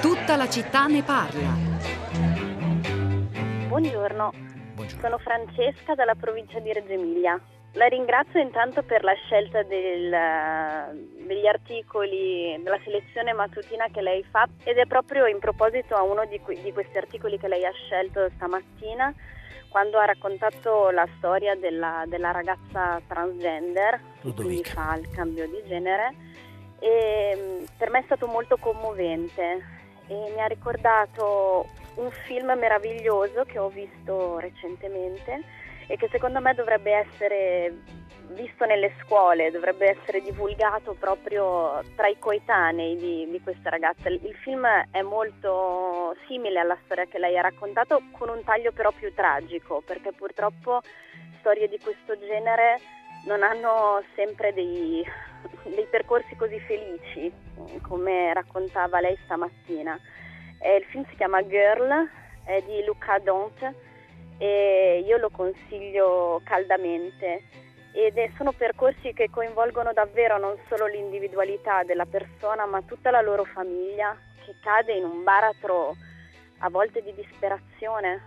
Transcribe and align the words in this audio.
Tutta 0.00 0.36
la 0.36 0.48
città 0.48 0.86
ne 0.86 1.02
parla. 1.02 1.54
Buongiorno. 3.68 4.32
Buongiorno. 4.74 5.00
sono 5.00 5.18
Francesca 5.18 5.94
dalla 5.94 6.14
provincia 6.14 6.58
di 6.60 6.72
Reggio 6.72 6.92
Emilia. 6.92 7.40
La 7.72 7.86
ringrazio 7.86 8.40
intanto 8.40 8.82
per 8.82 9.04
la 9.04 9.12
scelta 9.26 9.62
del, 9.62 10.08
degli 11.26 11.46
articoli, 11.46 12.58
della 12.62 12.80
selezione 12.82 13.34
mattutina 13.34 13.86
che 13.92 14.00
lei 14.00 14.24
fa 14.30 14.48
ed 14.64 14.78
è 14.78 14.86
proprio 14.86 15.26
in 15.26 15.38
proposito 15.38 15.94
a 15.94 16.02
uno 16.02 16.24
di, 16.24 16.40
que- 16.40 16.60
di 16.62 16.72
questi 16.72 16.96
articoli 16.96 17.38
che 17.38 17.48
lei 17.48 17.66
ha 17.66 17.72
scelto 17.72 18.30
stamattina 18.36 19.12
quando 19.68 19.98
ha 19.98 20.04
raccontato 20.04 20.90
la 20.90 21.06
storia 21.16 21.54
della, 21.54 22.04
della 22.06 22.30
ragazza 22.30 23.00
transgender, 23.06 24.00
che 24.20 24.32
quindi 24.32 24.64
fa 24.64 24.96
il 24.96 25.08
cambio 25.10 25.46
di 25.48 25.62
genere. 25.66 26.14
E 26.78 27.64
per 27.76 27.90
me 27.90 28.00
è 28.00 28.02
stato 28.04 28.26
molto 28.26 28.56
commovente 28.56 29.74
e 30.08 30.32
mi 30.34 30.40
ha 30.40 30.46
ricordato 30.46 31.66
un 31.96 32.10
film 32.26 32.52
meraviglioso 32.58 33.44
che 33.44 33.58
ho 33.58 33.68
visto 33.68 34.38
recentemente 34.38 35.42
e 35.86 35.96
che 35.96 36.08
secondo 36.10 36.40
me 36.40 36.54
dovrebbe 36.54 36.92
essere 36.92 37.74
visto 38.28 38.64
nelle 38.64 38.92
scuole, 39.02 39.50
dovrebbe 39.50 39.96
essere 39.96 40.20
divulgato 40.20 40.94
proprio 40.98 41.80
tra 41.94 42.08
i 42.08 42.18
coetanei 42.18 42.96
di, 42.96 43.28
di 43.30 43.40
questa 43.40 43.70
ragazza. 43.70 44.08
Il 44.08 44.36
film 44.42 44.66
è 44.90 45.02
molto 45.02 46.16
simile 46.26 46.60
alla 46.60 46.78
storia 46.84 47.06
che 47.06 47.18
lei 47.18 47.38
ha 47.38 47.42
raccontato, 47.42 48.02
con 48.12 48.28
un 48.28 48.42
taglio 48.42 48.72
però 48.72 48.90
più 48.90 49.12
tragico, 49.14 49.82
perché 49.84 50.12
purtroppo 50.12 50.80
storie 51.38 51.68
di 51.68 51.78
questo 51.78 52.18
genere 52.18 52.80
non 53.26 53.42
hanno 53.42 54.02
sempre 54.14 54.52
dei, 54.52 55.04
dei 55.62 55.86
percorsi 55.90 56.34
così 56.36 56.58
felici, 56.60 57.32
come 57.82 58.32
raccontava 58.32 59.00
lei 59.00 59.16
stamattina. 59.24 59.98
Eh, 60.60 60.76
il 60.76 60.84
film 60.84 61.04
si 61.08 61.16
chiama 61.16 61.46
Girl, 61.46 62.08
è 62.44 62.62
di 62.62 62.84
Luca 62.84 63.18
Dont 63.18 63.74
e 64.38 65.04
io 65.06 65.16
lo 65.16 65.30
consiglio 65.30 66.40
caldamente. 66.44 67.42
Ed 67.92 68.18
è- 68.18 68.30
sono 68.36 68.52
percorsi 68.52 69.12
che 69.14 69.30
coinvolgono 69.30 69.92
davvero 69.92 70.38
non 70.38 70.56
solo 70.68 70.86
l'individualità 70.86 71.82
della 71.82 72.04
persona 72.04 72.66
ma 72.66 72.82
tutta 72.82 73.10
la 73.10 73.22
loro 73.22 73.44
famiglia 73.44 74.14
che 74.44 74.54
cade 74.60 74.92
in 74.92 75.04
un 75.04 75.22
baratro 75.22 75.96
a 76.58 76.68
volte 76.68 77.02
di 77.02 77.14
disperazione 77.14 78.22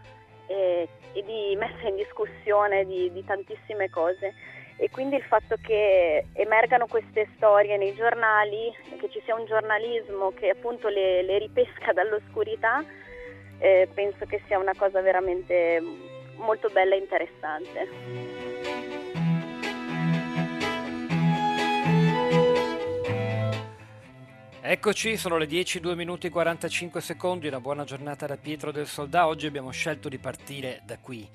e, 0.47 0.87
e 1.13 1.23
di 1.23 1.55
messa 1.55 1.87
in 1.87 1.95
discussione 1.95 2.85
di, 2.85 3.11
di 3.11 3.23
tantissime 3.23 3.89
cose. 3.89 4.33
E 4.77 4.89
quindi 4.89 5.17
il 5.17 5.23
fatto 5.23 5.55
che 5.61 6.25
emergano 6.33 6.87
queste 6.87 7.27
storie 7.35 7.75
nei 7.77 7.93
giornali, 7.95 8.73
che 8.97 9.09
ci 9.09 9.21
sia 9.25 9.35
un 9.35 9.45
giornalismo 9.45 10.31
che 10.31 10.49
appunto 10.49 10.87
le, 10.87 11.21
le 11.21 11.37
ripesca 11.37 11.91
dall'oscurità, 11.91 12.83
eh, 13.59 13.87
penso 13.93 14.25
che 14.25 14.41
sia 14.47 14.57
una 14.57 14.73
cosa 14.75 15.01
veramente 15.01 15.81
molto 16.35 16.69
bella 16.69 16.95
e 16.95 16.97
interessante. 16.97 18.87
Eccoci, 24.61 25.17
sono 25.17 25.37
le 25.37 25.47
10, 25.47 25.79
2 25.79 25.95
minuti 25.95 26.27
e 26.27 26.29
45 26.29 27.01
secondi, 27.01 27.47
una 27.47 27.59
buona 27.59 27.85
giornata 27.85 28.27
da 28.27 28.37
Pietro 28.37 28.71
del 28.71 28.85
Soldà. 28.85 29.25
Oggi 29.27 29.47
abbiamo 29.47 29.71
scelto 29.71 30.09
di 30.09 30.19
partire 30.19 30.81
da 30.85 30.99
qui. 30.99 31.27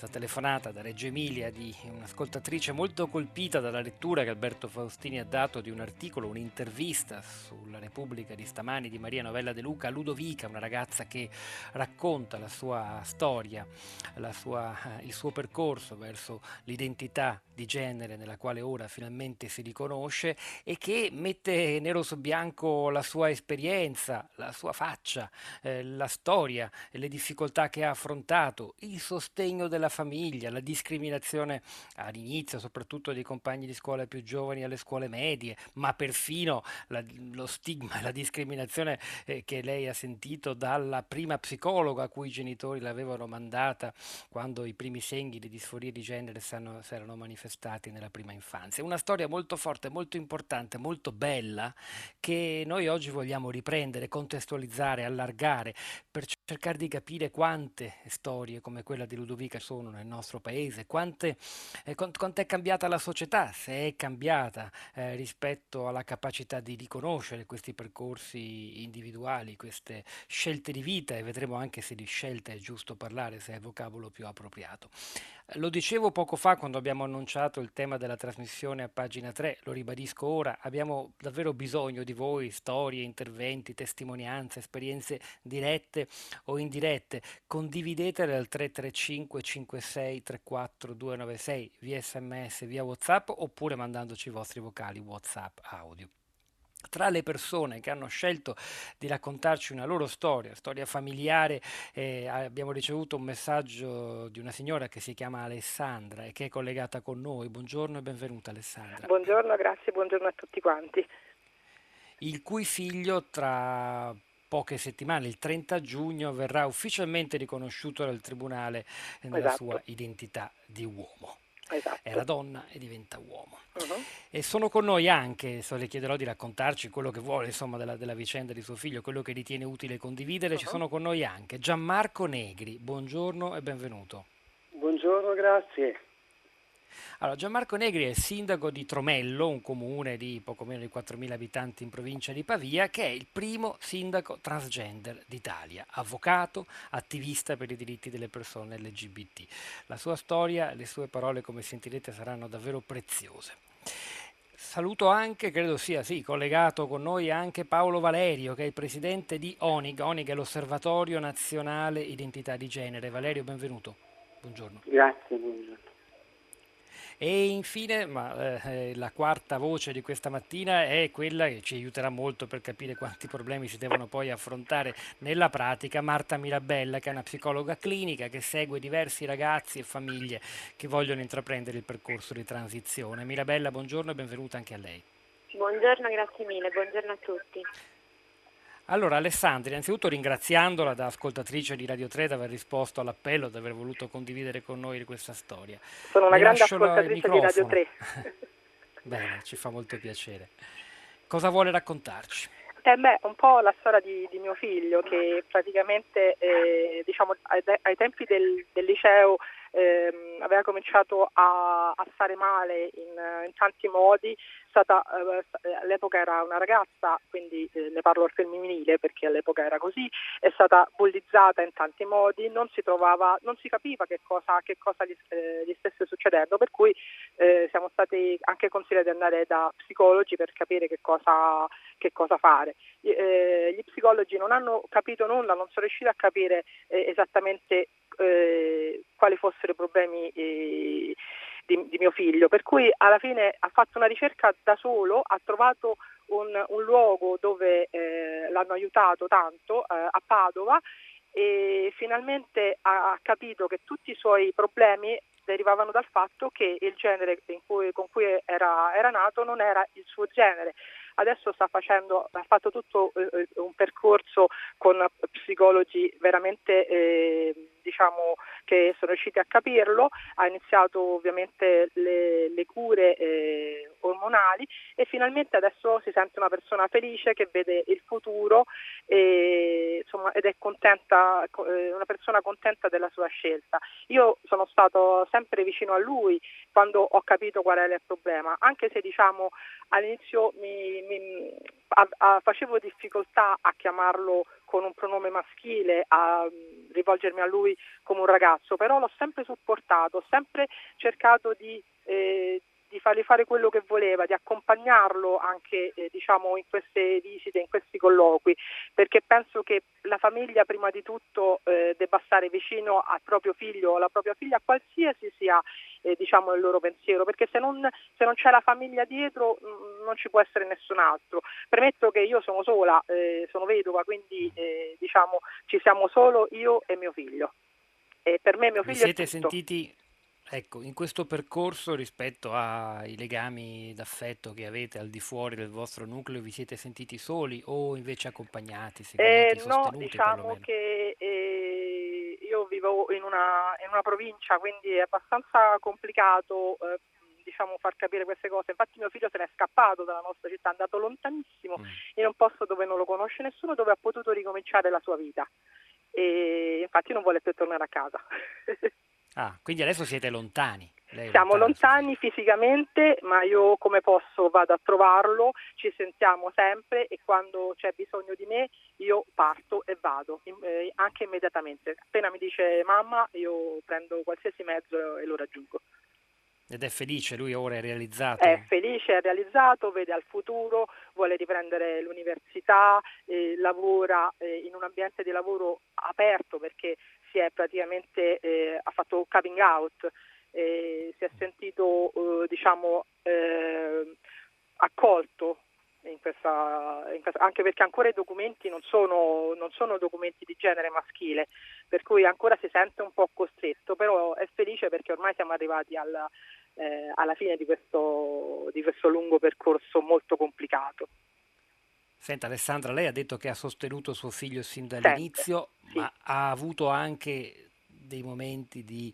Questa 0.00 0.18
telefonata 0.18 0.72
da 0.72 0.80
Reggio 0.80 1.08
Emilia 1.08 1.50
di 1.50 1.76
un'ascoltatrice 1.82 2.72
molto 2.72 3.08
colpita 3.08 3.60
dalla 3.60 3.82
lettura 3.82 4.22
che 4.24 4.30
Alberto 4.30 4.66
Faustini 4.66 5.20
ha 5.20 5.26
dato 5.26 5.60
di 5.60 5.68
un 5.68 5.78
articolo, 5.78 6.26
un'intervista 6.26 7.20
sulla 7.20 7.78
Repubblica 7.78 8.34
di 8.34 8.46
stamani 8.46 8.88
di 8.88 8.98
Maria 8.98 9.22
Novella 9.22 9.52
De 9.52 9.60
Luca 9.60 9.90
Ludovica, 9.90 10.48
una 10.48 10.58
ragazza 10.58 11.04
che 11.04 11.28
racconta 11.72 12.38
la 12.38 12.48
sua 12.48 13.02
storia, 13.04 13.66
la 14.14 14.32
sua- 14.32 14.74
il 15.02 15.12
suo 15.12 15.32
percorso 15.32 15.98
verso 15.98 16.40
l'identità 16.64 17.38
di 17.52 17.66
genere 17.66 18.16
nella 18.16 18.38
quale 18.38 18.62
ora 18.62 18.88
finalmente 18.88 19.50
si 19.50 19.60
riconosce 19.60 20.34
e 20.64 20.78
che 20.78 21.10
mette 21.12 21.78
nero 21.78 22.02
su 22.02 22.16
bianco 22.16 22.88
la 22.88 23.02
sua 23.02 23.28
esperienza, 23.28 24.26
la 24.36 24.50
sua 24.50 24.72
faccia, 24.72 25.30
eh, 25.60 25.82
la 25.84 26.06
storia, 26.06 26.70
le 26.92 27.08
difficoltà 27.08 27.68
che 27.68 27.84
ha 27.84 27.90
affrontato, 27.90 28.76
il 28.78 28.98
sostegno 28.98 29.68
della 29.68 29.89
famiglia, 29.90 30.50
la 30.50 30.60
discriminazione 30.60 31.60
all'inizio, 31.96 32.58
soprattutto 32.58 33.12
dei 33.12 33.22
compagni 33.22 33.66
di 33.66 33.74
scuola 33.74 34.06
più 34.06 34.22
giovani 34.22 34.64
alle 34.64 34.78
scuole 34.78 35.08
medie, 35.08 35.56
ma 35.74 35.92
perfino 35.92 36.62
la- 36.88 37.04
lo 37.32 37.46
stigma 37.46 37.98
e 37.98 38.02
la 38.02 38.12
discriminazione 38.12 38.98
eh, 39.26 39.44
che 39.44 39.60
lei 39.60 39.88
ha 39.88 39.92
sentito 39.92 40.54
dalla 40.54 41.02
prima 41.02 41.36
psicologa 41.38 42.04
a 42.04 42.08
cui 42.08 42.28
i 42.28 42.32
genitori 42.32 42.80
l'avevano 42.80 43.26
mandata 43.26 43.92
quando 44.28 44.64
i 44.64 44.74
primi 44.74 45.00
segni 45.00 45.38
di 45.38 45.48
disforia 45.48 45.90
di 45.92 46.00
genere 46.00 46.40
si 46.40 46.54
erano 46.54 47.16
manifestati 47.16 47.90
nella 47.90 48.10
prima 48.10 48.32
infanzia. 48.32 48.84
Una 48.84 48.96
storia 48.96 49.28
molto 49.28 49.56
forte, 49.56 49.90
molto 49.90 50.16
importante, 50.16 50.78
molto 50.78 51.12
bella 51.12 51.74
che 52.18 52.62
noi 52.66 52.88
oggi 52.88 53.10
vogliamo 53.10 53.50
riprendere, 53.50 54.08
contestualizzare, 54.08 55.04
allargare 55.04 55.74
per 56.10 56.24
cercare 56.44 56.78
di 56.78 56.88
capire 56.88 57.30
quante 57.30 57.94
storie 58.06 58.60
come 58.60 58.82
quella 58.82 59.06
di 59.06 59.16
Ludovica 59.16 59.58
sono 59.58 59.79
nel 59.88 60.04
nostro 60.04 60.40
paese, 60.40 60.84
quante, 60.84 61.38
eh, 61.84 61.94
quant- 61.94 62.18
quanto 62.18 62.42
è 62.42 62.46
cambiata 62.46 62.88
la 62.88 62.98
società, 62.98 63.50
se 63.52 63.86
è 63.86 63.96
cambiata 63.96 64.70
eh, 64.92 65.14
rispetto 65.16 65.88
alla 65.88 66.04
capacità 66.04 66.60
di 66.60 66.74
riconoscere 66.74 67.46
questi 67.46 67.72
percorsi 67.72 68.82
individuali, 68.82 69.56
queste 69.56 70.04
scelte 70.26 70.72
di 70.72 70.82
vita 70.82 71.16
e 71.16 71.22
vedremo 71.22 71.54
anche 71.54 71.80
se 71.80 71.94
di 71.94 72.04
scelte 72.04 72.52
è 72.52 72.58
giusto 72.58 72.96
parlare, 72.96 73.40
se 73.40 73.52
è 73.52 73.54
il 73.54 73.62
vocabolo 73.62 74.10
più 74.10 74.26
appropriato. 74.26 74.90
Lo 75.54 75.68
dicevo 75.68 76.12
poco 76.12 76.36
fa 76.36 76.54
quando 76.54 76.78
abbiamo 76.78 77.02
annunciato 77.02 77.58
il 77.58 77.72
tema 77.72 77.96
della 77.96 78.16
trasmissione 78.16 78.84
a 78.84 78.88
pagina 78.88 79.32
3, 79.32 79.58
lo 79.64 79.72
ribadisco 79.72 80.24
ora, 80.24 80.58
abbiamo 80.60 81.14
davvero 81.18 81.52
bisogno 81.52 82.04
di 82.04 82.12
voi, 82.12 82.52
storie, 82.52 83.02
interventi, 83.02 83.74
testimonianze, 83.74 84.60
esperienze 84.60 85.20
dirette 85.42 86.06
o 86.44 86.58
indirette. 86.58 87.20
Condividetele 87.48 88.36
al 88.36 88.46
335 88.46 89.42
56 89.42 89.69
34 89.78 90.94
296 90.94 91.72
via 91.80 92.00
sms, 92.00 92.66
via 92.66 92.82
whatsapp 92.82 93.28
oppure 93.28 93.76
mandandoci 93.76 94.28
i 94.28 94.32
vostri 94.32 94.58
vocali 94.58 94.98
whatsapp 94.98 95.58
audio. 95.62 96.08
Tra 96.88 97.10
le 97.10 97.22
persone 97.22 97.78
che 97.78 97.90
hanno 97.90 98.06
scelto 98.06 98.56
di 98.98 99.06
raccontarci 99.06 99.74
una 99.74 99.84
loro 99.84 100.06
storia, 100.06 100.54
storia 100.54 100.86
familiare, 100.86 101.60
eh, 101.92 102.26
abbiamo 102.26 102.72
ricevuto 102.72 103.16
un 103.16 103.22
messaggio 103.22 104.28
di 104.28 104.40
una 104.40 104.50
signora 104.50 104.88
che 104.88 104.98
si 104.98 105.12
chiama 105.12 105.42
Alessandra 105.42 106.24
e 106.24 106.32
che 106.32 106.46
è 106.46 106.48
collegata 106.48 107.02
con 107.02 107.20
noi. 107.20 107.50
Buongiorno 107.50 107.98
e 107.98 108.02
benvenuta 108.02 108.50
Alessandra. 108.50 109.06
Buongiorno, 109.06 109.54
grazie, 109.56 109.92
buongiorno 109.92 110.26
a 110.26 110.32
tutti 110.34 110.60
quanti. 110.60 111.06
il 112.22 112.42
cui 112.42 112.64
figlio 112.64 113.24
tra 113.30 114.14
poche 114.50 114.78
settimane, 114.78 115.28
il 115.28 115.38
30 115.38 115.80
giugno, 115.80 116.32
verrà 116.32 116.66
ufficialmente 116.66 117.36
riconosciuto 117.36 118.04
dal 118.04 118.20
tribunale 118.20 118.84
nella 119.20 119.38
Esatto. 119.38 119.54
sua 119.54 119.80
identità 119.84 120.50
di 120.66 120.84
uomo. 120.84 121.36
Esatto. 121.70 122.00
Era 122.02 122.24
donna 122.24 122.64
e 122.72 122.80
diventa 122.80 123.20
uomo. 123.20 123.58
Mhm. 123.74 124.04
E 124.30 124.42
sono 124.42 124.68
con 124.68 124.84
noi 124.84 125.08
anche, 125.08 125.46
adesso 125.46 125.76
le 125.76 125.86
chiederò 125.86 126.16
di 126.16 126.24
raccontarci 126.24 126.88
quello 126.88 127.12
che 127.12 127.20
vuole, 127.20 127.46
insomma, 127.46 127.76
della, 127.78 127.94
della 127.94 128.14
vicenda 128.14 128.52
di 128.52 128.60
suo 128.60 128.74
figlio, 128.74 129.02
quello 129.02 129.22
che 129.22 129.30
ritiene 129.32 129.62
utile 129.64 129.96
condividere. 129.98 130.56
Ci 130.56 130.64
Mhm. 130.64 130.70
sono 130.70 130.88
con 130.88 131.02
noi 131.02 131.24
anche 131.24 131.60
Gianmarco 131.60 132.26
Negri. 132.26 132.76
Buongiorno 132.76 133.54
e 133.54 133.62
benvenuto. 133.62 134.24
Buongiorno, 134.72 135.32
grazie. 135.34 136.00
Allora, 137.22 137.36
Gianmarco 137.36 137.76
Negri 137.76 138.04
è 138.04 138.14
sindaco 138.14 138.70
di 138.70 138.86
Tromello, 138.86 139.46
un 139.46 139.60
comune 139.60 140.16
di 140.16 140.40
poco 140.42 140.64
meno 140.64 140.80
di 140.80 140.88
4.000 140.90 141.32
abitanti 141.32 141.82
in 141.82 141.90
provincia 141.90 142.32
di 142.32 142.44
Pavia, 142.44 142.88
che 142.88 143.02
è 143.02 143.08
il 143.08 143.26
primo 143.30 143.76
sindaco 143.78 144.38
transgender 144.40 145.24
d'Italia, 145.26 145.84
avvocato, 145.90 146.64
attivista 146.92 147.58
per 147.58 147.70
i 147.70 147.76
diritti 147.76 148.08
delle 148.08 148.28
persone 148.28 148.78
LGBT. 148.78 149.44
La 149.88 149.98
sua 149.98 150.16
storia, 150.16 150.72
le 150.72 150.86
sue 150.86 151.08
parole, 151.08 151.42
come 151.42 151.60
sentirete, 151.60 152.10
saranno 152.10 152.48
davvero 152.48 152.80
preziose. 152.80 153.52
Saluto 154.54 155.08
anche, 155.08 155.50
credo 155.50 155.76
sia 155.76 156.02
sì, 156.02 156.22
collegato 156.22 156.86
con 156.86 157.02
noi 157.02 157.30
anche 157.30 157.66
Paolo 157.66 158.00
Valerio, 158.00 158.54
che 158.54 158.62
è 158.62 158.66
il 158.66 158.72
presidente 158.72 159.38
di 159.38 159.54
ONIG. 159.58 160.00
ONIG 160.00 160.30
è 160.30 160.34
l'Osservatorio 160.34 161.18
Nazionale 161.18 162.00
Identità 162.00 162.56
di 162.56 162.66
Genere. 162.66 163.10
Valerio, 163.10 163.44
benvenuto. 163.44 163.94
Buongiorno. 164.40 164.80
Grazie, 164.86 165.36
buongiorno. 165.36 165.89
E 167.22 167.48
infine, 167.48 168.06
ma, 168.06 168.62
eh, 168.62 168.94
la 168.96 169.10
quarta 169.10 169.58
voce 169.58 169.92
di 169.92 170.00
questa 170.00 170.30
mattina 170.30 170.84
è 170.86 171.10
quella 171.12 171.48
che 171.48 171.60
ci 171.60 171.74
aiuterà 171.74 172.08
molto 172.08 172.46
per 172.46 172.62
capire 172.62 172.94
quanti 172.94 173.26
problemi 173.26 173.68
si 173.68 173.76
devono 173.76 174.06
poi 174.06 174.30
affrontare 174.30 174.94
nella 175.18 175.50
pratica, 175.50 176.00
Marta 176.00 176.38
Mirabella, 176.38 176.98
che 176.98 177.10
è 177.10 177.12
una 177.12 177.22
psicologa 177.22 177.76
clinica 177.76 178.28
che 178.28 178.40
segue 178.40 178.80
diversi 178.80 179.26
ragazzi 179.26 179.80
e 179.80 179.82
famiglie 179.82 180.40
che 180.76 180.88
vogliono 180.88 181.20
intraprendere 181.20 181.76
il 181.76 181.84
percorso 181.84 182.32
di 182.32 182.42
transizione. 182.42 183.22
Mirabella, 183.24 183.70
buongiorno 183.70 184.12
e 184.12 184.14
benvenuta 184.14 184.56
anche 184.56 184.72
a 184.72 184.78
lei. 184.78 185.02
Buongiorno, 185.52 186.08
grazie 186.08 186.46
mille, 186.46 186.70
buongiorno 186.70 187.12
a 187.12 187.18
tutti. 187.20 187.60
Allora, 188.92 189.18
Alessandra, 189.18 189.70
innanzitutto 189.70 190.08
ringraziandola 190.08 190.94
da 190.94 191.06
ascoltatrice 191.06 191.76
di 191.76 191.86
Radio 191.86 192.08
3 192.08 192.26
di 192.26 192.32
aver 192.32 192.50
risposto 192.50 193.00
all'appello, 193.00 193.48
di 193.48 193.56
aver 193.56 193.72
voluto 193.72 194.08
condividere 194.08 194.62
con 194.62 194.80
noi 194.80 195.04
questa 195.04 195.32
storia. 195.32 195.78
Sono 195.80 196.26
una 196.26 196.34
Le 196.34 196.42
grande 196.42 196.62
ascoltatrice 196.64 197.28
di 197.28 197.38
Radio 197.38 197.66
3. 197.66 197.86
Bene, 199.02 199.40
ci 199.44 199.54
fa 199.54 199.70
molto 199.70 199.96
piacere. 199.96 200.48
Cosa 201.28 201.50
vuole 201.50 201.70
raccontarci? 201.70 202.48
Eh 202.82 202.96
beh, 202.96 203.18
un 203.22 203.36
po' 203.36 203.60
la 203.60 203.72
storia 203.78 204.00
di, 204.00 204.26
di 204.28 204.38
mio 204.38 204.54
figlio 204.54 205.02
che 205.02 205.44
praticamente 205.46 206.34
eh, 206.38 207.02
diciamo, 207.04 207.36
ai, 207.42 207.62
ai 207.82 207.94
tempi 207.94 208.24
del, 208.24 208.66
del 208.72 208.84
liceo 208.86 209.36
ehm, 209.70 210.42
aveva 210.42 210.62
cominciato 210.62 211.30
a, 211.32 211.90
a 211.90 212.06
stare 212.14 212.34
male 212.34 212.90
in, 212.94 213.44
in 213.46 213.52
tanti 213.54 213.86
modi, 213.86 214.36
stata, 214.70 215.02
eh, 215.02 215.74
all'epoca 215.82 216.18
era 216.18 216.42
una 216.42 216.56
ragazza, 216.56 217.20
quindi 217.28 217.68
eh, 217.72 217.90
ne 217.92 218.00
parlo 218.00 218.24
al 218.24 218.30
femminile 218.30 218.98
perché 218.98 219.26
all'epoca 219.26 219.64
era 219.64 219.78
così, 219.78 220.08
è 220.38 220.50
stata 220.54 220.88
bullizzata 220.96 221.62
in 221.62 221.72
tanti 221.74 222.04
modi, 222.04 222.48
non 222.48 222.68
si 222.72 222.82
trovava, 222.82 223.38
non 223.42 223.56
si 223.56 223.68
capiva 223.68 224.06
che 224.06 224.20
cosa, 224.22 224.60
che 224.62 224.76
cosa 224.78 225.04
gli, 225.04 225.14
eh, 225.28 225.64
gli 225.66 225.74
stesse 225.78 226.06
succedendo, 226.06 226.56
per 226.56 226.70
cui 226.70 226.94
eh, 227.36 227.68
siamo 227.70 227.88
stati 227.92 228.38
anche 228.42 228.68
consigliati 228.68 229.06
di 229.06 229.12
andare 229.12 229.44
da 229.46 229.70
psicologi 229.76 230.36
per 230.36 230.52
capire 230.52 230.88
che 230.88 230.98
cosa, 231.00 231.66
che 231.98 232.12
cosa 232.12 232.38
fare. 232.38 232.76
Gli, 233.00 233.10
eh, 233.10 233.74
gli 233.76 233.84
psicologi 233.84 234.36
non 234.36 234.52
hanno 234.52 234.82
capito 234.88 235.26
nulla, 235.26 235.54
non 235.54 235.68
sono 235.68 235.86
riusciti 235.86 236.08
a 236.08 236.14
capire 236.16 236.64
eh, 236.86 237.06
esattamente 237.08 237.88
eh, 238.18 239.02
quali 239.16 239.36
fossero 239.36 239.72
i 239.72 239.76
problemi 239.76 240.28
eh, 240.30 241.14
di, 241.70 241.88
di 241.88 241.98
mio 241.98 242.10
figlio, 242.10 242.48
per 242.48 242.62
cui 242.62 242.92
alla 242.96 243.18
fine 243.18 243.54
ha 243.56 243.68
fatto 243.68 243.98
una 243.98 244.06
ricerca 244.06 244.52
da 244.64 244.74
solo, 244.74 245.20
ha 245.22 245.38
trovato 245.44 245.96
un, 246.26 246.64
un 246.68 246.82
luogo 246.82 247.38
dove 247.40 247.86
eh, 247.90 248.50
l'hanno 248.50 248.72
aiutato 248.72 249.28
tanto 249.28 249.82
eh, 249.82 250.08
a 250.10 250.20
Padova 250.24 250.80
e 251.32 251.92
finalmente 251.96 252.78
ha 252.82 253.16
capito 253.22 253.68
che 253.68 253.80
tutti 253.84 254.10
i 254.10 254.16
suoi 254.16 254.52
problemi 254.52 255.16
derivavano 255.44 255.92
dal 255.92 256.06
fatto 256.10 256.50
che 256.50 256.76
il 256.80 256.94
genere 256.96 257.38
cui, 257.66 257.92
con 257.92 258.06
cui 258.10 258.24
era, 258.44 258.94
era, 258.96 259.10
nato 259.10 259.44
non 259.44 259.60
era 259.60 259.84
il 259.94 260.04
suo 260.06 260.26
genere. 260.26 260.74
Adesso 261.14 261.52
facendo, 261.66 262.28
ha 262.30 262.44
fatto 262.46 262.70
tutto 262.70 263.12
eh, 263.14 263.48
un 263.56 263.74
percorso 263.74 264.46
con 264.76 265.04
psicologi 265.30 266.12
veramente 266.18 266.86
eh, 266.86 267.54
diciamo 267.82 268.36
che 268.64 268.94
sono 268.98 269.12
riusciti 269.12 269.38
a 269.38 269.44
capirlo, 269.46 270.08
ha 270.36 270.46
iniziato 270.46 271.00
ovviamente 271.00 271.90
le, 271.94 272.48
le 272.50 272.66
cure 272.66 273.14
eh, 273.16 273.90
ormonali 274.00 274.66
e 274.94 275.04
finalmente 275.04 275.56
adesso 275.56 276.00
si 276.04 276.10
sente 276.12 276.38
una 276.38 276.48
persona 276.48 276.86
felice 276.88 277.34
che 277.34 277.48
vede 277.50 277.84
il 277.86 278.00
futuro 278.04 278.66
e, 279.06 280.00
insomma, 280.02 280.32
ed 280.32 280.44
è 280.44 280.54
contenta, 280.58 281.44
eh, 281.44 281.92
una 281.92 282.04
persona 282.04 282.40
contenta 282.40 282.88
della 282.88 283.10
sua 283.12 283.26
scelta. 283.26 283.78
Io 284.08 284.38
sono 284.44 284.66
stato 284.66 285.26
sempre 285.30 285.64
vicino 285.64 285.92
a 285.92 285.98
lui 285.98 286.40
quando 286.72 287.00
ho 287.00 287.20
capito 287.22 287.62
qual 287.62 287.78
era 287.78 287.94
il 287.94 288.02
problema, 288.06 288.56
anche 288.58 288.88
se 288.92 289.00
diciamo 289.00 289.50
all'inizio 289.88 290.52
mi, 290.60 291.02
mi, 291.02 291.52
a, 291.88 292.08
a, 292.18 292.40
facevo 292.40 292.78
difficoltà 292.78 293.56
a 293.60 293.74
chiamarlo 293.76 294.44
con 294.70 294.84
un 294.84 294.92
pronome 294.94 295.30
maschile, 295.30 296.04
a 296.06 296.44
mm, 296.44 296.92
rivolgermi 296.92 297.40
a 297.40 297.46
lui 297.46 297.76
come 298.04 298.20
un 298.20 298.26
ragazzo, 298.26 298.76
però 298.76 299.00
l'ho 299.00 299.10
sempre 299.18 299.42
supportato, 299.42 300.18
ho 300.18 300.24
sempre 300.30 300.68
cercato 300.96 301.54
di, 301.58 301.82
eh, 302.04 302.62
di 302.90 302.98
fargli 302.98 303.22
fare 303.22 303.44
quello 303.44 303.70
che 303.70 303.82
voleva, 303.86 304.26
di 304.26 304.32
accompagnarlo 304.32 305.38
anche 305.38 305.92
eh, 305.94 306.08
diciamo, 306.10 306.56
in 306.56 306.64
queste 306.68 307.20
visite, 307.20 307.60
in 307.60 307.68
questi 307.68 307.96
colloqui, 307.98 308.54
perché 308.92 309.22
penso 309.24 309.62
che 309.62 309.82
la 310.02 310.18
famiglia 310.18 310.64
prima 310.64 310.90
di 310.90 311.02
tutto 311.02 311.60
eh, 311.64 311.94
debba 311.96 312.20
stare 312.24 312.48
vicino 312.48 312.98
al 313.06 313.20
proprio 313.22 313.52
figlio 313.52 313.92
o 313.92 313.96
alla 313.96 314.08
propria 314.08 314.34
figlia, 314.34 314.60
qualsiasi 314.62 315.32
sia 315.38 315.62
eh, 316.02 316.16
diciamo, 316.18 316.52
il 316.54 316.60
loro 316.60 316.80
pensiero, 316.80 317.24
perché 317.24 317.48
se 317.50 317.60
non, 317.60 317.88
se 318.16 318.24
non, 318.24 318.34
c'è 318.34 318.50
la 318.50 318.60
famiglia 318.60 319.04
dietro 319.04 319.56
mh, 319.60 319.66
mm, 319.66 320.04
non 320.04 320.16
ci 320.16 320.28
può 320.28 320.40
essere 320.40 320.66
nessun 320.66 320.98
altro. 320.98 321.42
Premetto 321.68 322.10
che 322.10 322.20
io 322.20 322.40
sono 322.40 322.64
sola, 322.64 323.00
eh, 323.06 323.46
sono 323.52 323.66
vedova, 323.66 324.02
quindi 324.02 324.50
eh, 324.54 324.96
diciamo, 324.98 325.38
ci 325.66 325.78
siamo 325.80 326.08
solo 326.08 326.48
io 326.50 326.82
e 326.86 326.96
mio 326.96 327.12
figlio. 327.12 327.52
E 328.22 328.38
per 328.42 328.56
me 328.58 328.72
mio 328.72 328.82
figlio 328.82 328.94
Vi 328.94 329.14
siete 329.14 329.26
sentiti 329.26 329.94
Ecco, 330.52 330.82
in 330.82 330.94
questo 330.94 331.26
percorso 331.26 331.94
rispetto 331.94 332.52
ai 332.52 333.16
legami 333.16 333.94
d'affetto 333.94 334.52
che 334.52 334.66
avete 334.66 334.98
al 334.98 335.08
di 335.08 335.20
fuori 335.20 335.54
del 335.54 335.68
vostro 335.70 336.06
nucleo, 336.06 336.40
vi 336.42 336.50
siete 336.50 336.76
sentiti 336.76 337.18
soli 337.18 337.62
o 337.66 337.94
invece 337.96 338.26
accompagnati, 338.28 339.02
Eh, 339.02 339.04
seguiti, 339.04 339.68
no, 339.68 339.74
sostenuti 339.74 340.04
diciamo 340.06 340.32
perlomeno? 340.34 340.60
che 340.60 341.14
eh, 341.18 342.38
io 342.40 342.66
vivo 342.66 343.12
in 343.12 343.22
una, 343.22 343.76
in 343.84 343.90
una 343.92 344.02
provincia, 344.02 344.58
quindi 344.58 344.88
è 344.94 345.00
abbastanza 345.02 345.76
complicato 345.78 346.78
eh, 346.80 346.98
diciamo, 347.44 347.76
far 347.78 347.94
capire 347.94 348.24
queste 348.24 348.48
cose. 348.48 348.72
Infatti 348.72 348.98
mio 348.98 349.08
figlio 349.08 349.28
se 349.30 349.38
n'è 349.38 349.48
scappato 349.54 350.02
dalla 350.02 350.22
nostra 350.26 350.48
città, 350.48 350.70
è 350.70 350.72
andato 350.72 350.98
lontanissimo 350.98 351.76
Mm. 351.78 351.84
in 352.16 352.26
un 352.26 352.34
posto 352.34 352.64
dove 352.64 352.86
non 352.86 352.96
lo 352.96 353.04
conosce 353.04 353.44
nessuno, 353.44 353.74
dove 353.76 353.92
ha 353.92 353.98
potuto 354.00 354.32
ricominciare 354.32 354.90
la 354.90 354.98
sua 355.00 355.16
vita. 355.16 355.48
E 356.10 356.80
infatti 356.82 357.12
non 357.12 357.22
vuole 357.22 357.40
più 357.40 357.52
tornare 357.52 357.84
a 357.84 357.88
casa. 357.88 358.20
Ah, 359.34 359.58
quindi 359.62 359.82
adesso 359.82 360.04
siete 360.04 360.30
lontani. 360.30 360.90
Lei 361.12 361.30
Siamo 361.30 361.56
lontana, 361.56 362.00
lontani 362.00 362.16
fisicamente, 362.16 363.18
ma 363.22 363.42
io 363.42 363.76
come 363.78 364.00
posso 364.00 364.48
vado 364.48 364.74
a 364.74 364.80
trovarlo, 364.82 365.52
ci 365.74 365.92
sentiamo 365.96 366.52
sempre 366.54 367.06
e 367.08 367.18
quando 367.24 367.74
c'è 367.76 367.92
bisogno 367.96 368.34
di 368.36 368.46
me 368.46 368.68
io 368.96 369.24
parto 369.34 369.84
e 369.86 369.96
vado, 370.00 370.40
eh, 370.44 370.92
anche 370.96 371.24
immediatamente. 371.24 371.96
Appena 371.98 372.30
mi 372.30 372.38
dice 372.38 372.82
mamma 372.84 373.28
io 373.32 373.80
prendo 373.84 374.20
qualsiasi 374.22 374.62
mezzo 374.62 375.18
e 375.18 375.26
lo 375.26 375.34
raggiungo. 375.34 375.80
Ed 376.72 376.84
è 376.84 376.88
felice, 376.88 377.36
lui 377.36 377.52
ora 377.52 377.74
è 377.74 377.80
realizzato. 377.80 378.44
È 378.44 378.62
felice, 378.68 379.16
è 379.16 379.20
realizzato, 379.20 379.90
vede 379.90 380.12
al 380.12 380.22
futuro, 380.22 380.86
vuole 381.14 381.34
riprendere 381.34 382.00
l'università, 382.00 383.00
eh, 383.24 383.56
lavora 383.58 384.32
eh, 384.38 384.62
in 384.64 384.76
un 384.76 384.84
ambiente 384.84 385.24
di 385.24 385.32
lavoro 385.32 385.80
aperto 385.94 386.58
perché 386.58 386.94
si 387.30 387.38
è 387.38 387.50
praticamente 387.52 388.38
eh, 388.40 388.80
ha 388.82 388.90
fatto 388.90 389.26
coming 389.28 389.58
out, 389.58 390.10
eh, 390.52 391.14
si 391.16 391.24
è 391.24 391.30
sentito 391.38 392.12
eh, 392.14 392.46
diciamo 392.48 393.04
eh, 393.22 394.16
accolto 394.76 395.58
in 396.02 396.18
questa, 396.20 397.04
in 397.14 397.20
questa- 397.22 397.40
anche 397.44 397.62
perché 397.62 397.82
ancora 397.82 398.08
i 398.08 398.14
documenti 398.14 398.68
non 398.68 398.80
sono, 398.82 399.52
non 399.54 399.70
sono 399.72 399.98
documenti 399.98 400.44
di 400.46 400.56
genere 400.58 400.88
maschile, 400.88 401.48
per 401.88 402.02
cui 402.02 402.24
ancora 402.24 402.56
si 402.60 402.68
sente 402.72 403.02
un 403.02 403.12
po' 403.12 403.28
costretto, 403.32 403.96
però 403.96 404.34
è 404.34 404.48
felice 404.54 404.88
perché 404.88 405.12
ormai 405.12 405.34
siamo 405.34 405.52
arrivati 405.52 405.96
alla, 405.96 406.28
eh, 406.74 407.12
alla 407.14 407.34
fine 407.34 407.56
di 407.56 407.64
questo, 407.66 408.68
di 408.72 408.82
questo 408.82 409.08
lungo 409.08 409.38
percorso 409.38 410.00
molto 410.00 410.36
complicato. 410.36 411.08
Senta 412.22 412.48
Alessandra, 412.48 412.92
lei 412.92 413.06
ha 413.06 413.12
detto 413.12 413.38
che 413.38 413.48
ha 413.48 413.54
sostenuto 413.54 414.12
suo 414.12 414.28
figlio 414.28 414.62
sin 414.62 414.86
Sempre, 414.86 415.00
dall'inizio, 415.00 415.70
sì. 415.86 415.98
ma 415.98 416.12
ha 416.24 416.50
avuto 416.50 416.88
anche 416.88 417.70
dei 417.86 418.22
momenti 418.22 418.84
di 418.84 419.12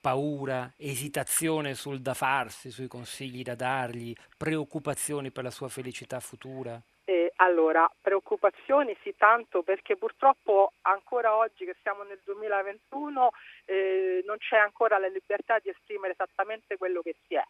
paura, 0.00 0.72
esitazione 0.76 1.74
sul 1.74 2.00
da 2.00 2.14
farsi, 2.14 2.72
sui 2.72 2.88
consigli 2.88 3.42
da 3.42 3.54
dargli, 3.54 4.12
preoccupazioni 4.36 5.30
per 5.30 5.44
la 5.44 5.50
sua 5.50 5.68
felicità 5.68 6.18
futura? 6.18 6.80
Eh, 7.04 7.32
allora, 7.36 7.88
preoccupazioni 8.00 8.96
sì 9.04 9.14
tanto 9.16 9.62
perché 9.62 9.96
purtroppo 9.96 10.72
ancora 10.82 11.36
oggi 11.36 11.64
che 11.64 11.76
siamo 11.80 12.02
nel 12.02 12.20
2021 12.24 13.30
eh, 13.66 14.24
non 14.26 14.36
c'è 14.38 14.56
ancora 14.56 14.98
la 14.98 15.06
libertà 15.06 15.60
di 15.60 15.68
esprimere 15.68 16.14
esattamente 16.14 16.76
quello 16.76 17.02
che 17.02 17.14
si 17.24 17.36
è. 17.36 17.44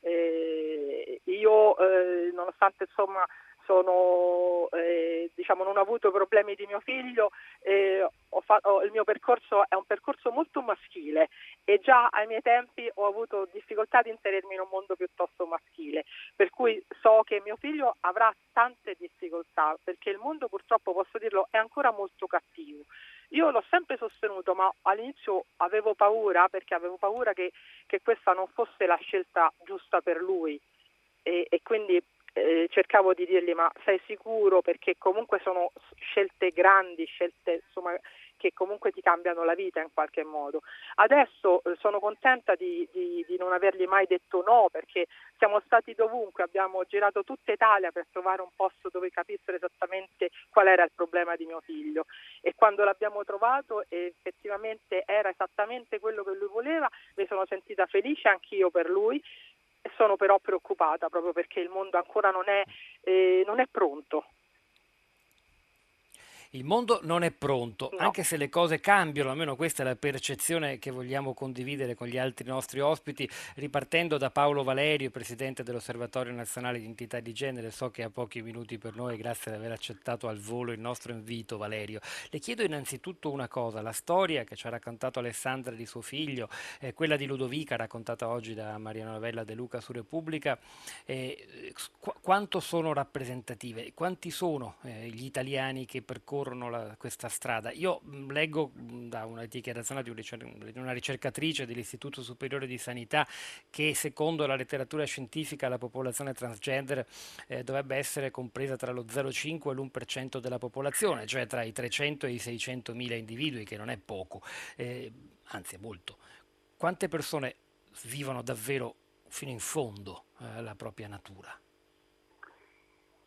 Eh, 0.00 1.20
io 1.22 1.78
eh, 1.78 2.32
nonostante 2.34 2.84
insomma 2.84 3.24
sono, 3.64 4.68
eh, 4.72 5.30
diciamo, 5.34 5.64
non 5.64 5.76
ho 5.76 5.80
avuto 5.80 6.10
problemi 6.10 6.54
di 6.54 6.66
mio 6.66 6.80
figlio, 6.80 7.30
eh, 7.60 8.02
ho 8.02 8.40
fa- 8.42 8.58
ho- 8.62 8.82
il 8.82 8.90
mio 8.90 9.04
percorso 9.04 9.64
è 9.68 9.74
un 9.74 9.84
percorso 9.84 10.30
molto 10.30 10.60
maschile 10.62 11.28
e 11.64 11.80
già 11.80 12.08
ai 12.08 12.26
miei 12.26 12.42
tempi 12.42 12.90
ho 12.94 13.06
avuto 13.06 13.48
difficoltà 13.52 14.02
di 14.02 14.10
inserirmi 14.10 14.54
in 14.54 14.60
un 14.60 14.68
mondo 14.70 14.96
piuttosto 14.96 15.46
maschile, 15.46 16.04
per 16.34 16.50
cui 16.50 16.82
so 17.00 17.22
che 17.24 17.40
mio 17.44 17.56
figlio 17.56 17.96
avrà 18.00 18.32
tante 18.52 18.94
difficoltà 18.98 19.76
perché 19.82 20.10
il 20.10 20.18
mondo 20.18 20.48
purtroppo, 20.48 20.92
posso 20.92 21.18
dirlo, 21.18 21.48
è 21.50 21.56
ancora 21.58 21.90
molto 21.92 22.26
cattivo. 22.26 22.82
io 23.30 23.50
l'ho 23.50 23.64
sempre 23.68 23.96
sostenuto, 23.96 24.54
ma 24.54 24.72
all'inizio 24.82 25.46
avevo 25.56 25.94
paura 25.94 26.48
perché 26.48 26.74
avevo 26.74 26.96
paura 26.96 27.32
che, 27.32 27.52
che 27.86 28.00
questa 28.02 28.32
non 28.32 28.46
fosse 28.48 28.86
la 28.86 28.96
scelta 28.96 29.52
giusta 29.64 30.00
per 30.00 30.18
lui 30.20 30.60
e, 31.22 31.46
e 31.48 31.60
quindi 31.62 32.02
eh, 32.34 32.66
cercavo 32.70 33.14
di 33.14 33.24
dirgli 33.26 33.52
ma 33.52 33.70
sei 33.84 34.00
sicuro 34.06 34.60
perché 34.60 34.96
comunque 34.98 35.40
sono 35.42 35.70
scelte 36.00 36.50
grandi, 36.50 37.04
scelte 37.06 37.62
insomma, 37.66 37.96
che 38.36 38.52
comunque 38.52 38.90
ti 38.90 39.00
cambiano 39.00 39.42
la 39.44 39.54
vita 39.54 39.80
in 39.80 39.88
qualche 39.94 40.22
modo. 40.22 40.60
Adesso 40.96 41.62
eh, 41.62 41.76
sono 41.78 41.98
contenta 41.98 42.54
di, 42.54 42.86
di, 42.92 43.24
di, 43.26 43.36
non 43.38 43.52
avergli 43.52 43.86
mai 43.86 44.04
detto 44.06 44.42
no 44.46 44.68
perché 44.70 45.06
siamo 45.38 45.60
stati 45.64 45.94
dovunque, 45.94 46.42
abbiamo 46.42 46.84
girato 46.84 47.24
tutta 47.24 47.52
Italia 47.52 47.90
per 47.90 48.06
trovare 48.10 48.42
un 48.42 48.50
posto 48.54 48.90
dove 48.92 49.10
capissero 49.10 49.56
esattamente 49.56 50.30
qual 50.50 50.66
era 50.66 50.84
il 50.84 50.90
problema 50.94 51.36
di 51.36 51.46
mio 51.46 51.60
figlio 51.60 52.04
e 52.42 52.52
quando 52.54 52.84
l'abbiamo 52.84 53.24
trovato 53.24 53.84
effettivamente 53.88 55.04
era 55.06 55.30
esattamente 55.30 55.98
quello 55.98 56.22
che 56.22 56.34
lui 56.34 56.48
voleva, 56.48 56.90
mi 57.16 57.26
sono 57.26 57.46
sentita 57.46 57.86
felice 57.86 58.28
anch'io 58.28 58.70
per 58.70 58.90
lui 58.90 59.22
sono 59.96 60.16
però 60.16 60.38
preoccupata 60.38 61.08
proprio 61.08 61.32
perché 61.32 61.60
il 61.60 61.68
mondo 61.68 61.96
ancora 61.96 62.30
non 62.30 62.48
è, 62.48 62.62
eh, 63.02 63.42
non 63.46 63.60
è 63.60 63.66
pronto 63.70 64.26
il 66.54 66.64
mondo 66.64 67.00
non 67.02 67.24
è 67.24 67.32
pronto, 67.32 67.90
no. 67.92 67.98
anche 67.98 68.22
se 68.22 68.36
le 68.36 68.48
cose 68.48 68.78
cambiano, 68.78 69.30
almeno 69.30 69.56
questa 69.56 69.82
è 69.82 69.84
la 69.84 69.96
percezione 69.96 70.78
che 70.78 70.92
vogliamo 70.92 71.34
condividere 71.34 71.96
con 71.96 72.06
gli 72.06 72.16
altri 72.16 72.46
nostri 72.46 72.78
ospiti, 72.78 73.28
ripartendo 73.56 74.18
da 74.18 74.30
Paolo 74.30 74.62
Valerio, 74.62 75.10
presidente 75.10 75.64
dell'Osservatorio 75.64 76.32
Nazionale 76.32 76.78
di 76.78 76.84
Identità 76.84 77.18
di 77.18 77.32
Genere. 77.32 77.72
So 77.72 77.90
che 77.90 78.04
ha 78.04 78.10
pochi 78.10 78.40
minuti 78.40 78.78
per 78.78 78.94
noi, 78.94 79.16
grazie 79.16 79.50
di 79.50 79.56
aver 79.56 79.72
accettato 79.72 80.28
al 80.28 80.38
volo 80.38 80.70
il 80.70 80.78
nostro 80.78 81.12
invito, 81.12 81.56
Valerio. 81.56 81.98
Le 82.30 82.38
chiedo 82.38 82.62
innanzitutto 82.62 83.32
una 83.32 83.48
cosa, 83.48 83.82
la 83.82 83.92
storia 83.92 84.44
che 84.44 84.54
ci 84.54 84.68
ha 84.68 84.70
raccontato 84.70 85.18
Alessandra 85.18 85.74
di 85.74 85.86
suo 85.86 86.02
figlio, 86.02 86.48
eh, 86.78 86.92
quella 86.92 87.16
di 87.16 87.26
Ludovica 87.26 87.74
raccontata 87.74 88.28
oggi 88.28 88.54
da 88.54 88.78
Maria 88.78 89.06
Novella 89.06 89.42
De 89.42 89.54
Luca 89.54 89.80
su 89.80 89.92
Repubblica, 89.92 90.56
eh, 91.04 91.72
qu- 91.98 92.14
quanto 92.20 92.60
sono 92.60 92.92
rappresentative? 92.92 93.92
Quanti 93.92 94.30
sono 94.30 94.76
eh, 94.82 95.08
gli 95.08 95.24
italiani 95.24 95.84
che 95.84 96.00
percorrono 96.00 96.43
percorrono 96.44 96.68
la, 96.68 96.94
questa 96.98 97.28
strada. 97.28 97.72
Io 97.72 98.02
leggo 98.28 98.70
da 98.74 99.24
una 99.24 99.46
dichiarazione 99.46 100.02
di 100.02 100.12
una 100.74 100.92
ricercatrice 100.92 101.64
dell'Istituto 101.64 102.22
Superiore 102.22 102.66
di 102.66 102.76
Sanità 102.76 103.26
che 103.70 103.94
secondo 103.94 104.46
la 104.46 104.54
letteratura 104.54 105.04
scientifica 105.04 105.68
la 105.68 105.78
popolazione 105.78 106.34
transgender 106.34 107.06
eh, 107.48 107.64
dovrebbe 107.64 107.96
essere 107.96 108.30
compresa 108.30 108.76
tra 108.76 108.92
lo 108.92 109.04
0,5 109.04 109.70
e 109.70 109.74
l'1% 109.74 110.38
della 110.38 110.58
popolazione, 110.58 111.26
cioè 111.26 111.46
tra 111.46 111.62
i 111.62 111.72
300 111.72 112.26
e 112.26 112.32
i 112.32 112.38
600 112.38 112.94
mila 112.94 113.14
individui, 113.14 113.64
che 113.64 113.76
non 113.76 113.88
è 113.88 113.96
poco, 113.96 114.42
eh, 114.76 115.10
anzi 115.48 115.76
è 115.76 115.78
molto. 115.78 116.18
Quante 116.76 117.08
persone 117.08 117.56
vivono 118.04 118.42
davvero 118.42 118.94
fino 119.28 119.50
in 119.50 119.60
fondo 119.60 120.26
eh, 120.40 120.60
la 120.60 120.74
propria 120.74 121.08
natura? 121.08 121.58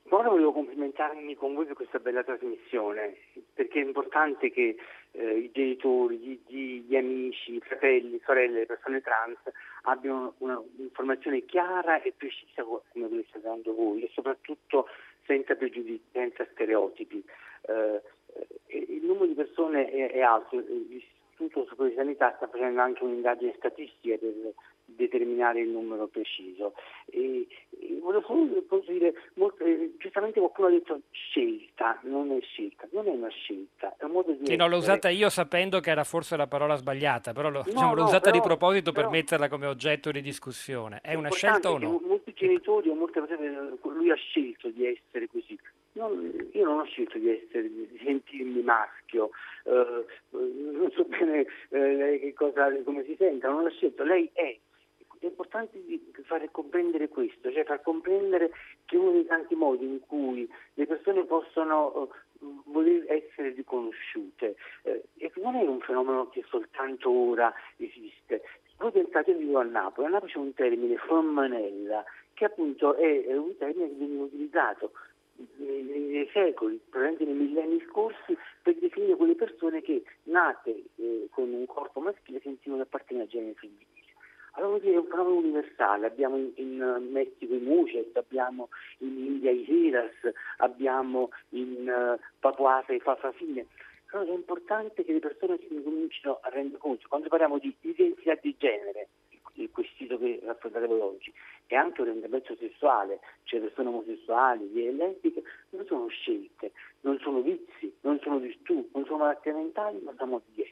Ora 0.09 0.29
volevo 0.29 0.53
complimentarmi 0.53 1.35
con 1.35 1.53
voi 1.53 1.65
per 1.65 1.75
questa 1.75 1.99
bella 1.99 2.23
trasmissione, 2.23 3.17
perché 3.53 3.81
è 3.81 3.83
importante 3.83 4.51
che 4.51 4.77
eh, 5.11 5.37
i 5.37 5.51
genitori, 5.51 6.17
gli, 6.17 6.39
gli, 6.47 6.85
gli, 6.87 6.95
amici, 6.95 7.55
i 7.55 7.59
fratelli, 7.59 8.21
sorelle, 8.23 8.59
le 8.59 8.65
persone 8.65 9.01
trans 9.01 9.37
abbiano 9.83 10.35
un'informazione 10.37 11.43
chiara 11.43 12.01
e 12.01 12.13
precisa 12.15 12.63
come 12.63 13.07
ve 13.07 13.25
state 13.27 13.45
dando 13.45 13.73
voi 13.73 14.03
e 14.03 14.09
soprattutto 14.13 14.87
senza 15.25 15.55
pregiudizi, 15.55 16.05
senza 16.13 16.47
stereotipi. 16.51 17.21
Eh, 17.63 18.01
eh 18.27 18.85
il 18.87 19.03
numero 19.03 19.25
di 19.25 19.33
persone 19.33 19.89
è, 19.89 20.11
è 20.11 20.21
alto, 20.21 20.57
l'Istituto 20.57 21.65
Superiore 21.65 21.89
di 21.89 21.95
Sanità 21.95 22.33
sta 22.37 22.47
facendo 22.47 22.79
anche 22.79 23.03
un'indagine 23.03 23.53
statistica 23.57 24.15
per 24.17 24.33
determinare 24.87 25.61
il 25.61 25.69
numero 25.69 26.07
preciso. 26.07 26.73
E, 27.05 27.45
e 27.79 27.99
volevo 28.01 28.23
solo 28.25 28.83
dire, 28.87 29.13
molto, 29.33 29.63
eh, 29.63 29.93
giustamente 29.97 30.39
qualcuno 30.39 30.67
ha 30.67 30.71
detto 30.71 31.01
scelta, 31.11 31.99
non 32.03 32.31
è 32.31 32.39
scelta, 32.41 32.87
non 32.91 33.07
è 33.07 33.11
una 33.11 33.29
scelta, 33.29 33.95
è 33.97 34.05
un 34.05 34.11
modo 34.11 34.31
di... 34.31 34.45
Sì, 34.45 34.55
no, 34.55 34.67
l'ho 34.67 34.77
usata 34.77 35.09
io 35.09 35.29
sapendo 35.29 35.79
che 35.79 35.91
era 35.91 36.03
forse 36.03 36.37
la 36.37 36.47
parola 36.47 36.75
sbagliata, 36.75 37.33
però 37.33 37.49
lo, 37.49 37.59
no, 37.59 37.63
diciamo, 37.65 37.93
l'ho 37.93 38.01
no, 38.01 38.07
usata 38.07 38.31
però, 38.31 38.41
di 38.41 38.47
proposito 38.47 38.91
per 38.91 39.09
metterla 39.09 39.49
come 39.49 39.67
oggetto 39.67 40.11
di 40.11 40.21
discussione. 40.21 40.99
È, 41.01 41.13
una 41.13 41.29
scelta 41.29 41.71
o 41.71 41.77
no? 41.77 42.01
Molti 42.05 42.33
genitori 42.33 42.89
o 42.89 42.95
molte 42.95 43.21
persone, 43.21 43.77
lui 43.81 44.09
ha 44.09 44.15
scelto 44.15 44.69
di 44.69 44.85
essere 44.85 45.27
così. 45.27 45.57
Non, 45.93 46.49
io 46.51 46.63
non 46.63 46.79
ho 46.79 46.85
scelto 46.85 47.17
di, 47.17 47.29
essere, 47.29 47.63
di 47.63 47.99
sentirmi 48.03 48.61
maschio, 48.61 49.31
uh, 49.63 50.05
non 50.29 50.91
so 50.95 51.03
bene 51.05 51.45
che 51.69 52.33
cosa, 52.35 52.71
come 52.83 53.03
si 53.03 53.15
senta, 53.17 53.49
non 53.49 53.63
l'ho 53.63 53.71
scelto, 53.71 54.03
lei 54.03 54.29
è 54.33 54.55
è 55.19 55.25
importante 55.25 55.79
fare 56.23 56.49
comprendere 56.51 57.07
questo, 57.09 57.51
cioè 57.51 57.63
far 57.63 57.81
comprendere 57.81 58.51
che 58.85 58.97
uno 58.97 59.11
dei 59.11 59.25
tanti 59.25 59.55
modi 59.55 59.85
in 59.85 59.99
cui 60.01 60.49
le 60.73 60.85
persone 60.85 61.23
possono 61.25 62.09
uh, 62.39 62.61
voler 62.65 63.05
essere 63.11 63.49
riconosciute 63.49 64.55
eh, 64.83 65.03
e 65.17 65.31
non 65.35 65.55
è 65.55 65.63
un 65.63 65.79
fenomeno 65.79 66.29
che 66.29 66.43
soltanto 66.47 67.09
ora 67.09 67.53
esiste. 67.77 68.43
Voi 68.77 68.91
pensate, 68.91 69.31
io 69.31 69.57
a 69.57 69.63
Napoli, 69.63 70.07
a 70.07 70.09
Napoli 70.11 70.31
c'è 70.31 70.37
un 70.37 70.53
termine, 70.53 70.97
formanella, 70.97 72.03
che 72.33 72.45
appunto 72.45 72.93
è, 72.95 73.25
è 73.25 73.35
un 73.35 73.57
termine 73.57 73.87
che 73.87 73.95
viene 73.95 74.21
utilizzato 74.21 74.91
nei, 75.57 75.83
nei 75.83 76.29
secoli, 76.31 76.79
probabilmente 76.89 77.25
nei 77.25 77.47
millenni 77.47 77.83
scorsi, 77.89 78.37
per 78.61 78.75
definire 78.75 79.15
quelle 79.15 79.35
persone 79.35 79.81
che 79.81 80.03
nate 80.23 80.83
eh, 80.95 81.27
con 81.31 81.51
un 81.51 81.65
corpo 81.65 81.99
maschile 81.99 82.39
sentivano 82.41 82.83
appartenere 82.83 83.25
al 83.25 83.31
genere 83.31 83.53
femminile. 83.55 83.96
Allora 84.57 84.83
è 84.83 84.97
un 84.97 85.05
fenomeno 85.05 85.35
universale, 85.35 86.07
abbiamo 86.07 86.35
in, 86.35 86.51
in 86.55 87.09
Messico 87.11 87.53
i 87.53 87.59
Mucet, 87.59 88.17
abbiamo 88.17 88.69
in 88.99 89.15
India 89.15 89.51
i 89.51 89.63
Hiras, 89.69 90.15
abbiamo 90.57 91.29
in 91.49 91.87
uh, 91.87 92.19
Papua 92.39 92.83
i 92.87 92.99
Fafafine. 92.99 93.67
Allora 94.11 94.31
è 94.31 94.35
importante 94.35 95.03
che 95.03 95.13
le 95.13 95.19
persone 95.19 95.59
si 95.59 95.81
comincino 95.83 96.39
a 96.41 96.49
rendere 96.49 96.79
conto, 96.79 97.07
quando 97.07 97.27
parliamo 97.27 97.59
di 97.59 97.75
identità 97.81 98.33
di 98.41 98.55
genere, 98.57 99.09
il 99.53 99.69
quesito 99.69 100.17
che 100.17 100.39
raffronteremo 100.43 101.03
oggi, 101.03 101.31
e 101.67 101.75
anche 101.75 102.01
orientamento 102.01 102.55
sessuale, 102.55 103.19
cioè 103.43 103.59
persone 103.59 103.89
omosessuali, 103.89 104.71
gay 104.71 104.87
e 104.87 104.91
lesbiche, 104.91 105.43
non 105.69 105.85
sono 105.85 106.07
scelte, 106.07 106.71
non 107.01 107.19
sono 107.19 107.41
vizi, 107.41 107.93
non 108.01 108.19
sono 108.21 108.39
virtù, 108.39 108.89
non 108.93 109.05
sono 109.05 109.17
malattie 109.19 109.53
mentali, 109.53 109.99
ma 110.01 110.13
sono 110.17 110.41
di 110.47 110.63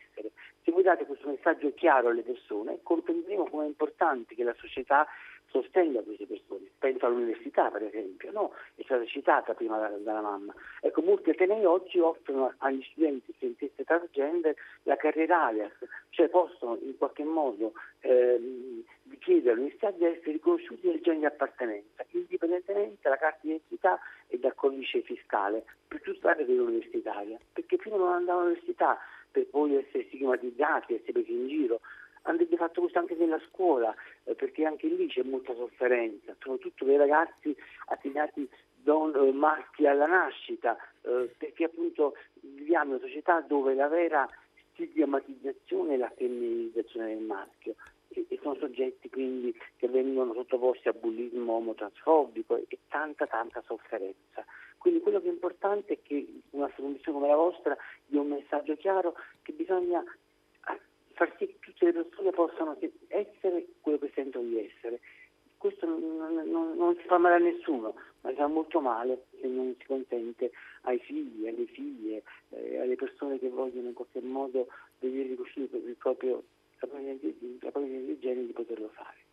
voi 0.75 0.83
date 0.83 1.05
questo 1.05 1.29
messaggio 1.29 1.73
chiaro 1.73 2.09
alle 2.09 2.21
persone, 2.21 2.79
comprenderemo 2.83 3.47
è 3.63 3.65
importante 3.65 4.35
che 4.35 4.43
la 4.43 4.53
società 4.57 5.07
sostenga 5.47 6.01
queste 6.01 6.25
persone. 6.25 6.69
Penso 6.77 7.05
all'università, 7.05 7.69
per 7.71 7.83
esempio, 7.83 8.29
no? 8.31 8.51
È 8.75 8.83
stata 8.83 9.05
citata 9.05 9.53
prima 9.53 9.79
dalla, 9.79 9.95
dalla 9.99 10.19
mamma. 10.19 10.53
Ecco, 10.81 11.01
molti 11.01 11.29
atenei 11.29 11.63
oggi 11.63 11.99
offrono 11.99 12.53
agli 12.57 12.83
studenti 12.91 13.31
studentesse 13.37 13.85
transgender 13.85 14.53
la 14.83 14.97
carriera 14.97 15.45
alias, 15.45 15.71
cioè 16.09 16.27
possono 16.27 16.77
in 16.81 16.97
qualche 16.97 17.23
modo 17.23 17.71
ehm, 18.01 18.83
chiedere 19.19 19.51
all'università 19.51 19.91
di 19.91 20.03
essere 20.03 20.33
riconosciuti 20.33 20.87
nel 20.87 20.99
genere 20.99 21.19
di 21.19 21.25
appartenenza, 21.25 22.05
indipendentemente 22.11 22.99
dalla 23.01 23.17
carta 23.17 23.39
di 23.43 23.49
identità 23.51 23.97
e 24.27 24.37
dal 24.37 24.53
codice 24.55 25.01
fiscale, 25.03 25.63
per 25.87 26.01
tutta 26.01 26.35
la 26.35 26.43
perché 27.53 27.77
fino 27.77 27.95
a 27.95 27.99
non 27.99 28.11
andare 28.11 28.39
all'università 28.39 28.99
per 29.35 29.47
poi 29.47 29.75
essere 29.75 30.05
stigmatizzati, 30.05 30.93
essere 30.93 31.11
presi 31.11 31.33
in 31.33 31.47
giro. 31.49 31.81
Andrebbe 32.21 32.55
fatto 32.55 32.79
questo 32.79 32.99
anche 32.99 33.15
nella 33.15 33.39
scuola, 33.49 33.93
eh, 34.23 34.33
perché 34.33 34.63
anche 34.63 34.87
lì 34.87 35.07
c'è 35.07 35.23
molta 35.23 35.53
sofferenza. 35.53 36.33
Sono 36.39 36.57
tutti 36.57 36.85
dei 36.85 36.95
ragazzi 36.95 37.53
assegnati 37.87 38.49
don, 38.75 39.13
eh, 39.13 39.31
maschi 39.33 39.85
alla 39.85 40.05
nascita, 40.05 40.77
eh, 41.01 41.29
perché 41.37 41.65
appunto 41.65 42.15
viviamo 42.39 42.95
in 42.95 42.99
una 42.99 43.07
società 43.07 43.41
dove 43.41 43.73
la 43.75 43.89
vera 43.89 44.25
stigmatizzazione 44.71 45.95
è 45.95 45.97
la 45.97 46.11
femminilizzazione 46.15 47.07
del 47.07 47.23
maschio 47.23 47.75
e, 48.07 48.25
e 48.29 48.39
sono 48.41 48.55
soggetti 48.55 49.09
quindi 49.09 49.53
che 49.77 49.87
vengono 49.89 50.33
sottoposti 50.33 50.87
a 50.87 50.93
bullismo 50.93 51.53
omotransfobico 51.53 52.55
e, 52.55 52.65
e 52.69 52.79
tanta 52.87 53.27
tanta 53.27 53.61
sofferenza. 53.65 54.45
Quindi 54.85 55.01
quello 55.01 55.19
che 55.19 55.29
è 55.29 55.31
importante 55.31 55.93
è 55.93 55.99
che 56.03 56.27
una 56.51 56.69
trasmissione 56.69 57.17
come 57.17 57.27
la 57.27 57.35
vostra 57.35 57.75
dia 58.05 58.21
un 58.21 58.27
messaggio 58.27 58.75
chiaro 58.75 59.15
che 59.41 59.51
bisogna 59.53 60.03
far 61.13 61.35
sì 61.39 61.47
che 61.47 61.57
tutte 61.59 61.85
le 61.85 61.91
persone 61.91 62.29
possano 62.29 62.77
essere 63.07 63.65
quello 63.81 63.97
che 63.97 64.11
sentono 64.13 64.47
di 64.47 64.59
essere. 64.59 64.99
Questo 65.57 65.87
non, 65.87 66.43
non, 66.45 66.77
non 66.77 66.95
si 66.97 67.01
fa 67.07 67.17
male 67.17 67.33
a 67.33 67.39
nessuno, 67.39 67.95
ma 68.21 68.29
si 68.29 68.35
fa 68.35 68.45
molto 68.45 68.79
male 68.79 69.25
se 69.41 69.47
non 69.47 69.73
si 69.79 69.87
consente 69.87 70.51
ai 70.81 70.99
figli, 70.99 71.47
alle 71.47 71.65
figlie, 71.65 72.21
eh, 72.49 72.77
alle 72.77 72.95
persone 72.95 73.39
che 73.39 73.49
vogliono 73.49 73.87
in 73.87 73.95
qualche 73.95 74.21
modo 74.21 74.67
vedere 74.99 75.29
riconosciuto 75.29 75.77
il 75.77 75.95
proprio, 75.97 76.43
la 76.77 76.87
propria 76.87 77.11
di 77.15 78.19
genere 78.19 78.45
di 78.45 78.53
poterlo 78.53 78.89
fare. 78.89 79.24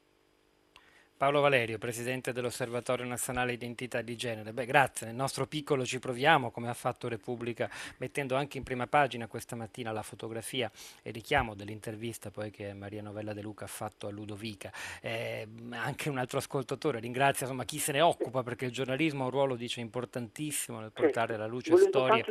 Paolo 1.22 1.40
Valerio, 1.40 1.78
presidente 1.78 2.32
dell'Osservatorio 2.32 3.06
Nazionale 3.06 3.52
Identità 3.52 4.02
di 4.02 4.16
Genere. 4.16 4.52
Beh, 4.52 4.66
grazie, 4.66 5.06
nel 5.06 5.14
nostro 5.14 5.46
piccolo 5.46 5.84
ci 5.84 6.00
proviamo, 6.00 6.50
come 6.50 6.68
ha 6.68 6.74
fatto 6.74 7.06
Repubblica, 7.06 7.70
mettendo 7.98 8.34
anche 8.34 8.58
in 8.58 8.64
prima 8.64 8.88
pagina 8.88 9.28
questa 9.28 9.54
mattina 9.54 9.92
la 9.92 10.02
fotografia 10.02 10.68
e 11.00 11.12
richiamo 11.12 11.54
dell'intervista 11.54 12.32
poi 12.32 12.50
che 12.50 12.74
Maria 12.74 13.02
Novella 13.02 13.34
De 13.34 13.40
Luca 13.40 13.66
ha 13.66 13.68
fatto 13.68 14.08
a 14.08 14.10
Ludovica. 14.10 14.72
Eh, 15.00 15.46
anche 15.70 16.08
un 16.08 16.18
altro 16.18 16.38
ascoltatore 16.38 16.98
ringrazia 16.98 17.46
insomma, 17.46 17.62
chi 17.62 17.78
se 17.78 17.92
ne 17.92 18.00
occupa 18.00 18.42
perché 18.42 18.64
il 18.64 18.72
giornalismo 18.72 19.22
ha 19.22 19.26
un 19.26 19.30
ruolo, 19.30 19.54
dice, 19.54 19.78
importantissimo 19.78 20.80
nel 20.80 20.90
portare 20.90 21.34
alla 21.34 21.46
luce 21.46 21.70
Volevo 21.70 21.88
storie, 21.88 22.24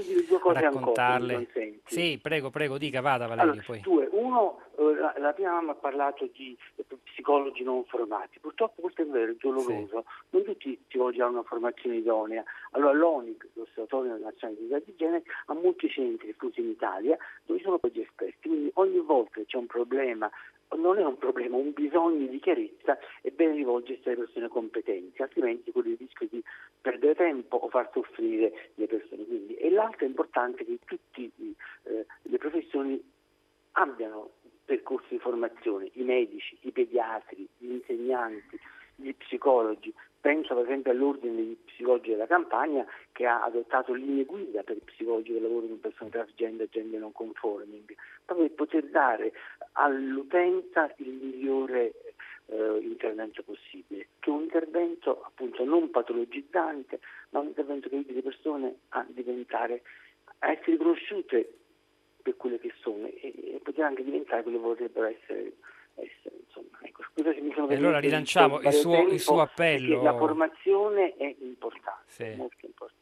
raccontarle. 0.53 1.33
Ancora, 1.33 1.65
sì, 1.85 2.19
prego, 2.21 2.49
prego, 2.49 2.77
dica, 2.77 2.99
vada 2.99 3.25
Valerio. 3.25 3.51
Allora, 3.51 3.65
poi. 3.65 3.79
Due, 3.79 4.09
uno, 4.21 4.59
eh, 4.77 4.95
la, 4.95 5.13
la 5.17 5.33
prima 5.33 5.51
mamma 5.51 5.71
ha 5.71 5.75
parlato 5.75 6.29
di 6.31 6.57
psicologi 7.03 7.63
non 7.63 7.83
formati. 7.85 8.39
Purtroppo 8.39 8.81
questo 8.81 9.01
è 9.01 9.05
vero, 9.05 9.31
è 9.31 9.35
doloroso. 9.39 10.03
Sì. 10.05 10.27
Non 10.29 10.43
tutti 10.43 10.79
psicologi 10.87 11.21
hanno 11.21 11.31
una 11.31 11.43
formazione 11.43 11.97
idonea. 11.97 12.43
Allora 12.71 12.93
l'ONIC, 12.93 13.47
l'Osservatorio 13.53 14.17
Nazionale 14.17 14.59
di 14.59 14.65
Identità 14.65 14.91
di 14.91 14.97
Genere, 14.97 15.23
ha 15.47 15.53
molti 15.53 15.89
centri 15.89 16.27
diffusi 16.27 16.61
in 16.61 16.69
Italia 16.69 17.17
dove 17.45 17.59
sono 17.61 17.77
poi 17.77 17.91
esperti. 17.95 18.47
Quindi 18.47 18.71
ogni 18.75 18.99
volta 18.99 19.31
che 19.35 19.45
c'è 19.45 19.57
un 19.57 19.67
problema 19.67 20.29
non 20.77 20.97
è 20.97 21.03
un 21.03 21.17
problema, 21.17 21.57
un 21.57 21.73
bisogno 21.73 22.27
di 22.27 22.39
chiarezza, 22.39 22.97
è 23.21 23.29
bene 23.29 23.55
rivolgersi 23.55 24.07
alle 24.07 24.17
persone 24.17 24.47
competenti, 24.47 25.21
altrimenti 25.21 25.69
quello 25.69 25.89
il 25.89 25.97
rischio 25.97 26.27
di 26.29 26.41
perdere 26.79 27.15
tempo 27.15 27.57
o 27.57 27.67
far 27.67 27.89
soffrire 27.91 28.69
le 28.75 28.87
persone. 28.87 29.25
Quindi, 29.25 29.55
e 29.55 29.69
l'altro 29.69 30.05
è 30.05 30.07
importante 30.07 30.63
che 30.63 30.79
tutte 30.85 31.29
eh, 31.83 32.05
le 32.21 32.37
professioni 32.37 33.03
abbiano 33.73 34.31
percorsi 34.65 35.07
di 35.09 35.19
formazione, 35.19 35.89
i 35.93 36.03
medici, 36.03 36.57
i 36.61 36.71
pediatri, 36.71 37.47
gli 37.57 37.71
insegnanti, 37.71 38.59
gli 38.95 39.13
psicologi. 39.13 39.93
Penso 40.21 40.53
per 40.53 40.65
esempio 40.65 40.91
all'ordine 40.91 41.35
degli 41.35 41.57
psicologi 41.65 42.11
della 42.11 42.27
campagna 42.27 42.85
che 43.11 43.25
ha 43.25 43.43
adottato 43.43 43.93
linee 43.93 44.23
guida 44.23 44.61
per 44.61 44.77
i 44.77 44.81
psicologi 44.81 45.33
che 45.33 45.39
lavorano 45.39 45.69
con 45.69 45.79
persone 45.79 46.09
transgender 46.11 46.67
e 46.67 46.69
gender 46.69 46.99
non 46.99 47.11
conforming, 47.11 47.95
proprio 48.23 48.47
per 48.47 48.55
poter 48.55 48.85
dare 48.85 49.33
all'utenza 49.73 50.93
il 50.97 51.09
migliore 51.09 51.93
eh, 52.45 52.77
intervento 52.81 53.41
possibile, 53.41 54.07
che 54.19 54.29
è 54.29 54.33
un 54.33 54.43
intervento 54.43 55.23
appunto 55.23 55.63
non 55.63 55.89
patologizzante, 55.89 56.99
ma 57.29 57.39
un 57.39 57.47
intervento 57.47 57.89
che 57.89 57.95
aiuti 57.95 58.13
le 58.13 58.21
persone 58.21 58.75
a 58.89 59.03
diventare, 59.09 59.81
a 60.39 60.51
essere 60.51 60.73
riconosciute 60.73 61.60
per 62.21 62.35
quelle 62.37 62.59
che 62.59 62.71
sono 62.81 63.05
e, 63.07 63.33
e 63.55 63.59
poter 63.63 63.85
anche 63.85 64.03
diventare 64.03 64.43
quello 64.43 64.57
che 64.57 64.63
vorrebbero 64.63 65.07
essere. 65.07 65.53
essere 65.95 66.35
insomma. 66.45 66.77
Ecco, 66.81 67.03
e 67.69 67.75
allora 67.75 67.99
rilanciamo 67.99 68.61
il 68.61 68.73
suo, 68.73 69.07
il 69.07 69.19
suo 69.19 69.41
appello. 69.41 70.01
La 70.01 70.17
formazione 70.17 71.15
è 71.17 71.35
importante, 71.39 72.03
sì. 72.07 72.33
molto 72.35 72.65
importante. 72.65 73.00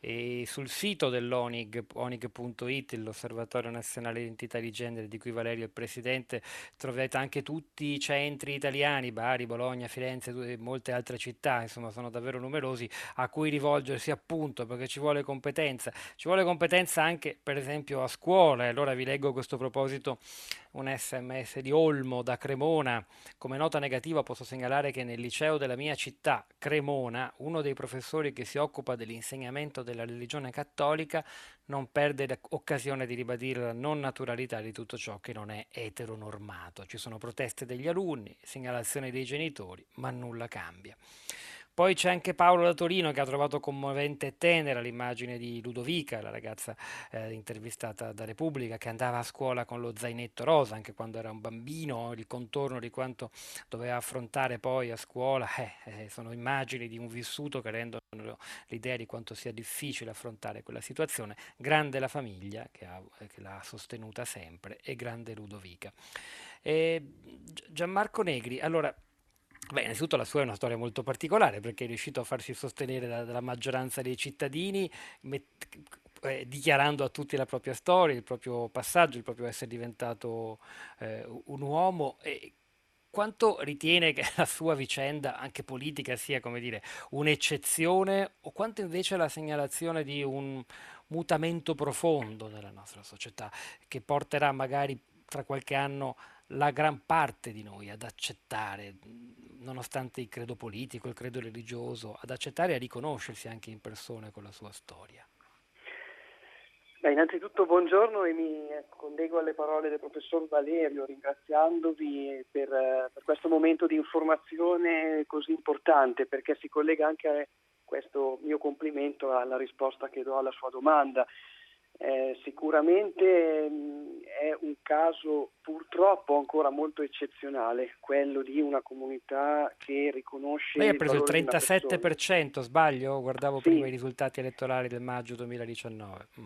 E 0.00 0.44
sul 0.46 0.68
sito 0.68 1.08
dell'ONIG, 1.08 1.84
onig.it, 1.94 2.92
l'Osservatorio 2.94 3.68
Nazionale 3.68 4.20
Identità 4.20 4.60
di 4.60 4.70
Genere 4.70 5.08
di 5.08 5.18
cui 5.18 5.32
Valerio 5.32 5.64
è 5.64 5.66
il 5.66 5.72
presidente, 5.72 6.40
trovate 6.76 7.16
anche 7.16 7.42
tutti 7.42 7.86
i 7.86 7.98
centri 7.98 8.54
italiani, 8.54 9.10
Bari, 9.10 9.46
Bologna, 9.46 9.88
Firenze 9.88 10.30
e 10.30 10.56
molte 10.56 10.92
altre 10.92 11.18
città, 11.18 11.62
insomma 11.62 11.90
sono 11.90 12.10
davvero 12.10 12.38
numerosi, 12.38 12.88
a 13.16 13.28
cui 13.28 13.50
rivolgersi 13.50 14.12
appunto 14.12 14.66
perché 14.66 14.86
ci 14.86 15.00
vuole 15.00 15.24
competenza. 15.24 15.92
Ci 16.14 16.28
vuole 16.28 16.44
competenza 16.44 17.02
anche 17.02 17.36
per 17.42 17.56
esempio 17.56 18.04
a 18.04 18.06
scuola, 18.06 18.66
e 18.66 18.68
allora 18.68 18.94
vi 18.94 19.04
leggo 19.04 19.30
a 19.30 19.32
questo 19.32 19.56
proposito 19.56 20.20
un 20.72 20.94
sms 20.96 21.58
di 21.58 21.72
Olmo 21.72 22.22
da 22.22 22.36
Cremona. 22.36 23.04
Come 23.36 23.56
nota 23.56 23.80
negativa 23.80 24.22
posso 24.22 24.44
segnalare 24.44 24.92
che 24.92 25.02
nel 25.02 25.18
liceo 25.20 25.56
della 25.56 25.74
mia 25.74 25.96
città, 25.96 26.46
Cremona, 26.56 27.32
uno 27.38 27.62
dei 27.62 27.74
professori 27.74 28.32
che 28.32 28.44
si 28.44 28.58
occupa 28.58 28.94
dell'insegnamento 28.94 29.82
della 29.88 30.04
religione 30.04 30.50
cattolica 30.50 31.24
non 31.66 31.90
perde 31.90 32.38
occasione 32.50 33.06
di 33.06 33.14
ribadire 33.14 33.60
la 33.60 33.72
non 33.72 34.00
naturalità 34.00 34.60
di 34.60 34.72
tutto 34.72 34.96
ciò 34.96 35.18
che 35.18 35.32
non 35.32 35.50
è 35.50 35.66
eteronormato. 35.70 36.86
Ci 36.86 36.98
sono 36.98 37.18
proteste 37.18 37.66
degli 37.66 37.88
alunni, 37.88 38.36
segnalazioni 38.42 39.10
dei 39.10 39.24
genitori, 39.24 39.84
ma 39.94 40.10
nulla 40.10 40.48
cambia. 40.48 40.96
Poi 41.78 41.94
c'è 41.94 42.10
anche 42.10 42.34
Paolo 42.34 42.64
da 42.64 42.74
Torino 42.74 43.12
che 43.12 43.20
ha 43.20 43.24
trovato 43.24 43.60
commovente 43.60 44.26
e 44.26 44.36
tenera 44.36 44.80
l'immagine 44.80 45.38
di 45.38 45.62
Ludovica, 45.62 46.20
la 46.20 46.30
ragazza 46.30 46.76
eh, 47.12 47.30
intervistata 47.30 48.10
da 48.10 48.24
Repubblica, 48.24 48.76
che 48.78 48.88
andava 48.88 49.18
a 49.18 49.22
scuola 49.22 49.64
con 49.64 49.80
lo 49.80 49.92
zainetto 49.96 50.42
rosa 50.42 50.74
anche 50.74 50.92
quando 50.92 51.18
era 51.18 51.30
un 51.30 51.40
bambino, 51.40 52.14
il 52.14 52.26
contorno 52.26 52.80
di 52.80 52.90
quanto 52.90 53.30
doveva 53.68 53.94
affrontare 53.94 54.58
poi 54.58 54.90
a 54.90 54.96
scuola, 54.96 55.46
eh, 55.54 55.72
eh, 55.84 56.08
sono 56.08 56.32
immagini 56.32 56.88
di 56.88 56.98
un 56.98 57.06
vissuto 57.06 57.60
che 57.60 57.70
rendono 57.70 58.02
l'idea 58.66 58.96
di 58.96 59.06
quanto 59.06 59.36
sia 59.36 59.52
difficile 59.52 60.10
affrontare 60.10 60.64
quella 60.64 60.80
situazione. 60.80 61.36
Grande 61.56 62.00
la 62.00 62.08
famiglia 62.08 62.66
che, 62.72 62.86
ha, 62.86 63.00
che 63.18 63.40
l'ha 63.40 63.60
sostenuta 63.62 64.24
sempre 64.24 64.80
e 64.82 64.96
grande 64.96 65.32
Ludovica. 65.32 65.92
Gianmarco 67.70 68.22
Negri, 68.22 68.58
allora 68.58 68.92
Beh, 69.72 69.82
innanzitutto 69.82 70.16
la 70.16 70.24
sua 70.24 70.40
è 70.40 70.44
una 70.44 70.54
storia 70.54 70.76
molto 70.76 71.02
particolare 71.02 71.60
perché 71.60 71.84
è 71.84 71.86
riuscito 71.86 72.20
a 72.20 72.24
farsi 72.24 72.54
sostenere 72.54 73.06
da, 73.06 73.24
dalla 73.24 73.40
maggioranza 73.40 74.00
dei 74.00 74.16
cittadini, 74.16 74.90
met, 75.22 75.44
eh, 76.22 76.46
dichiarando 76.48 77.04
a 77.04 77.10
tutti 77.10 77.36
la 77.36 77.44
propria 77.44 77.74
storia, 77.74 78.16
il 78.16 78.22
proprio 78.22 78.68
passaggio, 78.68 79.18
il 79.18 79.24
proprio 79.24 79.46
essere 79.46 79.70
diventato 79.70 80.58
eh, 81.00 81.24
un 81.44 81.60
uomo. 81.60 82.16
E 82.22 82.52
quanto 83.10 83.60
ritiene 83.60 84.12
che 84.12 84.24
la 84.36 84.46
sua 84.46 84.74
vicenda, 84.74 85.38
anche 85.38 85.62
politica, 85.62 86.16
sia 86.16 86.40
come 86.40 86.60
dire, 86.60 86.82
un'eccezione 87.10 88.32
o 88.42 88.50
quanto 88.52 88.80
invece 88.80 89.16
la 89.16 89.28
segnalazione 89.28 90.02
di 90.02 90.22
un 90.22 90.62
mutamento 91.08 91.74
profondo 91.74 92.48
nella 92.48 92.70
nostra 92.70 93.02
società 93.02 93.50
che 93.86 94.00
porterà 94.00 94.52
magari 94.52 94.98
tra 95.26 95.42
qualche 95.42 95.74
anno 95.74 96.16
la 96.52 96.70
gran 96.70 97.04
parte 97.04 97.52
di 97.52 97.62
noi 97.62 97.90
ad 97.90 98.02
accettare, 98.02 98.94
nonostante 99.60 100.20
il 100.20 100.28
credo 100.28 100.54
politico, 100.54 101.08
il 101.08 101.14
credo 101.14 101.40
religioso, 101.40 102.16
ad 102.20 102.30
accettare 102.30 102.72
e 102.72 102.74
a 102.76 102.78
riconoscersi 102.78 103.48
anche 103.48 103.70
in 103.70 103.80
persone 103.80 104.30
con 104.30 104.42
la 104.42 104.52
sua 104.52 104.72
storia? 104.72 105.26
Beh, 107.00 107.12
innanzitutto 107.12 107.64
buongiorno 107.64 108.24
e 108.24 108.32
mi 108.32 108.66
collego 108.88 109.38
alle 109.38 109.54
parole 109.54 109.88
del 109.88 110.00
professor 110.00 110.48
Valerio 110.48 111.04
ringraziandovi 111.04 112.44
per, 112.50 112.68
per, 112.68 113.22
questo 113.22 113.48
momento 113.48 113.86
di 113.86 113.94
informazione 113.94 115.22
così 115.28 115.52
importante 115.52 116.26
perché 116.26 116.56
si 116.56 116.68
collega 116.68 117.06
anche 117.06 117.28
a 117.28 117.46
questo 117.84 118.40
mio 118.42 118.58
complimento 118.58 119.32
alla 119.32 119.56
risposta 119.56 120.08
che 120.08 120.24
do 120.24 120.38
alla 120.38 120.50
sua 120.50 120.70
domanda. 120.70 121.24
Eh, 122.00 122.38
sicuramente 122.44 123.68
mh, 123.68 124.20
è 124.22 124.56
un 124.60 124.74
caso 124.82 125.50
purtroppo 125.60 126.36
ancora 126.36 126.70
molto 126.70 127.02
eccezionale, 127.02 127.96
quello 127.98 128.42
di 128.42 128.60
una 128.60 128.82
comunità 128.82 129.74
che 129.76 130.10
riconosce... 130.12 130.78
Lei 130.78 130.90
ha 130.90 130.94
preso 130.94 131.16
il 131.16 131.24
37%, 131.24 132.60
sbaglio? 132.60 133.20
Guardavo 133.20 133.58
sì. 133.58 133.70
prima 133.70 133.88
i 133.88 133.90
risultati 133.90 134.38
elettorali 134.38 134.86
del 134.86 135.00
maggio 135.00 135.34
2019. 135.34 136.28
Mm. 136.38 136.44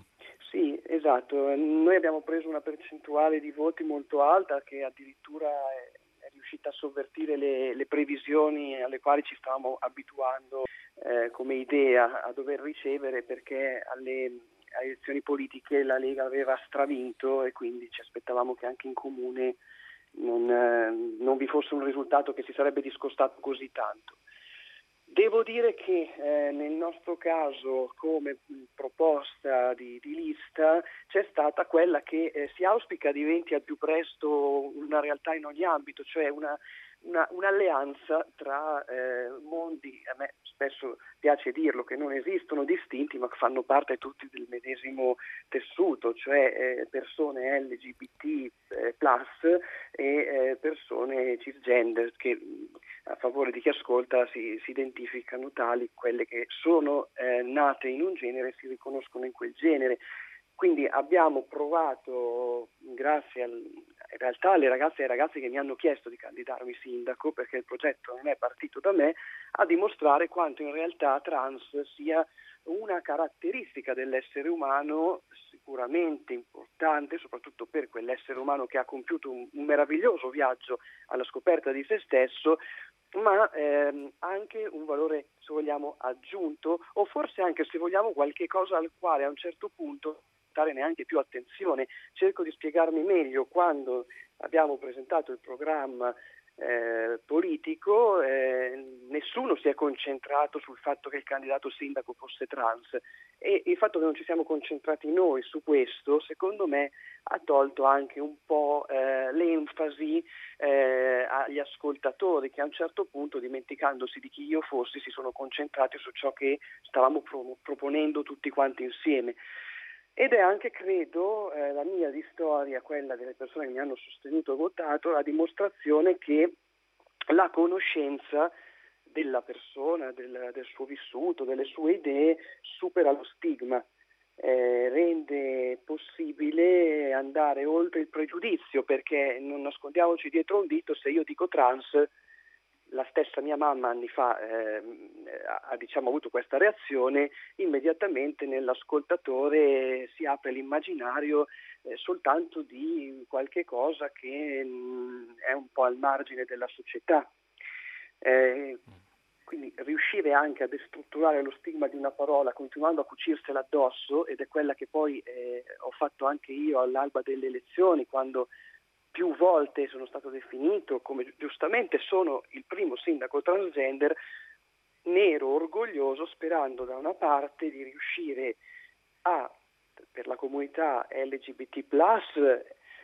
Sì, 0.50 0.80
esatto. 0.86 1.54
Noi 1.54 1.96
abbiamo 1.96 2.22
preso 2.22 2.48
una 2.48 2.62
percentuale 2.62 3.38
di 3.38 3.50
voti 3.50 3.82
molto 3.82 4.22
alta 4.22 4.62
che 4.62 4.82
addirittura 4.82 5.48
è, 5.48 6.24
è 6.24 6.30
riuscita 6.32 6.70
a 6.70 6.72
sovvertire 6.72 7.36
le, 7.36 7.74
le, 7.74 7.86
previsioni 7.86 8.80
alle 8.80 9.00
quali 9.00 9.22
ci 9.22 9.34
stavamo 9.34 9.76
abituando 9.80 10.62
eh, 11.04 11.30
come 11.30 11.54
idea 11.56 12.22
a 12.22 12.32
dover 12.32 12.60
ricevere 12.60 13.22
perché 13.22 13.82
alle 13.94 14.30
alle 14.30 14.32
elezioni 14.82 15.20
politiche 15.22 15.82
la 15.82 15.98
Lega 15.98 16.24
aveva 16.24 16.58
stravinto 16.66 17.44
e 17.44 17.52
quindi 17.52 17.90
ci 17.90 18.00
aspettavamo 18.00 18.54
che 18.54 18.66
anche 18.66 18.86
in 18.86 18.94
comune 18.94 19.56
non, 20.12 20.50
eh, 20.50 21.22
non 21.22 21.36
vi 21.36 21.46
fosse 21.46 21.74
un 21.74 21.84
risultato 21.84 22.32
che 22.32 22.42
si 22.42 22.52
sarebbe 22.52 22.80
discostato 22.80 23.40
così 23.40 23.70
tanto. 23.72 24.16
Devo 25.04 25.42
dire 25.42 25.74
che 25.74 26.14
eh, 26.16 26.52
nel 26.52 26.72
nostro 26.72 27.18
caso 27.18 27.92
come 27.96 28.38
proposta 28.74 29.74
di, 29.74 29.98
di, 30.00 30.14
lista 30.14 30.82
c'è 31.06 31.26
stata 31.30 31.66
quella 31.66 32.00
che 32.00 32.32
eh, 32.32 32.50
si 32.54 32.64
auspica 32.64 33.12
diventi 33.12 33.52
al 33.52 33.60
più 33.60 33.76
presto 33.76 34.74
una 34.74 35.00
realtà 35.00 35.34
in 35.34 35.44
ogni 35.44 35.64
ambito, 35.64 36.02
cioè 36.02 36.28
una 36.28 36.58
una, 37.02 37.26
un'alleanza 37.30 38.26
tra 38.36 38.84
eh, 38.84 39.28
mondi, 39.42 40.02
a 40.12 40.14
me 40.18 40.34
spesso 40.42 40.98
piace 41.18 41.52
dirlo, 41.52 41.84
che 41.84 41.96
non 41.96 42.12
esistono 42.12 42.64
distinti 42.64 43.18
ma 43.18 43.28
che 43.28 43.36
fanno 43.36 43.62
parte 43.62 43.96
tutti 43.98 44.28
del 44.30 44.46
medesimo 44.48 45.16
tessuto, 45.48 46.14
cioè 46.14 46.54
eh, 46.56 46.86
persone 46.90 47.60
LGBT 47.60 48.24
eh, 48.68 48.94
plus 48.96 49.60
e 49.90 50.04
eh, 50.04 50.56
persone 50.60 51.38
cisgender 51.38 52.12
che 52.16 52.38
a 53.04 53.16
favore 53.16 53.50
di 53.50 53.60
chi 53.60 53.70
ascolta 53.70 54.26
si, 54.28 54.60
si 54.64 54.70
identificano 54.70 55.50
tali, 55.52 55.90
quelle 55.92 56.24
che 56.24 56.46
sono 56.48 57.08
eh, 57.14 57.42
nate 57.42 57.88
in 57.88 58.02
un 58.02 58.14
genere 58.14 58.48
e 58.48 58.54
si 58.58 58.68
riconoscono 58.68 59.24
in 59.24 59.32
quel 59.32 59.52
genere. 59.54 59.98
Quindi 60.54 60.86
abbiamo 60.86 61.42
provato, 61.42 62.68
grazie 62.78 63.42
al, 63.42 63.64
in 64.12 64.18
realtà 64.18 64.52
alle 64.52 64.68
ragazze 64.68 65.00
e 65.00 65.02
ai 65.04 65.08
ragazzi 65.08 65.40
che 65.40 65.48
mi 65.48 65.58
hanno 65.58 65.74
chiesto 65.74 66.08
di 66.08 66.16
candidarmi 66.16 66.74
sindaco, 66.74 67.32
perché 67.32 67.56
il 67.56 67.64
progetto 67.64 68.14
non 68.14 68.28
è 68.28 68.36
partito 68.36 68.78
da 68.78 68.92
me, 68.92 69.14
a 69.52 69.64
dimostrare 69.64 70.28
quanto 70.28 70.62
in 70.62 70.72
realtà 70.72 71.18
trans 71.20 71.62
sia 71.94 72.24
una 72.64 73.00
caratteristica 73.00 73.94
dell'essere 73.94 74.48
umano 74.48 75.22
sicuramente 75.50 76.32
importante, 76.34 77.18
soprattutto 77.18 77.66
per 77.66 77.88
quell'essere 77.88 78.38
umano 78.38 78.66
che 78.66 78.78
ha 78.78 78.84
compiuto 78.84 79.30
un, 79.30 79.48
un 79.50 79.64
meraviglioso 79.64 80.28
viaggio 80.28 80.78
alla 81.06 81.24
scoperta 81.24 81.72
di 81.72 81.82
se 81.84 81.98
stesso, 82.00 82.58
ma 83.14 83.50
ehm, 83.50 84.12
anche 84.20 84.66
un 84.70 84.84
valore, 84.84 85.28
se 85.38 85.52
vogliamo, 85.52 85.96
aggiunto 85.98 86.80
o 86.94 87.04
forse 87.06 87.42
anche, 87.42 87.64
se 87.64 87.78
vogliamo, 87.78 88.12
qualche 88.12 88.46
cosa 88.46 88.76
al 88.76 88.90
quale 88.98 89.24
a 89.24 89.28
un 89.28 89.36
certo 89.36 89.70
punto 89.74 90.22
dare 90.52 90.72
neanche 90.72 91.04
più 91.04 91.18
attenzione. 91.18 91.88
Cerco 92.12 92.42
di 92.42 92.50
spiegarmi 92.50 93.02
meglio 93.02 93.46
quando 93.46 94.06
abbiamo 94.38 94.76
presentato 94.76 95.32
il 95.32 95.38
programma 95.40 96.14
eh, 96.56 97.18
politico, 97.24 98.20
eh, 98.20 99.00
nessuno 99.08 99.56
si 99.56 99.68
è 99.68 99.74
concentrato 99.74 100.58
sul 100.58 100.76
fatto 100.76 101.08
che 101.08 101.16
il 101.16 101.22
candidato 101.22 101.70
sindaco 101.70 102.12
fosse 102.12 102.46
trans 102.46 102.96
e 103.38 103.62
il 103.64 103.76
fatto 103.76 103.98
che 103.98 104.04
non 104.04 104.14
ci 104.14 104.24
siamo 104.24 104.44
concentrati 104.44 105.10
noi 105.10 105.42
su 105.42 105.62
questo, 105.62 106.20
secondo 106.20 106.66
me, 106.66 106.92
ha 107.24 107.40
tolto 107.42 107.84
anche 107.84 108.20
un 108.20 108.36
po' 108.44 108.86
eh, 108.88 109.32
l'enfasi 109.32 110.24
eh, 110.58 111.26
agli 111.28 111.58
ascoltatori 111.58 112.50
che 112.50 112.60
a 112.60 112.64
un 112.64 112.72
certo 112.72 113.06
punto, 113.06 113.38
dimenticandosi 113.38 114.20
di 114.20 114.28
chi 114.28 114.44
io 114.44 114.60
fossi, 114.60 115.00
si 115.00 115.10
sono 115.10 115.32
concentrati 115.32 115.98
su 115.98 116.10
ciò 116.12 116.32
che 116.32 116.58
stavamo 116.82 117.22
pro- 117.22 117.56
proponendo 117.62 118.22
tutti 118.22 118.50
quanti 118.50 118.84
insieme. 118.84 119.34
Ed 120.14 120.32
è 120.32 120.40
anche, 120.40 120.70
credo, 120.70 121.52
eh, 121.52 121.72
la 121.72 121.84
mia 121.84 122.10
di 122.10 122.24
storia, 122.32 122.82
quella 122.82 123.16
delle 123.16 123.34
persone 123.34 123.66
che 123.66 123.72
mi 123.72 123.78
hanno 123.78 123.96
sostenuto 123.96 124.52
e 124.52 124.56
votato, 124.56 125.10
la 125.10 125.22
dimostrazione 125.22 126.18
che 126.18 126.52
la 127.28 127.48
conoscenza 127.50 128.52
della 129.02 129.42
persona, 129.42 130.12
del, 130.12 130.50
del 130.52 130.64
suo 130.66 130.84
vissuto, 130.84 131.44
delle 131.44 131.64
sue 131.64 131.94
idee, 131.94 132.36
supera 132.60 133.10
lo 133.10 133.24
stigma, 133.24 133.82
eh, 134.34 134.88
rende 134.88 135.78
possibile 135.84 137.12
andare 137.12 137.64
oltre 137.64 138.00
il 138.00 138.08
pregiudizio, 138.08 138.82
perché 138.82 139.38
non 139.40 139.62
nascondiamoci 139.62 140.28
dietro 140.28 140.60
un 140.60 140.66
dito, 140.66 140.94
se 140.94 141.10
io 141.10 141.22
dico 141.24 141.48
trans 141.48 141.90
la 142.92 143.06
stessa 143.10 143.40
mia 143.40 143.56
mamma 143.56 143.88
anni 143.88 144.08
fa 144.08 144.38
eh, 144.38 144.82
ha 145.70 145.76
diciamo, 145.76 146.08
avuto 146.08 146.30
questa 146.30 146.58
reazione, 146.58 147.30
immediatamente 147.56 148.46
nell'ascoltatore 148.46 150.10
si 150.14 150.24
apre 150.26 150.52
l'immaginario 150.52 151.46
eh, 151.82 151.96
soltanto 151.96 152.62
di 152.62 153.24
qualche 153.28 153.64
cosa 153.64 154.10
che 154.10 154.62
mh, 154.64 154.68
mm, 154.68 155.30
è 155.48 155.52
un 155.52 155.68
po' 155.72 155.84
al 155.84 155.96
margine 155.96 156.44
della 156.44 156.68
società. 156.68 157.28
Eh, 158.18 158.78
quindi 159.44 159.72
riuscire 159.78 160.32
anche 160.32 160.62
a 160.62 160.66
destrutturare 160.66 161.42
lo 161.42 161.50
stigma 161.58 161.86
di 161.86 161.96
una 161.96 162.10
parola 162.10 162.52
continuando 162.52 163.02
a 163.02 163.04
cucirsela 163.04 163.60
addosso, 163.60 164.26
ed 164.26 164.40
è 164.40 164.48
quella 164.48 164.74
che 164.74 164.86
poi 164.86 165.18
eh, 165.18 165.64
ho 165.80 165.90
fatto 165.90 166.24
anche 166.26 166.52
io 166.52 166.80
all'alba 166.80 167.20
delle 167.22 167.48
elezioni, 167.48 168.06
quando 168.06 168.48
più 169.12 169.36
volte 169.36 169.86
sono 169.88 170.06
stato 170.06 170.30
definito 170.30 171.00
come 171.00 171.34
giustamente 171.36 171.98
sono 171.98 172.42
il 172.50 172.64
primo 172.66 172.96
sindaco 172.96 173.42
transgender, 173.42 174.16
ne 175.04 175.30
ero 175.30 175.48
orgoglioso 175.48 176.26
sperando 176.26 176.84
da 176.84 176.96
una 176.96 177.12
parte 177.12 177.70
di 177.70 177.82
riuscire 177.82 178.56
a, 179.22 179.48
per 180.10 180.26
la 180.26 180.36
comunità 180.36 181.06
LGBT, 181.10 181.84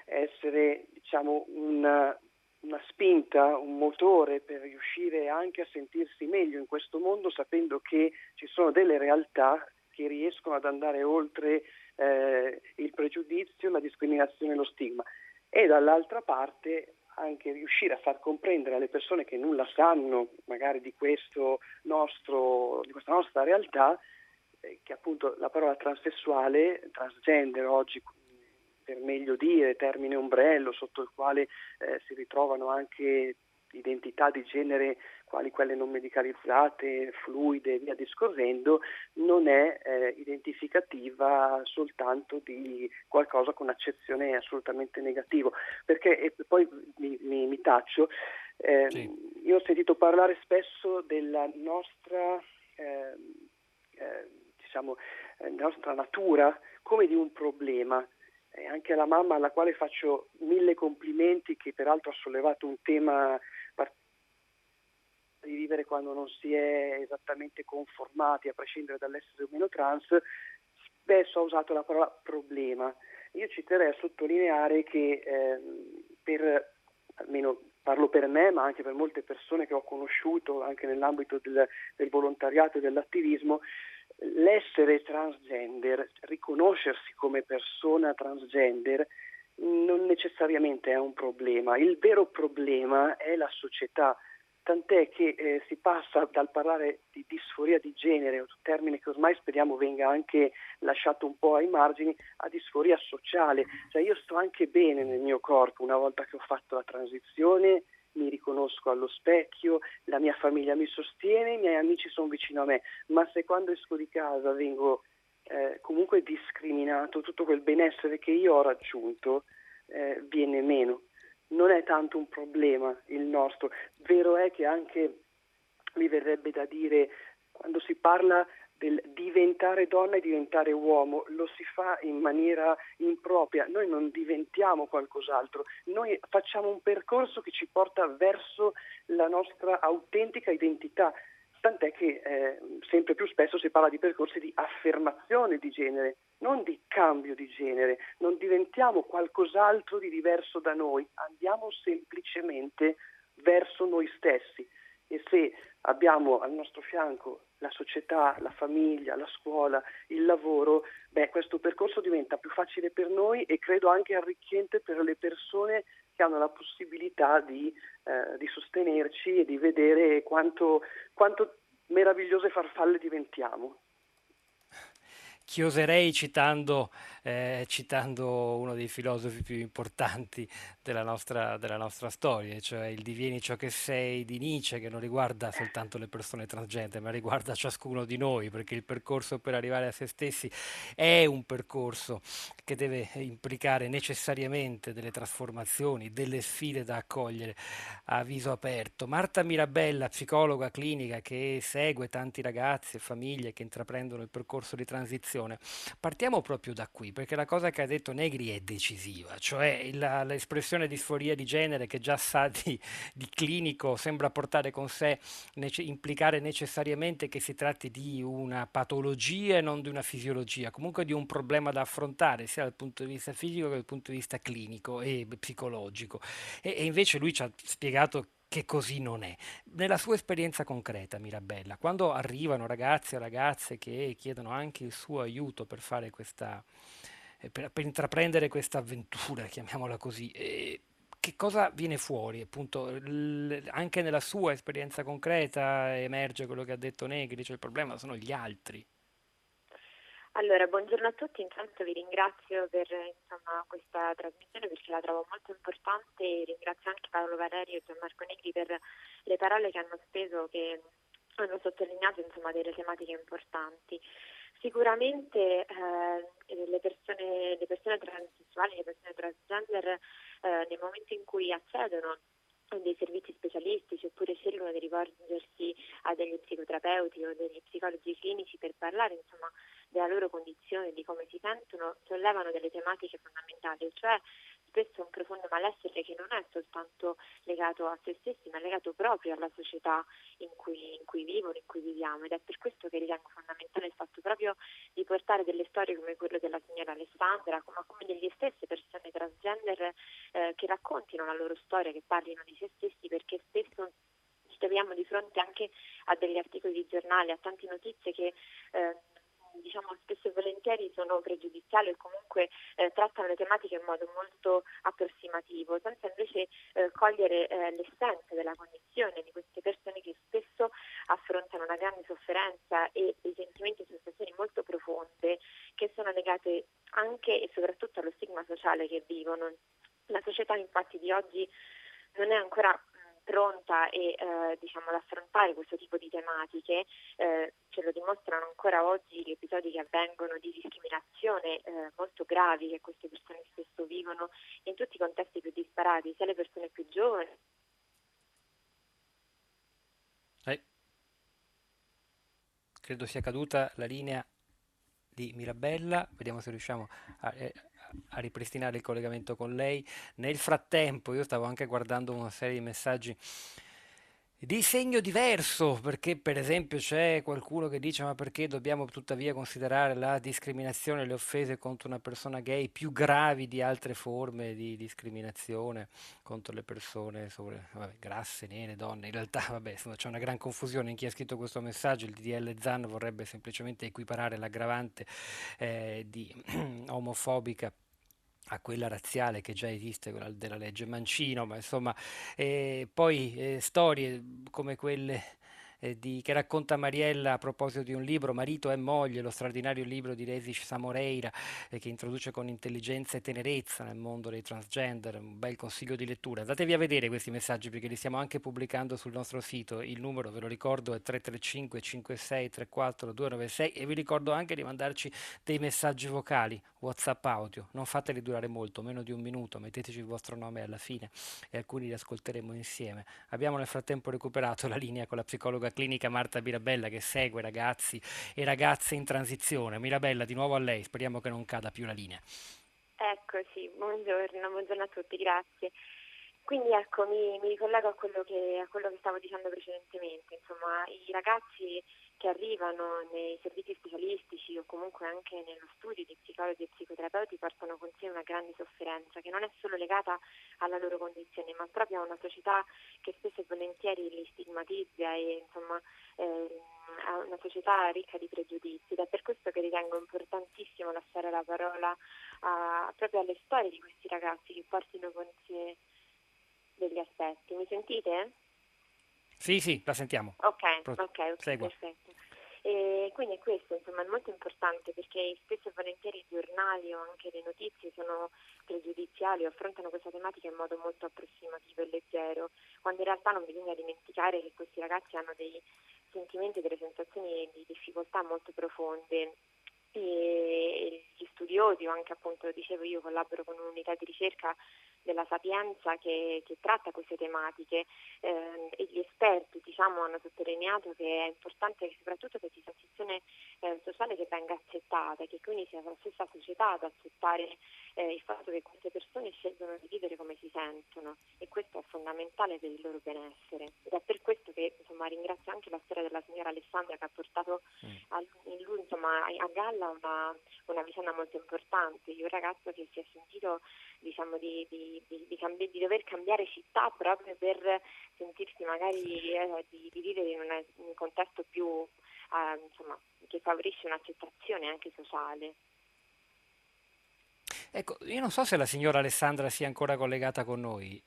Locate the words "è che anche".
124.36-125.22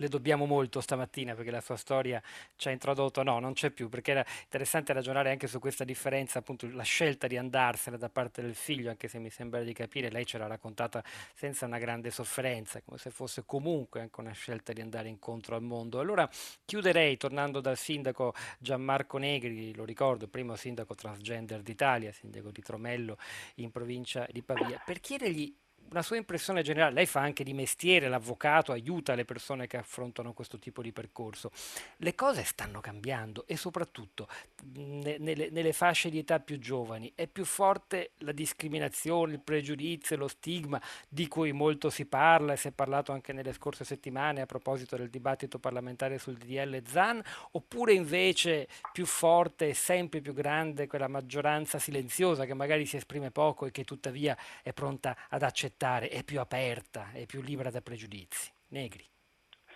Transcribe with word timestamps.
le 0.00 0.08
dobbiamo 0.08 0.46
molto 0.46 0.80
stamattina 0.80 1.34
perché 1.34 1.50
la 1.50 1.60
sua 1.60 1.76
storia 1.76 2.22
ci 2.56 2.68
ha 2.68 2.70
introdotto, 2.70 3.22
no, 3.22 3.38
non 3.38 3.52
c'è 3.52 3.70
più, 3.70 3.88
perché 3.88 4.12
era 4.12 4.24
interessante 4.42 4.92
ragionare 4.92 5.30
anche 5.30 5.46
su 5.46 5.58
questa 5.58 5.84
differenza, 5.84 6.38
appunto 6.38 6.66
la 6.72 6.82
scelta 6.82 7.26
di 7.26 7.36
andarsene 7.36 7.98
da 7.98 8.08
parte 8.08 8.40
del 8.40 8.54
figlio, 8.54 8.90
anche 8.90 9.08
se 9.08 9.18
mi 9.18 9.30
sembra 9.30 9.62
di 9.62 9.72
capire, 9.72 10.10
lei 10.10 10.24
ce 10.24 10.38
l'ha 10.38 10.46
raccontata 10.46 11.04
senza 11.34 11.66
una 11.66 11.78
grande 11.78 12.10
sofferenza, 12.10 12.80
come 12.82 12.98
se 12.98 13.10
fosse 13.10 13.44
comunque 13.44 14.00
anche 14.00 14.20
una 14.20 14.32
scelta 14.32 14.72
di 14.72 14.80
andare 14.80 15.08
incontro 15.08 15.54
al 15.54 15.62
mondo. 15.62 16.00
Allora 16.00 16.28
chiuderei 16.64 17.16
tornando 17.18 17.60
dal 17.60 17.76
sindaco 17.76 18.34
Gianmarco 18.58 19.18
Negri, 19.18 19.74
lo 19.74 19.84
ricordo, 19.84 20.28
primo 20.28 20.56
sindaco 20.56 20.94
transgender 20.94 21.60
d'Italia, 21.60 22.10
sindaco 22.10 22.50
di 22.50 22.62
Tromello 22.62 23.18
in 23.56 23.70
provincia 23.70 24.26
di 24.30 24.42
Pavia, 24.42 24.80
per 24.84 25.00
chiedergli 25.00 25.54
una 25.90 26.02
sua 26.02 26.16
impressione 26.16 26.62
generale, 26.62 26.94
lei 26.94 27.06
fa 27.06 27.20
anche 27.20 27.42
di 27.42 27.52
mestiere, 27.52 28.08
l'avvocato, 28.08 28.72
aiuta 28.72 29.14
le 29.14 29.24
persone 29.24 29.66
che 29.66 29.76
affrontano 29.76 30.32
questo 30.32 30.58
tipo 30.58 30.82
di 30.82 30.92
percorso. 30.92 31.50
Le 31.96 32.14
cose 32.14 32.44
stanno 32.44 32.80
cambiando 32.80 33.44
e 33.46 33.56
soprattutto 33.56 34.28
ne, 34.74 35.16
nelle, 35.18 35.48
nelle, 35.50 35.72
fasce 35.72 36.08
di 36.08 36.18
età 36.18 36.38
più 36.38 36.58
giovani 36.58 37.12
è 37.14 37.26
più 37.26 37.44
forte 37.44 38.12
la 38.18 38.32
discriminazione, 38.32 39.32
il 39.32 39.40
pregiudizio, 39.40 40.16
lo 40.16 40.28
stigma 40.28 40.80
di 41.08 41.26
cui 41.26 41.52
molto 41.52 41.90
si 41.90 42.06
parla 42.06 42.52
e 42.52 42.56
si 42.56 42.68
è 42.68 42.72
parlato 42.72 43.10
anche 43.12 43.32
nelle 43.32 43.52
scorse 43.52 43.84
settimane 43.84 44.42
a 44.42 44.46
proposito 44.46 44.96
del 44.96 45.10
dibattito 45.10 45.58
parlamentare 45.58 46.18
sul 46.18 46.36
DDL 46.36 46.82
ZAN, 46.86 47.20
oppure 47.52 47.94
invece 47.94 48.68
più 48.92 49.06
forte 49.06 49.68
e 49.68 49.74
sempre 49.74 50.20
più 50.20 50.34
grande 50.34 50.86
quella 50.86 51.08
maggioranza 51.08 51.78
silenziosa 51.80 52.44
che 52.44 52.54
magari 52.54 52.86
si 52.86 52.96
esprime 52.96 53.32
poco 53.32 53.66
e 53.66 53.72
che 53.72 53.82
tuttavia 53.82 54.36
è 54.62 54.72
pronta 54.72 55.16
ad 55.28 55.42
accettare 55.42 55.78
accettare, 55.80 56.08
è 56.08 56.22
più 56.22 56.40
aperta, 56.40 57.10
è 57.14 57.24
più 57.24 57.40
libera 57.40 57.70
da 57.70 57.80
pregiudizi. 57.80 58.52
Negri. 58.68 59.04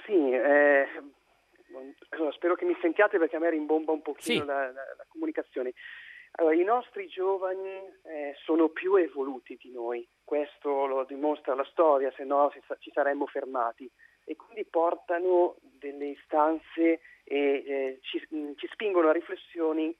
Sì, 0.05 0.31
eh, 0.31 0.87
spero 2.33 2.55
che 2.55 2.64
mi 2.64 2.77
sentiate 2.81 3.19
perché 3.19 3.37
a 3.37 3.38
me 3.40 3.51
rimbomba 3.51 3.90
un 3.90 4.03
pochino 4.03 4.40
sì. 4.40 4.47
la, 4.47 4.67
la, 4.67 4.85
la, 4.97 5.07
comunicazione. 5.09 5.73
Allora, 6.33 6.55
I 6.55 6.64
nostri 6.64 7.07
giovani 7.09 7.81
eh, 8.03 8.35
sono 8.45 8.69
più 8.69 8.95
evoluti 8.97 9.57
di 9.61 9.73
noi, 9.73 10.07
questo 10.23 10.87
lo 10.87 11.05
dimostra 11.05 11.55
la 11.55 11.67
storia, 11.71 12.12
se 12.17 12.25
no 12.25 12.53
ci 12.79 12.90
saremmo 12.93 13.27
fermati 13.27 13.90
e 14.25 14.37
quindi 14.37 14.64
portano 14.64 15.57
delle 15.61 16.07
istanze 16.07 17.01
e 17.25 17.64
eh, 17.67 17.99
ci, 18.03 18.19
ci 18.57 18.69
spingono 18.71 19.09
a 19.09 19.12
riflessioni 19.12 19.97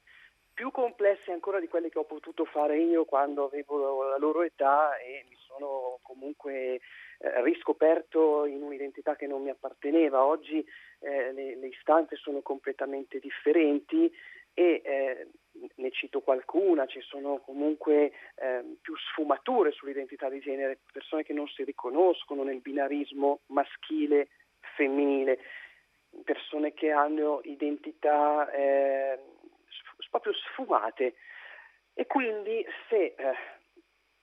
più 0.55 0.71
complesse 0.71 1.33
ancora 1.33 1.59
di 1.59 1.67
quelle 1.67 1.89
che 1.89 1.99
ho 1.99 2.05
potuto 2.05 2.45
fare 2.45 2.79
io 2.79 3.03
quando 3.03 3.43
avevo 3.43 4.03
la 4.03 4.17
loro 4.17 4.41
età 4.41 4.97
e 4.97 5.25
mi 5.29 5.35
sono 5.35 5.99
comunque 6.01 6.79
eh, 7.19 7.43
riscoperto 7.43 8.45
in 8.45 8.63
un'identità 8.63 9.17
che 9.17 9.27
non 9.27 9.43
mi 9.43 9.49
apparteneva. 9.49 10.23
Oggi 10.23 10.65
eh, 10.99 11.33
le, 11.33 11.57
le, 11.57 11.67
istanze 11.67 12.15
sono 12.15 12.41
completamente 12.41 13.19
differenti 13.19 14.09
e 14.53 14.81
eh, 14.85 15.27
ne 15.75 15.91
cito 15.91 16.21
qualcuna, 16.21 16.85
ci 16.85 17.01
sono 17.01 17.39
comunque 17.39 18.13
ehm, 18.35 18.77
più 18.81 18.95
sfumature 18.95 19.71
sull'identità 19.71 20.29
di 20.29 20.39
genere, 20.39 20.79
persone 20.89 21.23
che 21.23 21.33
non 21.33 21.47
si 21.47 21.65
riconoscono 21.65 22.43
nel 22.43 22.61
binarismo 22.61 23.41
maschile, 23.47 24.29
femminile, 24.77 25.37
persone 26.23 26.73
che 26.73 26.91
hanno 26.91 27.41
identità 27.43 28.49
eh, 28.51 29.19
proprio 30.15 30.33
sfumate. 30.33 31.15
E 31.93 32.05
quindi 32.07 32.65
se 32.89 33.15
eh, 33.17 33.33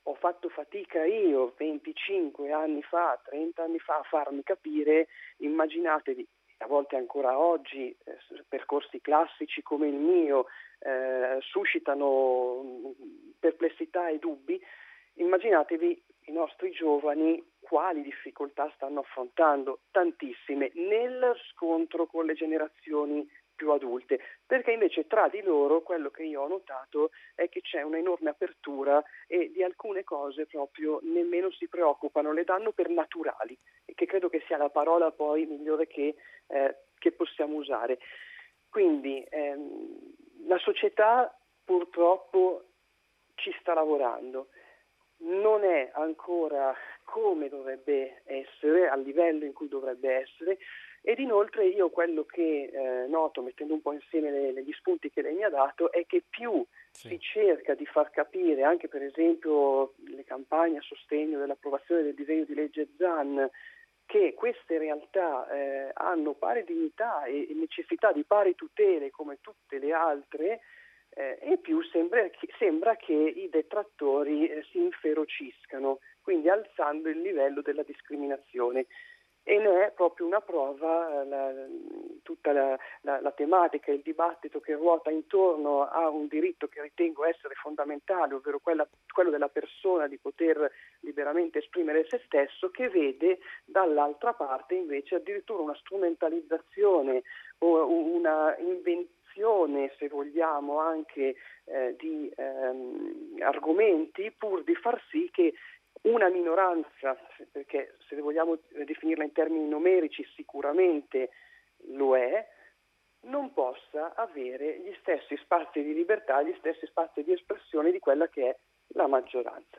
ho 0.05 0.15
fatto 0.15 0.49
fatica 0.49 1.05
io 1.05 1.55
25 1.57 2.51
anni 2.51 2.83
fa, 2.83 3.21
30 3.25 3.63
anni 3.63 3.79
fa 3.79 3.99
a 3.99 4.03
farmi 4.03 4.43
capire, 4.43 5.09
immaginatevi, 5.39 6.27
a 6.59 6.67
volte 6.67 6.97
ancora 6.97 7.39
oggi, 7.39 7.95
eh, 8.05 8.19
percorsi 8.49 9.01
classici 9.01 9.63
come 9.63 9.89
il 9.89 9.95
mio 9.95 10.47
eh, 10.81 11.39
suscitano 11.41 12.63
mm, 12.63 12.87
perplessità 13.39 14.09
e 14.09 14.19
dubbi, 14.19 14.61
immaginatevi 15.15 16.05
i 16.27 16.33
nostri 16.33 16.71
giovani 16.71 17.43
quali 17.61 18.03
difficoltà 18.03 18.71
stanno 18.77 19.01
affrontando, 19.01 19.81
tantissime, 19.91 20.71
nel 20.75 21.35
scontro 21.51 22.07
con 22.07 22.27
le 22.27 22.35
generazioni 22.35 23.29
più 23.63 23.71
adulte, 23.71 24.19
perché 24.45 24.73
invece 24.73 25.07
tra 25.07 25.29
di 25.29 25.41
loro 25.41 25.83
quello 25.83 26.11
che 26.11 26.25
io 26.25 26.43
ho 26.43 26.49
notato 26.49 27.11
è 27.37 27.49
che 27.49 27.61
c'è 27.61 27.83
un'enorme 27.83 28.31
apertura 28.31 29.01
e 29.29 29.53
di 29.53 29.63
alcune 29.63 30.03
cose 30.03 30.47
proprio 30.47 30.99
nemmeno 31.05 31.49
si 31.53 31.69
preoccupano, 31.69 32.33
le 32.33 32.43
danno 32.43 32.73
per 32.73 32.89
naturali, 32.89 33.57
che 33.95 34.05
credo 34.05 34.29
che 34.29 34.43
sia 34.49 34.57
la 34.57 34.69
parola 34.69 35.13
poi 35.13 35.47
migliore 35.47 35.87
che, 35.87 36.17
eh, 36.49 36.77
che 36.99 37.13
possiamo 37.13 37.55
usare. 37.55 37.99
Quindi 38.69 39.25
ehm, 39.31 40.15
la 40.49 40.59
società 40.59 41.33
purtroppo 41.65 42.65
ci 43.37 43.55
sta 43.61 43.75
lavorando, 43.75 44.49
non 45.19 45.63
è 45.63 45.89
ancora 45.95 46.75
come 47.05 47.49
dovrebbe 47.49 48.23
essere, 48.25 48.89
al 48.89 49.03
livello 49.03 49.45
in 49.45 49.53
cui 49.53 49.69
dovrebbe 49.69 50.15
essere, 50.15 50.59
ed 51.05 51.19
inoltre 51.19 51.67
io 51.67 51.91
quello 51.91 52.25
che 52.25 52.71
eh, 52.73 53.07
noto, 53.09 53.43
mettendo 53.43 53.75
un 53.75 53.83
po' 53.83 53.93
insieme 53.93 54.31
le, 54.31 54.63
gli 54.63 54.73
spunti 54.73 55.11
che 55.11 55.21
lei 55.21 55.35
mi 55.35 55.43
ha 55.43 55.49
dato, 55.49 55.91
è 55.91 56.07
che 56.07 56.23
più 56.29 56.65
sì. 56.93 57.09
si 57.09 57.19
cerca 57.19 57.75
di 57.75 57.85
far 57.87 58.11
capire, 58.11 58.63
anche 58.63 58.87
per 58.87 59.03
esempio 59.03 59.95
le 60.07 60.23
campagne 60.25 60.79
a 60.79 60.83
sostegno 60.83 61.41
dell'approvazione 61.41 62.03
del 62.03 62.15
disegno 62.15 62.45
di 62.45 62.55
legge 62.55 62.89
ZAN, 62.97 63.51
che 64.07 64.35
queste 64.35 64.79
realtà 64.79 65.49
eh, 65.51 65.91
hanno 65.95 66.35
pari 66.35 66.65
dignità 66.65 67.25
e 67.25 67.49
necessità 67.55 68.13
di 68.13 68.23
pari 68.23 68.55
tutele 68.55 69.11
come 69.11 69.39
tutte 69.41 69.79
le 69.79 69.93
altre, 69.93 70.61
eh, 71.15 71.39
e 71.41 71.59
più 71.59 71.83
sembra 71.83 72.29
che, 72.29 72.49
sembra 72.59 72.97
che 72.97 73.13
i 73.13 73.49
detrattori 73.51 74.47
eh, 74.47 74.63
si 74.71 74.79
inferociscano, 74.79 75.99
quindi 76.23 76.49
alzando 76.49 77.09
il 77.09 77.21
livello 77.21 77.61
della 77.61 77.83
discriminazione 77.83 78.87
e 79.45 79.59
ne 79.59 79.87
è 79.87 79.91
proprio 79.93 80.27
una 80.27 80.41
prova 80.41 81.25
la, 81.25 81.53
tutta 82.23 82.53
la, 82.53 82.79
la, 83.01 83.21
la, 83.21 83.33
tematica, 83.33 83.91
il 83.91 84.03
dibattito 84.03 84.61
che 84.61 84.75
ruota 84.75 85.11
intorno 85.11 85.89
a 85.89 86.09
un 86.09 86.29
diritto 86.29 86.69
che 86.69 86.81
ritengo 86.81 87.25
essere 87.25 87.55
fondamentale, 87.55 88.35
ovvero 88.35 88.61
quella, 88.61 88.87
quello 89.13 89.31
della 89.31 89.49
persona 89.49 90.07
di 90.07 90.19
poter 90.19 90.71
liberamente 91.01 91.59
esprimere 91.59 92.07
se 92.09 92.23
stesso, 92.25 92.71
che 92.71 92.89
vede 92.89 93.41
dall'altra 93.65 94.33
parte 94.33 94.75
invece 94.75 95.17
addirittura 95.17 95.63
una 95.63 95.77
strumentalizzazione 95.77 97.23
o 97.59 97.87
una 97.87 98.57
invenzione, 98.59 99.93
se 99.99 100.09
vogliamo, 100.09 100.79
anche 100.79 101.35
eh, 101.65 101.97
di 101.99 102.31
ehm, 102.37 103.37
argomenti 103.41 104.31
pur 104.31 104.63
di 104.63 104.75
far 104.75 105.03
sì 105.09 105.29
che 105.33 105.55
una 106.03 106.29
minoranza, 106.29 107.17
perché 107.51 107.97
se 108.09 108.17
vogliamo 108.17 108.59
definirla 108.71 109.25
in 109.25 109.33
termini 109.33 109.69
numerici 109.69 110.25
sicuramente 110.35 111.31
lo 111.89 112.17
è, 112.17 112.47
non 113.23 113.53
possa 113.53 114.15
avere 114.15 114.79
gli 114.81 114.95
stessi 115.01 115.37
spazi 115.37 115.83
di 115.83 115.95
libertà, 115.95 116.43
gli 116.43 116.55
stessi 116.59 116.87
spazi 116.87 117.23
di 117.23 117.33
espressione 117.33 117.93
di 117.93 117.99
quella 117.99 118.29
che 118.29 118.49
è 118.49 118.57
la 118.95 119.07
maggioranza. 119.07 119.79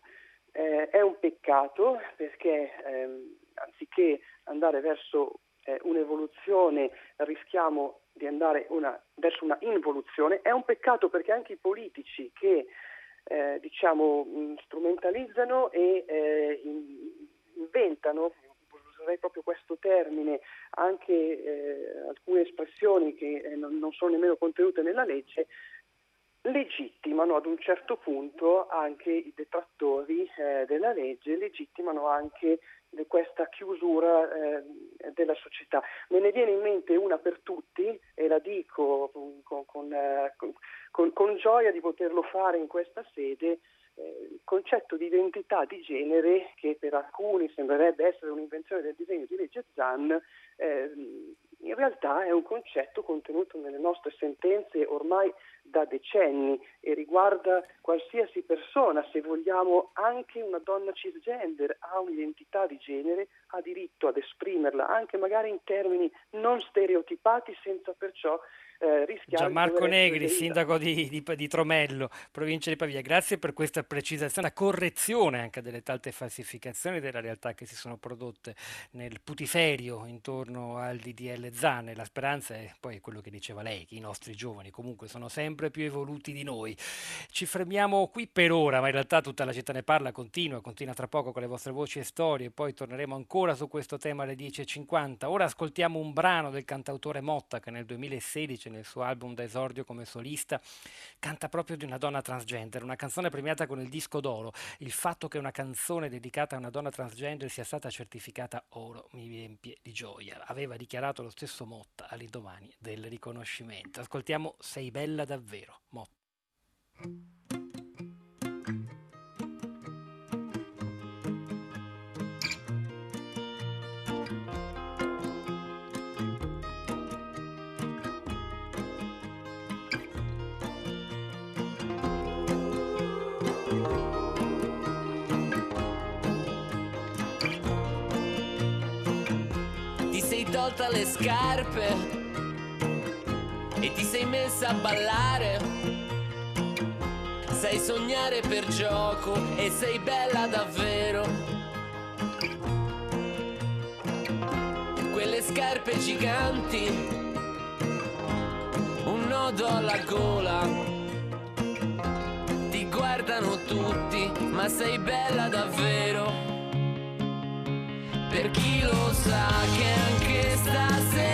Eh, 0.51 0.89
è 0.89 1.01
un 1.01 1.17
peccato 1.19 1.99
perché 2.15 2.73
ehm, 2.85 3.37
anziché 3.55 4.21
andare 4.43 4.79
verso 4.79 5.39
eh, 5.65 5.79
un'evoluzione 5.83 6.91
rischiamo 7.17 8.01
di 8.13 8.27
andare 8.27 8.67
una, 8.69 9.01
verso 9.15 9.43
una 9.43 9.57
involuzione. 9.61 10.41
È 10.41 10.51
un 10.51 10.63
peccato 10.63 11.09
perché 11.09 11.31
anche 11.31 11.53
i 11.53 11.57
politici 11.57 12.31
che 12.33 12.67
eh, 13.23 13.57
diciamo, 13.61 14.55
strumentalizzano 14.63 15.71
e 15.71 16.03
eh, 16.07 16.61
inventano, 17.55 18.33
userei 18.91 19.17
proprio 19.17 19.43
questo 19.43 19.77
termine, 19.77 20.41
anche 20.71 21.13
eh, 21.13 22.07
alcune 22.07 22.41
espressioni 22.41 23.13
che 23.15 23.41
eh, 23.43 23.55
non, 23.55 23.77
non 23.77 23.91
sono 23.91 24.11
nemmeno 24.11 24.35
contenute 24.35 24.81
nella 24.81 25.03
legge, 25.03 25.47
legittimano 26.41 27.35
ad 27.35 27.45
un 27.45 27.57
certo 27.59 27.95
punto 27.97 28.67
anche 28.67 29.11
i 29.11 29.33
detrattori 29.35 30.29
eh, 30.37 30.65
della 30.67 30.91
legge, 30.91 31.37
legittimano 31.37 32.07
anche 32.07 32.59
questa 33.07 33.47
chiusura 33.49 34.31
eh, 34.31 34.63
della 35.13 35.35
società. 35.35 35.81
Me 36.09 36.19
ne 36.19 36.31
viene 36.31 36.51
in 36.51 36.61
mente 36.61 36.95
una 36.95 37.17
per 37.17 37.39
tutti 37.43 37.99
e 38.13 38.27
la 38.27 38.39
dico 38.39 39.09
con, 39.43 39.65
con, 39.65 39.93
eh, 39.93 40.33
con, 40.91 41.13
con 41.13 41.35
gioia 41.37 41.71
di 41.71 41.79
poterlo 41.79 42.21
fare 42.23 42.57
in 42.57 42.67
questa 42.67 43.05
sede, 43.13 43.59
eh, 43.95 44.27
il 44.31 44.41
concetto 44.43 44.97
di 44.97 45.05
identità 45.05 45.65
di 45.65 45.81
genere 45.81 46.51
che 46.55 46.77
per 46.79 46.93
alcuni 46.93 47.51
sembrerebbe 47.53 48.07
essere 48.07 48.31
un'invenzione 48.31 48.81
del 48.81 48.95
disegno 48.95 49.25
di 49.27 49.35
legge 49.35 49.65
Zan, 49.73 50.19
eh, 50.57 50.91
in 51.63 51.75
realtà 51.75 52.23
è 52.25 52.31
un 52.31 52.43
concetto 52.43 53.03
contenuto 53.03 53.57
nelle 53.57 53.77
nostre 53.77 54.13
sentenze 54.17 54.85
ormai 54.85 55.31
da 55.61 55.85
decenni 55.85 56.59
e 56.79 56.93
riguarda 56.93 57.63
qualsiasi 57.81 58.41
persona, 58.41 59.05
se 59.11 59.21
vogliamo 59.21 59.91
anche 59.93 60.41
una 60.41 60.59
donna 60.59 60.91
cisgender 60.91 61.77
ha 61.79 61.99
un'identità 61.99 62.67
di 62.67 62.77
genere, 62.77 63.29
ha 63.47 63.61
diritto 63.61 64.07
ad 64.07 64.17
esprimerla 64.17 64.87
anche 64.87 65.17
magari 65.17 65.49
in 65.49 65.59
termini 65.63 66.11
non 66.31 66.59
stereotipati 66.59 67.55
senza 67.63 67.93
perciò 67.93 68.39
eh, 68.79 69.05
rischiare 69.05 69.43
Gianmarco 69.43 69.85
Negri, 69.85 70.27
sindaco 70.27 70.77
di, 70.77 71.07
di, 71.09 71.23
di, 71.35 71.47
Tromello, 71.47 72.09
provincia 72.31 72.69
di 72.69 72.75
Pavia, 72.75 73.01
grazie 73.01 73.37
per 73.37 73.53
questa 73.53 73.83
precisazione, 73.83 74.51
correzione 74.53 75.39
anche 75.39 75.61
delle 75.61 75.83
tante 75.83 76.11
falsificazioni 76.11 76.99
della 76.99 77.19
realtà 77.19 77.53
che 77.53 77.65
si 77.65 77.75
sono 77.75 77.97
prodotte 77.97 78.55
nel 78.91 79.21
putiferio 79.23 80.05
intorno 80.05 80.77
al 80.77 80.97
DDL 80.97 81.51
Zane. 81.53 81.95
La 81.95 82.05
speranza 82.05 82.55
è 82.55 82.71
poi 82.79 82.99
quello 82.99 83.21
che 83.21 83.29
diceva 83.29 83.61
lei, 83.61 83.85
che 83.85 83.95
i 83.95 83.99
nostri 83.99 84.35
giovani 84.35 84.69
comunque 84.69 85.07
sono 85.07 85.29
sempre 85.29 85.71
più 85.71 85.83
evoluti 85.83 86.31
di 86.31 86.43
noi. 86.43 86.75
Ci 87.29 87.45
fermiamo 87.45 88.07
qui 88.07 88.27
per 88.27 88.51
ora, 88.51 88.81
ma 88.81 88.87
in 88.87 88.93
realtà 88.93 89.21
tutta 89.21 89.45
la 89.45 89.53
città 89.53 89.73
ne 89.73 89.83
parla, 89.83 90.11
continua, 90.11 90.61
continua 90.61 90.93
tra 90.93 91.07
poco 91.07 91.31
con 91.31 91.41
le 91.41 91.47
vostre 91.47 91.71
voci 91.71 91.99
e 91.99 92.03
storie, 92.03 92.51
poi 92.51 92.73
torneremo 92.73 93.15
ancora 93.15 93.55
su 93.55 93.67
questo 93.67 93.97
tema 93.97 94.23
alle 94.23 94.35
10.50. 94.35 95.25
Ora 95.25 95.45
ascoltiamo 95.45 95.99
un 95.99 96.13
brano 96.13 96.49
del 96.49 96.65
cantautore 96.65 97.21
Motta 97.21 97.59
che 97.59 97.71
nel 97.71 97.85
2016 97.85 98.62
nel 98.69 98.85
suo 98.85 99.03
album 99.03 99.33
da 99.33 99.43
esordio 99.43 99.83
come 99.83 100.05
solista, 100.05 100.61
canta 101.19 101.49
proprio 101.49 101.77
di 101.77 101.85
una 101.85 101.97
donna 101.97 102.21
transgender, 102.21 102.83
una 102.83 102.95
canzone 102.95 103.29
premiata 103.29 103.67
con 103.67 103.79
il 103.79 103.89
disco 103.89 104.19
d'oro. 104.19 104.51
Il 104.79 104.91
fatto 104.91 105.27
che 105.27 105.37
una 105.37 105.51
canzone 105.51 106.09
dedicata 106.09 106.55
a 106.55 106.59
una 106.59 106.69
donna 106.69 106.89
transgender 106.89 107.49
sia 107.49 107.63
stata 107.63 107.89
certificata 107.89 108.63
oro 108.69 109.09
mi 109.11 109.27
riempie 109.27 109.77
di 109.81 109.91
gioia. 109.91 110.45
Aveva 110.45 110.77
dichiarato 110.77 111.23
lo 111.23 111.29
stesso 111.29 111.65
Motta 111.65 112.07
all'indomani 112.09 112.73
del 112.79 113.05
riconoscimento. 113.05 113.99
Ascoltiamo 113.99 114.55
Sei 114.59 114.91
bella 114.91 115.25
davvero, 115.25 115.81
Motta. 115.89 117.42
Tolta 140.73 140.89
le 140.89 141.05
scarpe 141.05 141.95
e 143.79 143.93
ti 143.93 144.03
sei 144.03 144.25
messa 144.25 144.69
a 144.69 144.73
ballare. 144.73 145.59
Sai 147.51 147.79
sognare 147.79 148.41
per 148.41 148.65
gioco 148.67 149.35
e 149.55 149.69
sei 149.69 149.99
bella 149.99 150.47
davvero. 150.47 151.25
Quelle 155.11 155.41
scarpe 155.43 155.99
giganti, 155.99 156.87
un 159.05 159.25
nodo 159.27 159.67
alla 159.67 159.97
gola. 159.99 160.67
Ti 162.69 162.89
guardano 162.89 163.57
tutti, 163.65 164.31
ma 164.49 164.67
sei 164.67 164.97
bella 164.97 165.47
davvero 165.49 166.53
per 168.33 168.49
chi 168.49 168.81
lo 168.81 169.13
sa 169.13 169.47
che 169.77 169.85
anche 169.85 170.22
estás 170.53 171.32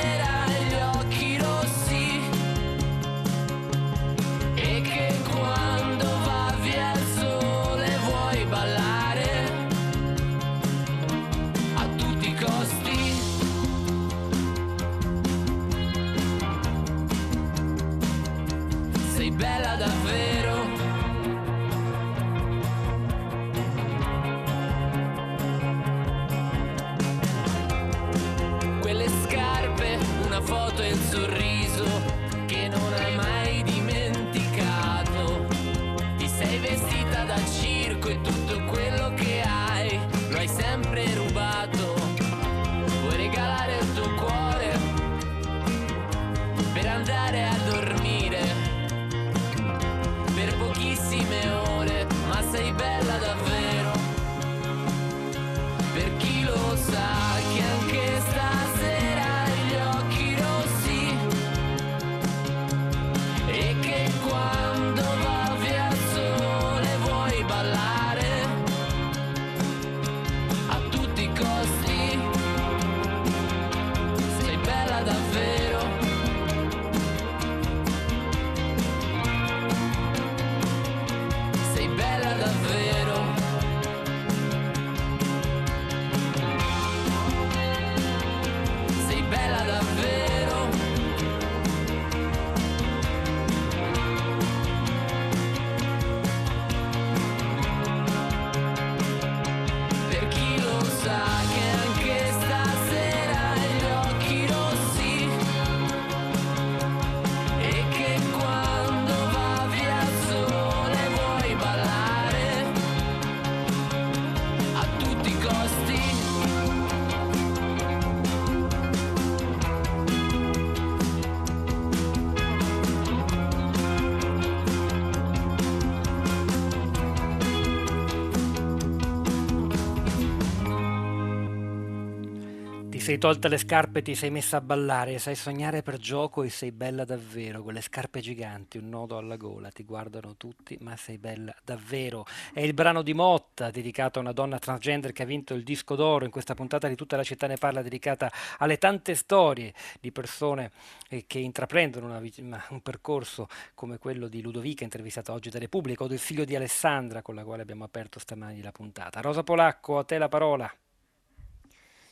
sei 133.10 133.18
tolta 133.18 133.47
le 133.47 133.57
scarpe, 133.57 134.03
ti 134.03 134.14
sei 134.14 134.30
messa 134.30 134.57
a 134.57 134.62
ballare, 134.62 135.18
sai 135.18 135.34
sognare 135.34 135.82
per 135.82 135.97
gioco 135.97 136.43
e 136.43 136.49
sei 136.51 136.72
bella 136.72 137.05
davvero. 137.05 137.64
Quelle 137.64 137.82
scarpe 137.82 138.20
giganti, 138.20 138.78
un 138.78 138.88
nodo 138.88 139.18
alla 139.18 139.36
gola, 139.36 139.72
ti 139.72 139.84
guardano 139.84 140.36
tutti, 140.38 140.78
ma 140.82 140.95
sei 140.95 141.18
bella 141.18 141.51
davvero. 141.64 142.24
È 142.53 142.60
il 142.60 142.76
brano 142.76 143.01
di 143.01 143.16
Motta, 143.16 143.72
dedicato 143.72 144.20
a 144.20 144.22
una 144.22 144.32
donna 144.32 144.60
transgender 144.60 145.12
che 145.12 145.24
ha 145.24 145.26
vinto 145.26 145.55
il 145.55 145.64
disco 145.64 145.95
d'oro. 145.95 146.24
In 146.24 146.30
questa 146.30 146.53
puntata 146.53 146.88
di 146.88 146.93
tutta 146.93 147.16
la 147.16 147.24
città 147.24 147.47
ne 147.47 147.55
parla, 147.55 147.82
dedicata 147.82 148.32
alle 148.60 148.78
tante 148.78 149.16
storie 149.16 149.74
di 149.99 150.12
persone 150.12 150.70
eh, 151.10 151.24
che 151.26 151.39
intraprendono 151.39 152.05
una, 152.05 152.64
un 152.70 152.82
percorso 152.82 153.47
come 153.74 153.97
quello 153.97 154.28
di 154.28 154.39
Ludovica, 154.43 154.84
intervistata 154.84 155.34
oggi 155.34 155.49
da 155.49 155.57
Repubblica, 155.57 156.03
o 156.03 156.07
del 156.07 156.20
figlio 156.20 156.45
di 156.45 156.55
Alessandra, 156.55 157.24
con 157.24 157.34
la 157.34 157.43
quale 157.43 157.64
abbiamo 157.64 157.86
aperto 157.86 158.20
stamani 158.20 158.62
la 158.62 158.72
puntata. 158.72 159.20
Rosa 159.20 159.41
Polacco, 159.41 159.97
a 159.97 160.03
te 160.03 160.20
la 160.20 160.28
parola. 160.28 160.72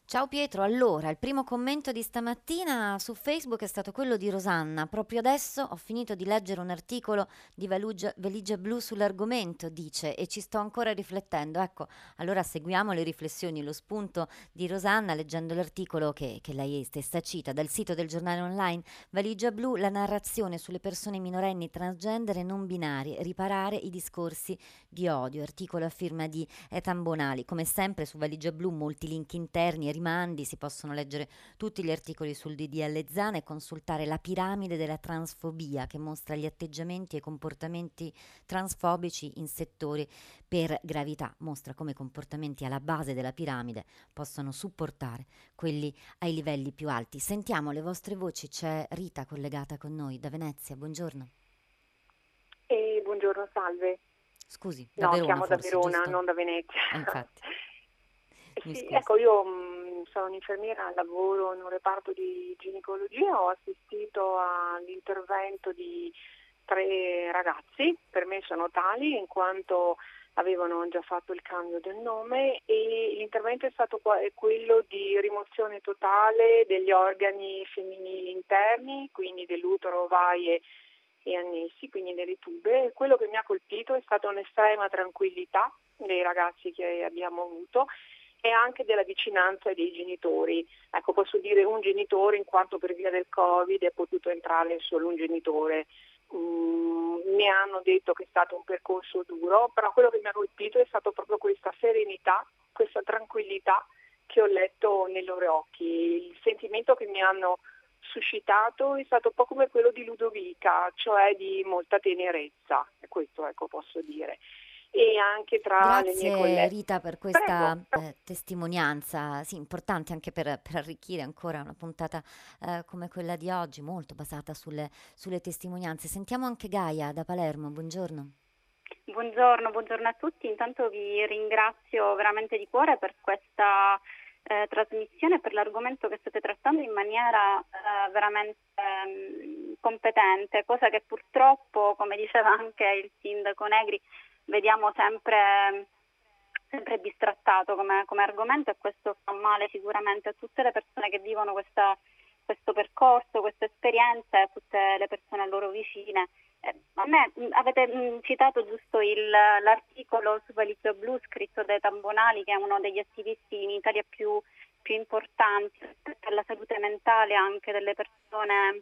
Ciao 0.10 0.28
Pietro, 0.28 0.64
allora 0.64 1.10
il 1.10 1.18
primo 1.18 1.44
commento 1.44 1.92
di 1.92 2.02
stamattina 2.02 2.98
su 2.98 3.14
Facebook 3.14 3.62
è 3.62 3.68
stato 3.68 3.92
quello 3.92 4.16
di 4.16 4.30
Rosanna. 4.30 4.88
Proprio 4.88 5.20
adesso 5.20 5.62
ho 5.64 5.76
finito 5.76 6.16
di 6.16 6.24
leggere 6.24 6.62
un 6.62 6.70
articolo 6.70 7.28
di 7.54 7.68
Valigia 7.68 8.58
Blu 8.58 8.80
sull'argomento, 8.80 9.68
dice, 9.68 10.16
e 10.16 10.28
ci 10.28 10.40
sto 10.40 10.60
ancora 10.60 10.94
riflettendo. 10.94 11.60
Ecco, 11.60 11.90
allora 12.16 12.42
seguiamo 12.42 12.94
le 12.94 13.04
riflessioni, 13.04 13.62
lo 13.62 13.74
spunto 13.74 14.30
di 14.54 14.66
Rosanna 14.66 15.14
leggendo 15.14 15.54
l'articolo 15.54 16.14
che, 16.14 16.40
che 16.42 16.54
lei 16.54 16.86
stessa 16.86 17.20
cita 17.20 17.52
dal 17.52 17.68
sito 17.68 17.94
del 17.94 18.08
giornale 18.08 18.40
online 18.40 18.84
Valigia 19.10 19.52
Blu, 19.52 19.76
la 19.76 19.90
narrazione 19.90 20.58
sulle 20.58 20.80
persone 20.80 21.20
minorenni 21.20 21.70
transgender 21.70 22.38
e 22.38 22.44
non 22.44 22.66
binarie, 22.66 23.22
riparare 23.24 23.76
i 23.76 23.90
discorsi 23.90 24.58
di 24.88 25.10
odio. 25.10 25.42
Articolo 25.42 25.84
a 25.84 25.90
firma 25.90 26.28
di 26.28 26.48
Ethan 26.70 27.04
Bonali. 27.04 27.44
Come 27.44 27.66
sempre 27.66 28.06
su 28.06 28.18
Valigia 28.18 28.54
Blu 28.54 28.70
molti 28.70 29.10
link 29.10 29.34
interni 29.34 29.90
e 29.90 29.96
rimandi, 29.98 30.46
si 30.46 30.58
possono 30.58 30.94
leggere 30.94 31.28
tutti 31.58 31.84
gli 31.84 31.92
articoli 31.92 32.34
sul 32.34 32.56
DDL 32.56 33.06
Zana 33.10 33.38
e 33.38 33.44
consultare 33.44 34.06
la 34.06 34.20
piramide 34.20 34.78
della 34.78 34.98
transfobia 34.98 35.88
che 35.88 35.98
mostra 35.98 36.36
gli 36.36 36.46
atteggiamenti 36.46 37.18
e 37.18 37.20
comportamenti 37.20 38.14
transfobici 38.46 39.34
in 39.36 39.48
settori 39.48 40.08
per 40.48 40.80
gravità, 40.84 41.34
mostra 41.40 41.74
come 41.74 41.92
i 41.92 41.96
comportamenti 41.96 42.64
alla 42.64 42.80
base 42.80 43.14
della 43.14 43.34
piramide 43.34 43.84
possono 44.14 44.52
supportare 44.52 45.26
quelli 45.56 45.94
ai 46.20 46.34
livelli 46.34 46.72
più 46.72 46.90
alti. 46.90 47.20
Sentiamo 47.20 47.72
le 47.72 47.82
vostre 47.82 48.16
voci, 48.16 48.48
c'è 48.48 48.86
Rita 48.92 49.26
collegata 49.26 49.78
con 49.78 49.96
noi 49.96 50.20
da 50.20 50.30
Venezia, 50.30 50.76
buongiorno. 50.76 51.28
E 52.68 53.02
buongiorno, 53.04 53.48
salve. 53.52 54.00
Scusi, 54.46 54.88
da 54.94 55.08
no, 55.08 55.12
Verona, 55.12 55.34
chiamo 55.34 55.46
forse, 55.46 55.70
da 55.70 55.76
Verona, 55.78 55.98
giusto? 55.98 56.10
non 56.12 56.26
da 56.26 56.34
Venezia. 56.34 56.82
Infatti. 56.94 57.42
sì, 58.74 58.88
ecco, 58.90 59.18
io 59.18 59.44
mh, 59.44 59.77
sono 60.06 60.28
un'infermiera, 60.28 60.92
lavoro 60.96 61.54
in 61.54 61.62
un 61.62 61.70
reparto 61.70 62.12
di 62.14 62.56
ginecologia, 62.60 63.42
ho 63.42 63.50
assistito 63.50 64.38
all'intervento 64.38 65.72
di 65.72 66.14
tre 66.66 67.32
ragazzi, 67.32 67.98
per 68.10 68.26
me 68.26 68.42
sono 68.46 68.70
tali 68.70 69.18
in 69.18 69.28
quanto 69.28 69.98
avevano 70.34 70.88
già 70.90 71.02
fatto 71.02 71.34
il 71.34 71.42
cambio 71.42 71.80
del 71.80 71.96
nome 71.96 72.62
e 72.66 73.14
l'intervento 73.18 73.66
è 73.66 73.72
stato 73.72 74.00
quello 74.34 74.84
di 74.88 75.20
rimozione 75.20 75.82
totale 75.82 76.66
degli 76.68 76.92
organi 76.92 77.66
femminili 77.66 78.32
interni, 78.32 79.10
quindi 79.12 79.46
dell'utero, 79.46 80.04
ovaie 80.04 80.62
e 81.24 81.36
annessi, 81.36 81.90
quindi 81.90 82.14
delle 82.14 82.38
tube. 82.38 82.92
Quello 82.94 83.18
che 83.18 83.28
mi 83.28 83.36
ha 83.36 83.44
colpito 83.44 83.96
è 83.96 84.02
stata 84.02 84.30
un'estrema 84.30 84.88
tranquillità 84.90 85.74
dei 85.98 86.22
ragazzi 86.22 86.72
che 86.72 87.04
abbiamo 87.04 87.44
avuto 87.44 87.88
e 88.42 88.50
anche 88.50 88.86
della 88.86 89.04
vicinanza 89.04 89.74
dei 89.74 89.92
genitori. 89.92 90.66
Ecco, 90.92 91.14
posso 91.14 91.38
dire 91.38 91.64
un 91.64 91.82
genitore 91.82 92.38
in 92.38 92.46
quanto 92.46 92.78
per 92.78 92.94
via 92.94 93.10
del 93.10 93.28
Covid 93.30 93.82
è 93.82 93.92
potuto 93.92 94.30
entrare 94.30 94.78
solo 94.80 95.08
un 95.08 95.16
genitore. 95.16 95.88
Mm, 96.34 97.18
hanno 97.50 97.82
detto 97.84 98.14
che 98.14 98.24
è 98.24 98.28
stato 98.30 98.56
un 98.56 98.64
percorso 98.64 99.24
duro, 99.26 99.72
però 99.74 99.92
quello 99.92 100.10
che 100.10 100.20
mi 100.22 100.28
ha 100.28 100.32
colpito 100.32 100.80
è 100.80 100.86
stato 100.88 101.12
proprio 101.12 101.38
questa 101.38 101.74
serenità, 101.80 102.46
questa 102.72 103.02
tranquillità 103.02 103.86
che 104.26 104.42
ho 104.42 104.46
letto 104.46 105.08
nei 105.08 105.24
loro 105.24 105.54
occhi. 105.56 105.86
Il 105.86 106.38
sentimento 106.44 106.96
che 106.96 107.06
mi 107.08 107.22
hanno 107.22 107.60
suscitato 108.00 108.96
è 108.96 109.04
stato 109.04 109.30
un 109.30 109.34
po' 109.34 109.46
come 109.46 109.70
quello 109.70 109.92
di 109.92 110.04
Ludovica, 110.04 110.92
cioè 110.96 111.36
di 111.36 111.64
molta 111.66 112.00
tenerezza, 112.00 112.88
questo 113.08 113.46
ecco 113.48 113.68
posso 113.68 114.02
dire 114.02 114.38
e 114.98 115.18
anche 115.20 115.60
tra 115.60 115.78
Grazie, 115.78 116.14
le 116.14 116.30
mie 116.30 116.38
colleghe. 116.38 116.68
Rita 116.70 117.00
per 117.00 117.20
questa 117.20 117.78
eh, 117.92 118.16
testimonianza, 118.24 119.44
sì, 119.44 119.56
importante 119.56 120.12
anche 120.12 120.32
per, 120.32 120.60
per, 120.60 120.76
arricchire 120.78 121.22
ancora 121.22 121.62
una 121.62 121.76
puntata 121.78 122.24
eh, 122.62 122.84
come 122.86 123.08
quella 123.08 123.36
di 123.36 123.52
oggi, 123.52 123.82
molto 123.82 124.16
basata 124.16 124.56
sulle, 124.56 124.90
sulle, 125.14 125.40
testimonianze. 125.40 126.08
Sentiamo 126.08 126.48
anche 126.48 126.68
Gaia 126.68 127.14
da 127.14 127.24
Palermo, 127.24 127.70
buongiorno. 127.70 128.32
Buongiorno, 129.04 129.70
buongiorno 129.70 130.08
a 130.08 130.16
tutti, 130.18 130.48
intanto 130.48 130.90
vi 130.90 131.26
ringrazio 131.28 132.16
veramente 132.16 132.58
di 132.58 132.68
cuore 132.70 132.98
per 132.98 133.16
questa 133.22 134.00
eh, 134.44 134.66
trasmissione 134.70 135.40
per 135.40 135.54
l'argomento 135.54 136.08
che 136.08 136.18
state 136.20 136.40
trattando 136.40 136.82
in 136.82 136.92
maniera 136.92 137.60
eh, 137.60 138.12
veramente 138.12 138.60
ehm, 138.76 139.76
competente, 139.80 140.64
cosa 140.66 140.90
che 140.90 141.04
purtroppo, 141.06 141.96
come 141.96 142.16
diceva 142.16 142.50
anche 142.50 142.86
il 143.04 143.12
sindaco 143.20 143.66
Negri, 143.66 144.02
vediamo 144.48 144.92
sempre, 144.96 145.88
sempre 146.70 146.98
bistrattato 146.98 147.76
come, 147.76 148.04
come, 148.06 148.24
argomento 148.24 148.72
e 148.72 148.78
questo 148.78 149.18
fa 149.24 149.34
male 149.34 149.70
sicuramente 149.70 150.30
a 150.30 150.36
tutte 150.38 150.64
le 150.64 150.72
persone 150.72 151.10
che 151.10 151.20
vivono 151.20 151.54
questa, 151.54 151.98
questo 152.44 152.74
percorso, 152.74 153.42
questa 153.42 153.66
esperienza 153.66 154.40
e 154.40 154.42
a 154.42 154.50
tutte 154.52 154.98
le 154.98 155.08
persone 155.08 155.44
a 155.44 155.48
loro 155.48 155.70
vicine. 155.70 156.30
Eh, 156.62 156.74
a 156.96 157.06
me 157.06 157.32
avete 157.52 157.88
mh, 157.88 158.22
citato 158.22 158.66
giusto 158.66 159.00
il, 159.00 159.30
l'articolo 159.30 160.42
su 160.46 160.54
Valigia 160.54 160.94
Blu 160.94 161.18
scritto 161.20 161.64
da 161.64 161.80
Tambonali 161.80 162.44
che 162.44 162.52
è 162.52 162.56
uno 162.56 162.80
degli 162.80 163.00
attivisti 163.00 163.64
in 163.64 163.70
Italia 163.70 164.04
più, 164.08 164.42
più 164.82 164.96
importanti 164.96 165.78
rispetto 165.82 166.28
alla 166.30 166.44
salute 166.48 166.80
mentale 166.80 167.36
anche 167.36 167.72
delle 167.72 167.94
persone 167.94 168.82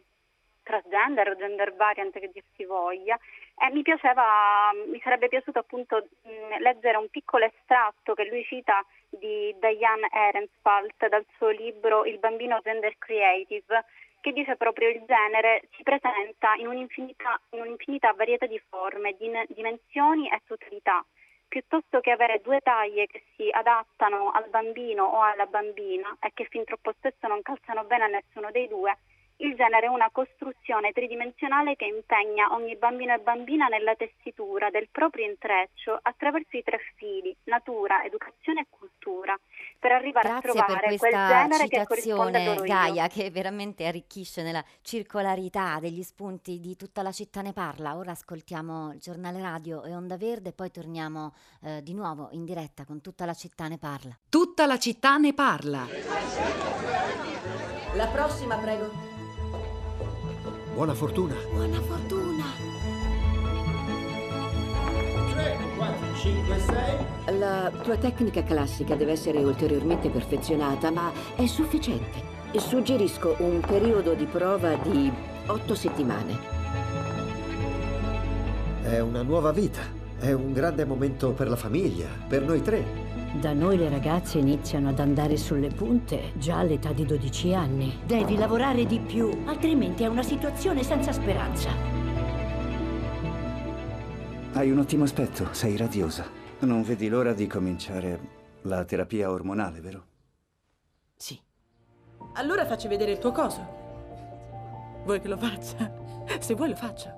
transgender 0.66 1.30
o 1.30 1.36
gender 1.36 1.72
variant 1.74 2.18
che 2.18 2.28
dir 2.32 2.42
si 2.56 2.64
voglia 2.64 3.16
e 3.58 3.70
mi 3.72 3.82
piaceva, 3.82 4.72
mi 4.90 5.00
sarebbe 5.00 5.28
piaciuto 5.28 5.60
appunto 5.60 6.08
mh, 6.22 6.58
leggere 6.58 6.98
un 6.98 7.08
piccolo 7.08 7.44
estratto 7.44 8.14
che 8.14 8.26
lui 8.26 8.44
cita 8.44 8.84
di 9.08 9.54
Diane 9.60 10.08
Ehrenspalt 10.12 11.06
dal 11.08 11.24
suo 11.36 11.50
libro 11.50 12.04
Il 12.04 12.18
bambino 12.18 12.60
gender 12.62 12.98
creative 12.98 13.84
che 14.20 14.32
dice 14.32 14.56
proprio 14.56 14.88
il 14.88 15.04
genere 15.06 15.68
si 15.76 15.84
presenta 15.84 16.54
in 16.54 16.66
un'infinità, 16.66 17.40
in 17.50 17.60
un'infinità 17.60 18.12
varietà 18.12 18.46
di 18.46 18.60
forme, 18.68 19.14
di 19.16 19.30
dimensioni 19.54 20.28
e 20.28 20.42
totalità. 20.44 21.04
Piuttosto 21.46 22.00
che 22.00 22.10
avere 22.10 22.40
due 22.42 22.58
taglie 22.60 23.06
che 23.06 23.22
si 23.36 23.48
adattano 23.52 24.32
al 24.32 24.48
bambino 24.48 25.04
o 25.04 25.22
alla 25.22 25.46
bambina 25.46 26.16
e 26.18 26.32
che 26.34 26.44
fin 26.50 26.64
troppo 26.64 26.92
spesso 26.98 27.28
non 27.28 27.40
calzano 27.40 27.84
bene 27.84 28.04
a 28.04 28.08
nessuno 28.08 28.50
dei 28.50 28.66
due, 28.66 28.98
il 29.38 29.54
genere 29.54 29.86
è 29.86 29.88
una 29.88 30.08
costruzione 30.10 30.92
tridimensionale 30.92 31.76
che 31.76 31.84
impegna 31.84 32.54
ogni 32.54 32.74
bambino 32.76 33.12
e 33.12 33.18
bambina 33.18 33.66
nella 33.66 33.94
tessitura 33.94 34.70
del 34.70 34.88
proprio 34.90 35.26
intreccio 35.26 35.98
attraverso 36.00 36.56
i 36.56 36.62
tre 36.62 36.78
fili, 36.96 37.36
natura, 37.44 38.02
educazione 38.04 38.62
e 38.62 38.66
cultura, 38.70 39.38
per 39.78 39.92
arrivare 39.92 40.28
Grazie 40.28 40.50
a 40.50 40.64
trovare 40.64 40.96
quel 40.96 41.12
genere 41.12 41.68
che 41.68 41.84
corrisponde 41.84 42.38
citazione 42.38 42.44
loro 42.44 42.62
Gaia 42.62 43.02
io. 43.02 43.08
che 43.08 43.30
veramente 43.30 43.86
arricchisce 43.86 44.42
nella 44.42 44.64
circolarità 44.80 45.78
degli 45.80 46.02
spunti 46.02 46.58
di 46.58 46.76
tutta 46.76 47.02
la 47.02 47.12
città 47.12 47.42
ne 47.42 47.52
parla. 47.52 47.96
Ora 47.96 48.12
ascoltiamo 48.12 48.92
il 48.92 49.00
giornale 49.00 49.40
radio 49.42 49.84
e 49.84 49.94
Onda 49.94 50.16
Verde, 50.16 50.52
poi 50.52 50.70
torniamo 50.70 51.34
eh, 51.62 51.82
di 51.82 51.92
nuovo 51.92 52.28
in 52.32 52.44
diretta 52.44 52.84
con 52.86 53.02
tutta 53.02 53.26
la 53.26 53.34
città 53.34 53.68
ne 53.68 53.76
parla. 53.76 54.16
Tutta 54.30 54.64
la 54.64 54.78
città 54.78 55.18
ne 55.18 55.34
parla. 55.34 55.86
La 57.94 58.06
prossima, 58.08 58.56
prego. 58.56 59.15
Buona 60.76 60.92
fortuna. 60.92 61.34
Buona 61.54 61.80
fortuna. 61.80 62.44
3, 65.32 65.56
4, 65.74 66.14
5, 66.14 66.58
6. 67.24 67.38
La 67.38 67.72
tua 67.82 67.96
tecnica 67.96 68.42
classica 68.42 68.94
deve 68.94 69.12
essere 69.12 69.38
ulteriormente 69.38 70.10
perfezionata, 70.10 70.90
ma 70.90 71.10
è 71.34 71.46
sufficiente. 71.46 72.20
Suggerisco 72.56 73.36
un 73.38 73.60
periodo 73.60 74.12
di 74.12 74.26
prova 74.26 74.74
di 74.74 75.10
otto 75.46 75.74
settimane. 75.74 76.38
È 78.82 78.98
una 78.98 79.22
nuova 79.22 79.52
vita. 79.52 79.80
È 80.18 80.32
un 80.32 80.52
grande 80.52 80.84
momento 80.84 81.32
per 81.32 81.48
la 81.48 81.56
famiglia, 81.56 82.08
per 82.28 82.42
noi 82.42 82.60
tre. 82.60 83.05
Da 83.34 83.52
noi 83.52 83.76
le 83.76 83.88
ragazze 83.88 84.38
iniziano 84.38 84.88
ad 84.88 84.98
andare 84.98 85.36
sulle 85.36 85.68
punte 85.68 86.32
già 86.36 86.58
all'età 86.58 86.92
di 86.92 87.04
12 87.04 87.54
anni. 87.54 87.98
Devi 88.06 88.36
lavorare 88.36 88.86
di 88.86 88.98
più, 88.98 89.42
altrimenti 89.44 90.04
è 90.04 90.06
una 90.06 90.22
situazione 90.22 90.82
senza 90.82 91.12
speranza. 91.12 91.70
Hai 94.52 94.70
un 94.70 94.78
ottimo 94.78 95.04
aspetto, 95.04 95.52
sei 95.52 95.76
radiosa. 95.76 96.26
Non 96.60 96.82
vedi 96.82 97.08
l'ora 97.08 97.34
di 97.34 97.46
cominciare 97.46 98.18
la 98.62 98.84
terapia 98.84 99.30
ormonale, 99.30 99.80
vero? 99.80 100.06
Sì. 101.14 101.38
Allora 102.34 102.64
facci 102.64 102.88
vedere 102.88 103.12
il 103.12 103.18
tuo 103.18 103.32
coso. 103.32 103.84
Vuoi 105.04 105.20
che 105.20 105.28
lo 105.28 105.36
faccia? 105.36 105.92
Se 106.40 106.54
vuoi 106.54 106.70
lo 106.70 106.76
faccio. 106.76 107.15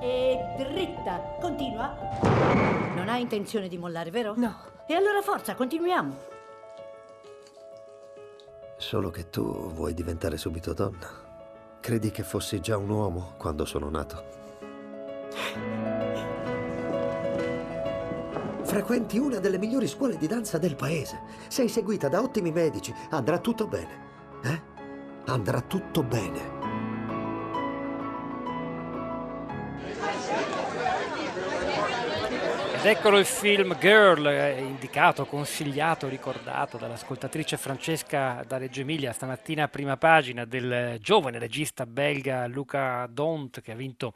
E 0.00 0.38
dritta, 0.56 1.36
continua. 1.40 1.94
Non 2.94 3.08
hai 3.08 3.22
intenzione 3.22 3.68
di 3.68 3.78
mollare, 3.78 4.10
vero? 4.10 4.34
No. 4.36 4.54
E 4.86 4.94
allora 4.94 5.20
forza, 5.22 5.54
continuiamo. 5.54 6.16
Solo 8.76 9.10
che 9.10 9.28
tu 9.28 9.72
vuoi 9.72 9.92
diventare 9.94 10.36
subito 10.36 10.72
donna. 10.72 11.26
Credi 11.80 12.10
che 12.10 12.22
fossi 12.22 12.60
già 12.60 12.76
un 12.76 12.88
uomo 12.88 13.34
quando 13.36 13.64
sono 13.64 13.90
nato? 13.90 14.24
Frequenti 18.62 19.18
una 19.18 19.38
delle 19.38 19.58
migliori 19.58 19.88
scuole 19.88 20.16
di 20.16 20.26
danza 20.26 20.58
del 20.58 20.76
paese. 20.76 21.20
Sei 21.48 21.68
seguita 21.68 22.08
da 22.08 22.20
ottimi 22.20 22.52
medici. 22.52 22.94
Andrà 23.10 23.38
tutto 23.38 23.66
bene. 23.66 24.06
Eh? 24.44 24.62
Andrà 25.26 25.60
tutto 25.60 26.02
bene. 26.02 26.57
Ed 32.78 32.86
eccolo 32.86 33.18
il 33.18 33.24
film 33.24 33.76
Girl, 33.76 34.24
eh, 34.28 34.60
indicato, 34.60 35.26
consigliato, 35.26 36.06
ricordato 36.06 36.76
dall'ascoltatrice 36.78 37.56
Francesca 37.56 38.44
da 38.46 38.56
Reggio 38.56 38.82
Emilia, 38.82 39.12
stamattina 39.12 39.64
a 39.64 39.68
prima 39.68 39.96
pagina 39.96 40.44
del 40.44 40.96
giovane 41.00 41.40
regista 41.40 41.86
belga 41.86 42.46
Luca 42.46 43.08
Dont 43.10 43.60
che 43.62 43.72
ha 43.72 43.74
vinto 43.74 44.14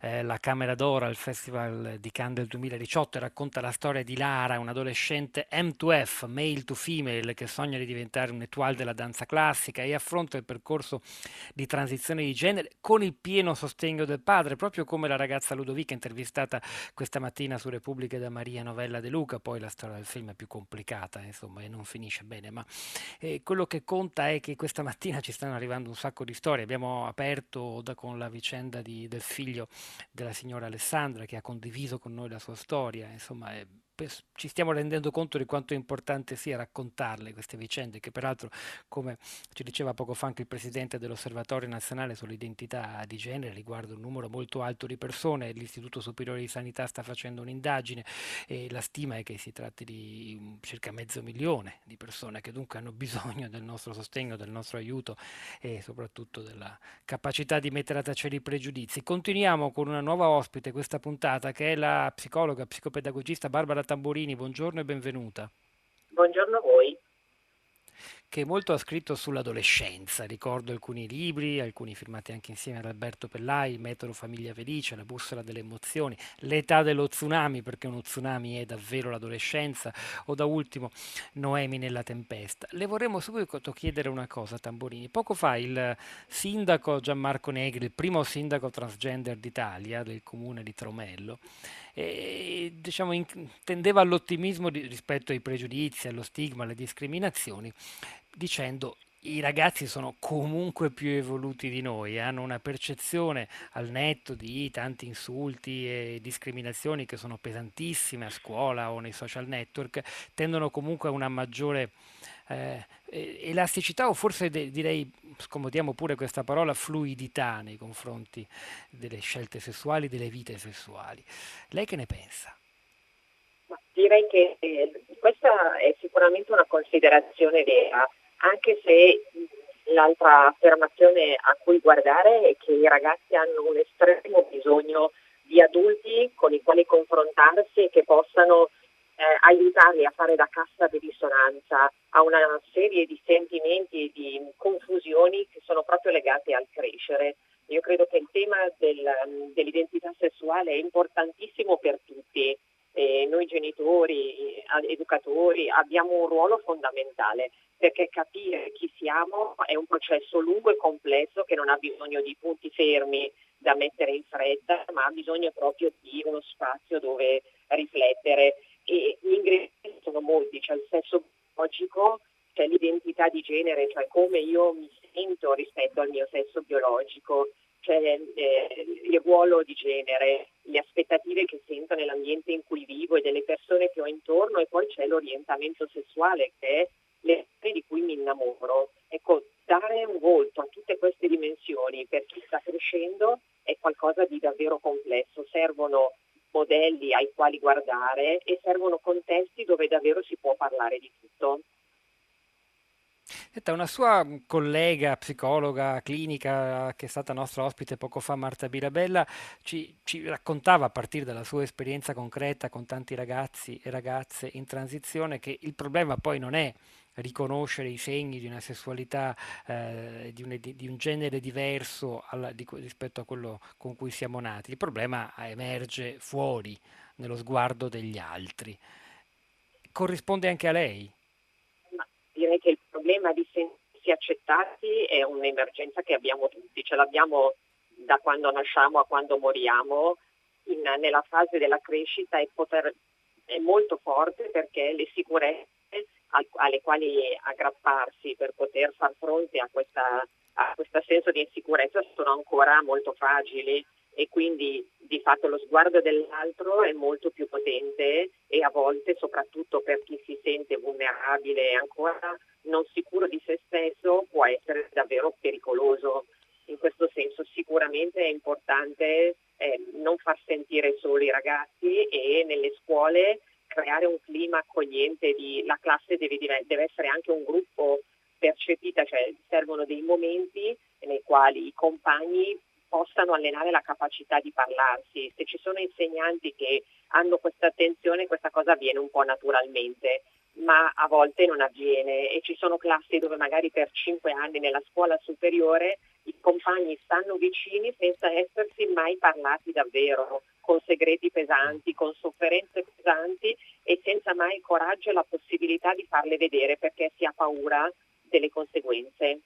eh, 0.00 0.24
la 0.24 0.38
Camera 0.38 0.74
d'Oro 0.74 1.06
al 1.06 1.14
Festival 1.14 1.98
di 2.00 2.10
Cannes 2.10 2.34
del 2.34 2.46
2018 2.48 3.18
e 3.18 3.20
racconta 3.20 3.60
la 3.60 3.70
storia 3.70 4.02
di 4.02 4.16
Lara, 4.16 4.58
un'adolescente 4.58 5.46
M2F, 5.52 6.26
male 6.26 6.64
to 6.64 6.74
female, 6.74 7.34
che 7.34 7.46
sogna 7.46 7.78
di 7.78 7.86
diventare 7.86 8.32
un 8.32 8.42
étoile 8.42 8.74
della 8.74 8.94
danza 8.94 9.26
classica 9.26 9.82
e 9.82 9.94
affronta 9.94 10.36
il 10.36 10.44
percorso 10.44 11.02
di 11.54 11.66
transizione 11.66 12.24
di 12.24 12.34
genere 12.34 12.72
con 12.80 13.04
il 13.04 13.14
pieno 13.14 13.54
sostegno 13.54 14.04
del 14.04 14.20
padre, 14.20 14.56
proprio 14.56 14.84
come 14.84 15.06
la 15.06 15.16
ragazza 15.16 15.54
Ludovica 15.54 15.94
intervistata 15.94 16.60
questa 16.94 17.20
mattina 17.20 17.58
su 17.58 17.68
Repubblica 17.68 17.90
pubbliche 17.92 18.18
da 18.18 18.30
Maria 18.30 18.62
Novella 18.62 19.00
De 19.00 19.10
Luca, 19.10 19.38
poi 19.38 19.60
la 19.60 19.68
storia 19.68 19.96
del 19.96 20.06
film 20.06 20.30
è 20.30 20.34
più 20.34 20.46
complicata, 20.46 21.20
insomma, 21.20 21.60
e 21.60 21.68
non 21.68 21.84
finisce 21.84 22.24
bene, 22.24 22.50
ma 22.50 22.64
eh, 23.18 23.42
quello 23.42 23.66
che 23.66 23.84
conta 23.84 24.30
è 24.30 24.40
che 24.40 24.56
questa 24.56 24.82
mattina 24.82 25.20
ci 25.20 25.30
stanno 25.30 25.54
arrivando 25.54 25.90
un 25.90 25.94
sacco 25.94 26.24
di 26.24 26.32
storie. 26.32 26.64
Abbiamo 26.64 27.06
aperto 27.06 27.82
da, 27.82 27.94
con 27.94 28.18
la 28.18 28.30
vicenda 28.30 28.80
di, 28.80 29.08
del 29.08 29.20
figlio 29.20 29.68
della 30.10 30.32
signora 30.32 30.66
Alessandra 30.66 31.26
che 31.26 31.36
ha 31.36 31.42
condiviso 31.42 31.98
con 31.98 32.14
noi 32.14 32.30
la 32.30 32.38
sua 32.38 32.54
storia, 32.54 33.08
insomma, 33.10 33.52
è 33.52 33.66
ci 34.34 34.48
stiamo 34.48 34.72
rendendo 34.72 35.10
conto 35.10 35.38
di 35.38 35.44
quanto 35.44 35.74
importante 35.74 36.36
sia 36.36 36.56
raccontarle 36.56 37.32
queste 37.32 37.56
vicende, 37.56 38.00
che 38.00 38.10
peraltro, 38.10 38.50
come 38.88 39.18
ci 39.52 39.62
diceva 39.62 39.94
poco 39.94 40.14
fa 40.14 40.26
anche 40.26 40.42
il 40.42 40.48
presidente 40.48 40.98
dell'Osservatorio 40.98 41.68
Nazionale 41.68 42.14
sull'Identità 42.14 43.04
di 43.06 43.16
Genere, 43.16 43.52
riguarda 43.52 43.94
un 43.94 44.00
numero 44.00 44.28
molto 44.28 44.62
alto 44.62 44.86
di 44.86 44.96
persone, 44.96 45.52
l'Istituto 45.52 46.00
Superiore 46.00 46.40
di 46.40 46.48
Sanità 46.48 46.86
sta 46.86 47.02
facendo 47.02 47.42
un'indagine 47.42 48.04
e 48.46 48.68
la 48.70 48.80
stima 48.80 49.16
è 49.16 49.22
che 49.22 49.38
si 49.38 49.52
tratti 49.52 49.84
di 49.84 50.58
circa 50.60 50.90
mezzo 50.90 51.22
milione 51.22 51.80
di 51.84 51.96
persone 51.96 52.40
che 52.40 52.52
dunque 52.52 52.78
hanno 52.78 52.92
bisogno 52.92 53.48
del 53.48 53.62
nostro 53.62 53.92
sostegno, 53.92 54.36
del 54.36 54.50
nostro 54.50 54.78
aiuto 54.78 55.16
e 55.60 55.82
soprattutto 55.82 56.40
della 56.42 56.78
capacità 57.04 57.58
di 57.58 57.70
mettere 57.70 57.98
a 57.98 58.02
tacere 58.02 58.36
i 58.36 58.40
pregiudizi. 58.40 59.02
Continuiamo 59.02 59.72
con 59.72 59.88
una 59.88 60.00
nuova 60.00 60.28
ospite 60.28 60.72
questa 60.72 60.98
puntata 60.98 61.52
che 61.52 61.72
è 61.72 61.74
la 61.74 62.10
psicologa, 62.14 62.66
psicopedagogista 62.66 63.48
Barbara 63.48 63.82
Tamburini, 63.92 64.34
buongiorno 64.34 64.80
e 64.80 64.84
benvenuta. 64.86 65.50
Buongiorno 66.08 66.56
a 66.56 66.60
voi 66.60 66.96
che 68.32 68.46
molto 68.46 68.72
ha 68.72 68.78
scritto 68.78 69.14
sull'adolescenza. 69.14 70.24
Ricordo 70.24 70.72
alcuni 70.72 71.06
libri, 71.06 71.60
alcuni 71.60 71.94
firmati 71.94 72.32
anche 72.32 72.50
insieme 72.50 72.78
ad 72.78 72.86
Alberto 72.86 73.28
Pellai, 73.28 73.76
Metodo 73.76 74.14
Famiglia 74.14 74.54
Felice, 74.54 74.96
La 74.96 75.04
bussola 75.04 75.42
delle 75.42 75.58
emozioni, 75.58 76.16
L'età 76.38 76.82
dello 76.82 77.06
tsunami, 77.06 77.60
perché 77.60 77.88
uno 77.88 78.00
tsunami 78.00 78.56
è 78.56 78.64
davvero 78.64 79.10
l'adolescenza, 79.10 79.92
o 80.24 80.34
da 80.34 80.46
ultimo 80.46 80.90
Noemi 81.34 81.76
nella 81.76 82.02
tempesta. 82.02 82.66
Le 82.70 82.86
vorremmo 82.86 83.20
subito 83.20 83.60
chiedere 83.72 84.08
una 84.08 84.26
cosa, 84.26 84.58
Tamborini. 84.58 85.10
Poco 85.10 85.34
fa 85.34 85.58
il 85.58 85.94
sindaco 86.26 87.00
Gianmarco 87.00 87.50
Negri, 87.50 87.84
il 87.84 87.92
primo 87.92 88.22
sindaco 88.22 88.70
transgender 88.70 89.36
d'Italia 89.36 90.02
del 90.02 90.22
comune 90.22 90.62
di 90.62 90.72
Tromello, 90.72 91.38
e, 91.94 92.72
diciamo, 92.80 93.12
in, 93.12 93.24
tendeva 93.64 94.00
all'ottimismo 94.00 94.70
di, 94.70 94.86
rispetto 94.86 95.32
ai 95.32 95.40
pregiudizi, 95.40 96.08
allo 96.08 96.22
stigma, 96.22 96.64
alle 96.64 96.74
discriminazioni, 96.74 97.72
dicendo 98.34 98.96
i 99.24 99.40
ragazzi 99.40 99.86
sono 99.86 100.16
comunque 100.18 100.90
più 100.90 101.10
evoluti 101.10 101.68
di 101.68 101.80
noi, 101.80 102.18
hanno 102.18 102.42
una 102.42 102.58
percezione 102.58 103.48
al 103.72 103.88
netto 103.88 104.34
di 104.34 104.70
tanti 104.70 105.06
insulti 105.06 105.88
e 105.88 106.18
discriminazioni 106.20 107.06
che 107.06 107.16
sono 107.16 107.38
pesantissime 107.40 108.26
a 108.26 108.30
scuola 108.30 108.90
o 108.90 108.98
nei 108.98 109.12
social 109.12 109.46
network, 109.46 110.02
tendono 110.34 110.70
comunque 110.70 111.08
a 111.08 111.12
una 111.12 111.28
maggiore 111.28 111.90
eh, 112.48 112.84
elasticità 113.42 114.08
o 114.08 114.14
forse 114.14 114.50
de- 114.50 114.70
direi, 114.70 115.08
scomodiamo 115.38 115.92
pure 115.92 116.16
questa 116.16 116.42
parola, 116.42 116.74
fluidità 116.74 117.60
nei 117.60 117.76
confronti 117.76 118.44
delle 118.90 119.20
scelte 119.20 119.60
sessuali, 119.60 120.08
delle 120.08 120.30
vite 120.30 120.58
sessuali. 120.58 121.22
Lei 121.68 121.84
che 121.84 121.96
ne 121.96 122.06
pensa? 122.06 122.56
Direi 123.92 124.26
che 124.28 124.56
eh, 124.58 125.04
questa 125.20 125.76
è 125.78 125.94
sicuramente 126.00 126.50
una 126.50 126.64
considerazione 126.66 127.62
vera, 127.62 128.04
anche 128.42 128.80
se 128.82 129.22
l'altra 129.92 130.46
affermazione 130.46 131.34
a 131.34 131.56
cui 131.62 131.78
guardare 131.78 132.48
è 132.48 132.56
che 132.56 132.72
i 132.72 132.88
ragazzi 132.88 133.34
hanno 133.34 133.68
un 133.68 133.76
estremo 133.76 134.46
bisogno 134.50 135.12
di 135.42 135.60
adulti 135.60 136.32
con 136.34 136.52
i 136.52 136.62
quali 136.62 136.84
confrontarsi 136.86 137.84
e 137.84 137.90
che 137.90 138.04
possano 138.04 138.70
eh, 139.16 139.24
aiutarli 139.40 140.04
a 140.04 140.12
fare 140.14 140.34
da 140.34 140.48
cassa 140.50 140.86
di 140.86 140.98
risonanza 140.98 141.92
a 142.10 142.22
una 142.22 142.60
serie 142.72 143.06
di 143.06 143.20
sentimenti 143.24 144.06
e 144.06 144.10
di 144.14 144.40
confusioni 144.56 145.46
che 145.50 145.60
sono 145.64 145.82
proprio 145.82 146.12
legate 146.12 146.54
al 146.54 146.66
crescere. 146.70 147.36
Io 147.66 147.80
credo 147.80 148.06
che 148.06 148.18
il 148.18 148.28
tema 148.32 148.56
del, 148.78 149.52
dell'identità 149.54 150.12
sessuale 150.18 150.72
è 150.72 150.76
importantissimo 150.76 151.76
per 151.76 151.98
tutti. 152.04 152.56
Eh, 152.94 153.26
noi 153.26 153.46
genitori, 153.46 154.62
educatori 154.88 155.70
abbiamo 155.70 156.12
un 156.20 156.28
ruolo 156.28 156.58
fondamentale 156.58 157.50
perché 157.82 158.08
capire 158.08 158.70
chi 158.72 158.90
siamo 158.96 159.56
è 159.66 159.74
un 159.74 159.86
processo 159.86 160.38
lungo 160.38 160.70
e 160.70 160.76
complesso 160.76 161.42
che 161.42 161.54
non 161.54 161.68
ha 161.68 161.76
bisogno 161.76 162.20
di 162.20 162.36
punti 162.38 162.70
fermi 162.70 163.30
da 163.58 163.74
mettere 163.74 164.12
in 164.12 164.22
fretta, 164.28 164.84
ma 164.92 165.06
ha 165.06 165.10
bisogno 165.10 165.50
proprio 165.52 165.90
di 166.00 166.22
uno 166.24 166.40
spazio 166.42 167.00
dove 167.00 167.42
riflettere. 167.68 168.56
E 168.84 169.16
gli 169.20 169.32
ingredienti 169.32 170.00
sono 170.02 170.20
molti, 170.20 170.60
c'è 170.60 170.74
il 170.74 170.86
sesso 170.90 171.22
biologico, 171.54 172.20
c'è 172.52 172.66
l'identità 172.66 173.28
di 173.28 173.40
genere, 173.40 173.88
cioè 173.90 174.06
come 174.08 174.38
io 174.38 174.72
mi 174.74 174.90
sento 175.12 175.54
rispetto 175.54 176.00
al 176.00 176.08
mio 176.10 176.28
sesso 176.30 176.62
biologico, 176.62 177.48
c'è 177.80 178.00
eh, 178.00 178.86
il 179.02 179.20
ruolo 179.24 179.62
di 179.62 179.74
genere, 179.74 180.48
le 180.64 180.78
aspettative 180.78 181.44
che 181.44 181.60
sento 181.66 181.94
nell'ambiente 181.94 182.52
in 182.52 182.62
cui 182.64 182.84
vivo 182.84 183.16
e 183.16 183.20
delle 183.20 183.42
persone 183.42 183.90
che 183.90 184.00
ho 184.00 184.06
intorno 184.06 184.58
e 184.58 184.66
poi 184.66 184.86
c'è 184.86 185.06
l'orientamento 185.06 185.88
sessuale 185.88 186.52
che 186.58 186.66
è 186.66 186.88
le 187.22 187.46
di 187.72 187.84
cui 187.86 188.00
mi 188.00 188.14
innamoro. 188.14 188.90
Ecco, 189.08 189.44
dare 189.64 190.04
un 190.04 190.18
volto 190.18 190.60
a 190.60 190.66
tutte 190.70 190.98
queste 190.98 191.28
dimensioni 191.28 192.06
per 192.06 192.24
chi 192.26 192.42
sta 192.46 192.60
crescendo 192.62 193.40
è 193.62 193.76
qualcosa 193.78 194.24
di 194.24 194.38
davvero 194.38 194.78
complesso. 194.78 195.46
Servono 195.50 196.12
modelli 196.50 197.14
ai 197.14 197.30
quali 197.34 197.58
guardare 197.58 198.38
e 198.44 198.58
servono 198.62 198.98
contesti 198.98 199.64
dove 199.64 199.86
davvero 199.86 200.22
si 200.22 200.36
può 200.36 200.54
parlare 200.54 200.98
di 200.98 201.10
tutto. 201.20 201.60
Senta, 203.52 203.74
una 203.74 203.86
sua 203.86 204.26
collega 204.46 205.14
psicologa 205.18 206.00
clinica 206.00 206.94
che 206.96 207.04
è 207.04 207.08
stata 207.10 207.34
nostra 207.34 207.64
ospite 207.64 207.98
poco 207.98 208.18
fa, 208.18 208.34
Marta 208.34 208.66
Birabella, 208.70 209.26
ci, 209.60 209.94
ci, 210.04 210.26
raccontava 210.26 210.86
a 210.86 210.88
partire 210.88 211.26
dalla 211.26 211.44
sua 211.44 211.62
esperienza 211.62 212.14
concreta 212.14 212.70
con 212.70 212.86
tanti 212.86 213.14
ragazzi 213.14 213.78
e 213.84 213.90
ragazze 213.90 214.48
in 214.54 214.64
transizione 214.64 215.38
che 215.38 215.58
il 215.60 215.74
problema 215.74 216.16
poi 216.16 216.38
non 216.38 216.54
è 216.54 216.72
riconoscere 217.16 217.90
i 217.90 217.98
segni 217.98 218.40
di 218.40 218.46
una 218.46 218.60
sessualità 218.60 219.36
eh, 219.66 220.30
di, 220.32 220.42
un, 220.42 220.58
di, 220.58 220.88
un, 220.88 220.96
genere 220.96 221.38
diverso 221.38 222.24
alla, 222.28 222.52
di, 222.52 222.66
rispetto 222.70 223.20
a 223.20 223.24
quello 223.26 223.60
con 223.76 223.94
cui 223.94 224.10
siamo 224.10 224.40
nati. 224.40 224.70
Il 224.70 224.78
problema 224.78 225.30
emerge 225.36 226.16
fuori, 226.18 226.74
nello 227.16 227.36
sguardo 227.36 227.90
degli 227.90 228.16
altri. 228.16 228.74
Corrisponde 229.92 230.48
anche 230.48 230.68
a 230.68 230.72
lei? 230.72 231.12
Ma 231.94 232.06
direi 232.32 232.58
che 232.58 232.70
il 232.70 232.78
problema 233.02 233.32
di 233.32 233.44
sentirsi 233.52 234.10
accettati 234.12 235.04
è 235.04 235.24
un'emergenza 235.24 236.02
che 236.02 236.14
abbiamo 236.14 236.48
tutti, 236.48 236.84
ce 236.84 236.94
l'abbiamo 236.94 237.54
da 237.96 238.18
quando 238.18 238.50
nasciamo 238.52 239.00
a 239.00 239.04
quando 239.04 239.38
moriamo. 239.38 240.16
In, 240.66 240.82
nella 241.00 241.24
fase 241.28 241.58
della 241.58 241.80
crescita 241.80 242.38
è, 242.38 242.46
poter, 242.54 242.94
è 243.44 243.58
molto 243.58 243.98
forte 244.00 244.44
perché 244.50 244.92
le 244.92 245.10
sicurezze 245.12 245.66
al, 246.30 246.46
alle 246.58 246.80
quali 246.80 247.36
aggrapparsi 247.42 248.36
per 248.38 248.52
poter 248.54 248.94
far 248.96 249.12
fronte 249.18 249.58
a, 249.58 249.68
a 249.68 250.72
questo 250.76 251.02
senso 251.04 251.32
di 251.32 251.40
insicurezza 251.40 252.00
sono 252.14 252.30
ancora 252.30 252.80
molto 252.82 253.12
fragili 253.12 253.84
e 254.14 254.28
quindi 254.28 254.86
di 254.98 255.20
fatto 255.20 255.48
lo 255.48 255.58
sguardo 255.58 256.00
dell'altro 256.00 256.82
è 256.82 256.92
molto 256.92 257.30
più 257.30 257.48
potente 257.48 258.30
e 258.46 258.62
a 258.62 258.70
volte 258.70 259.14
soprattutto 259.18 259.80
per 259.80 260.02
chi 260.04 260.20
si 260.24 260.38
sente 260.42 260.76
vulnerabile 260.76 261.70
e 261.70 261.74
ancora 261.74 262.36
non 262.62 262.84
sicuro 262.92 263.26
di 263.26 263.40
se 263.44 263.60
stesso 263.66 264.26
può 264.30 264.46
essere 264.46 264.88
davvero 264.92 265.34
pericoloso. 265.40 266.26
In 266.66 266.78
questo 266.78 267.10
senso 267.12 267.44
sicuramente 267.52 268.20
è 268.20 268.28
importante 268.28 269.36
eh, 269.56 269.80
non 269.94 270.16
far 270.16 270.38
sentire 270.44 270.96
soli 270.98 271.26
i 271.26 271.30
ragazzi 271.30 272.04
e 272.04 272.44
nelle 272.46 272.72
scuole 272.82 273.40
creare 273.66 274.06
un 274.06 274.18
clima 274.22 274.58
accogliente 274.58 275.32
di 275.32 275.62
la 275.64 275.78
classe 275.80 276.16
deve, 276.16 276.38
deve 276.38 276.84
essere 276.84 277.08
anche 277.08 277.30
un 277.30 277.42
gruppo 277.42 278.00
percepita, 278.38 279.04
cioè 279.04 279.32
servono 279.48 279.84
dei 279.84 280.02
momenti 280.02 280.76
nei 281.00 281.22
quali 281.24 281.66
i 281.66 281.72
compagni 281.74 282.58
possano 282.92 283.32
allenare 283.32 283.70
la 283.70 283.80
capacità 283.80 284.38
di 284.38 284.52
parlarsi. 284.52 285.32
Se 285.34 285.46
ci 285.46 285.56
sono 285.56 285.78
insegnanti 285.78 286.52
che 286.54 286.84
hanno 287.14 287.38
questa 287.38 287.68
attenzione, 287.68 288.26
questa 288.26 288.50
cosa 288.50 288.72
avviene 288.72 288.98
un 288.98 289.08
po' 289.08 289.22
naturalmente, 289.22 290.24
ma 290.56 290.92
a 290.94 291.08
volte 291.08 291.46
non 291.46 291.62
avviene 291.62 292.28
e 292.28 292.42
ci 292.42 292.54
sono 292.54 292.76
classi 292.76 293.16
dove 293.16 293.36
magari 293.36 293.70
per 293.70 293.88
cinque 293.92 294.32
anni 294.32 294.58
nella 294.58 294.82
scuola 294.90 295.18
superiore 295.22 296.00
i 296.24 296.34
compagni 296.38 296.98
stanno 297.02 297.36
vicini 297.36 297.94
senza 297.98 298.30
essersi 298.30 298.84
mai 298.92 299.16
parlati 299.16 299.72
davvero, 299.72 300.42
con 300.60 300.78
segreti 300.84 301.30
pesanti, 301.30 301.94
con 301.94 302.12
sofferenze 302.12 302.84
pesanti 302.94 303.56
e 303.84 304.00
senza 304.04 304.34
mai 304.34 304.56
il 304.56 304.62
coraggio 304.62 305.08
e 305.08 305.14
la 305.14 305.24
possibilità 305.26 305.94
di 305.94 306.04
farle 306.04 306.36
vedere 306.36 306.76
perché 306.76 307.10
si 307.16 307.24
ha 307.24 307.32
paura 307.34 307.90
delle 308.28 308.50
conseguenze. 308.50 309.40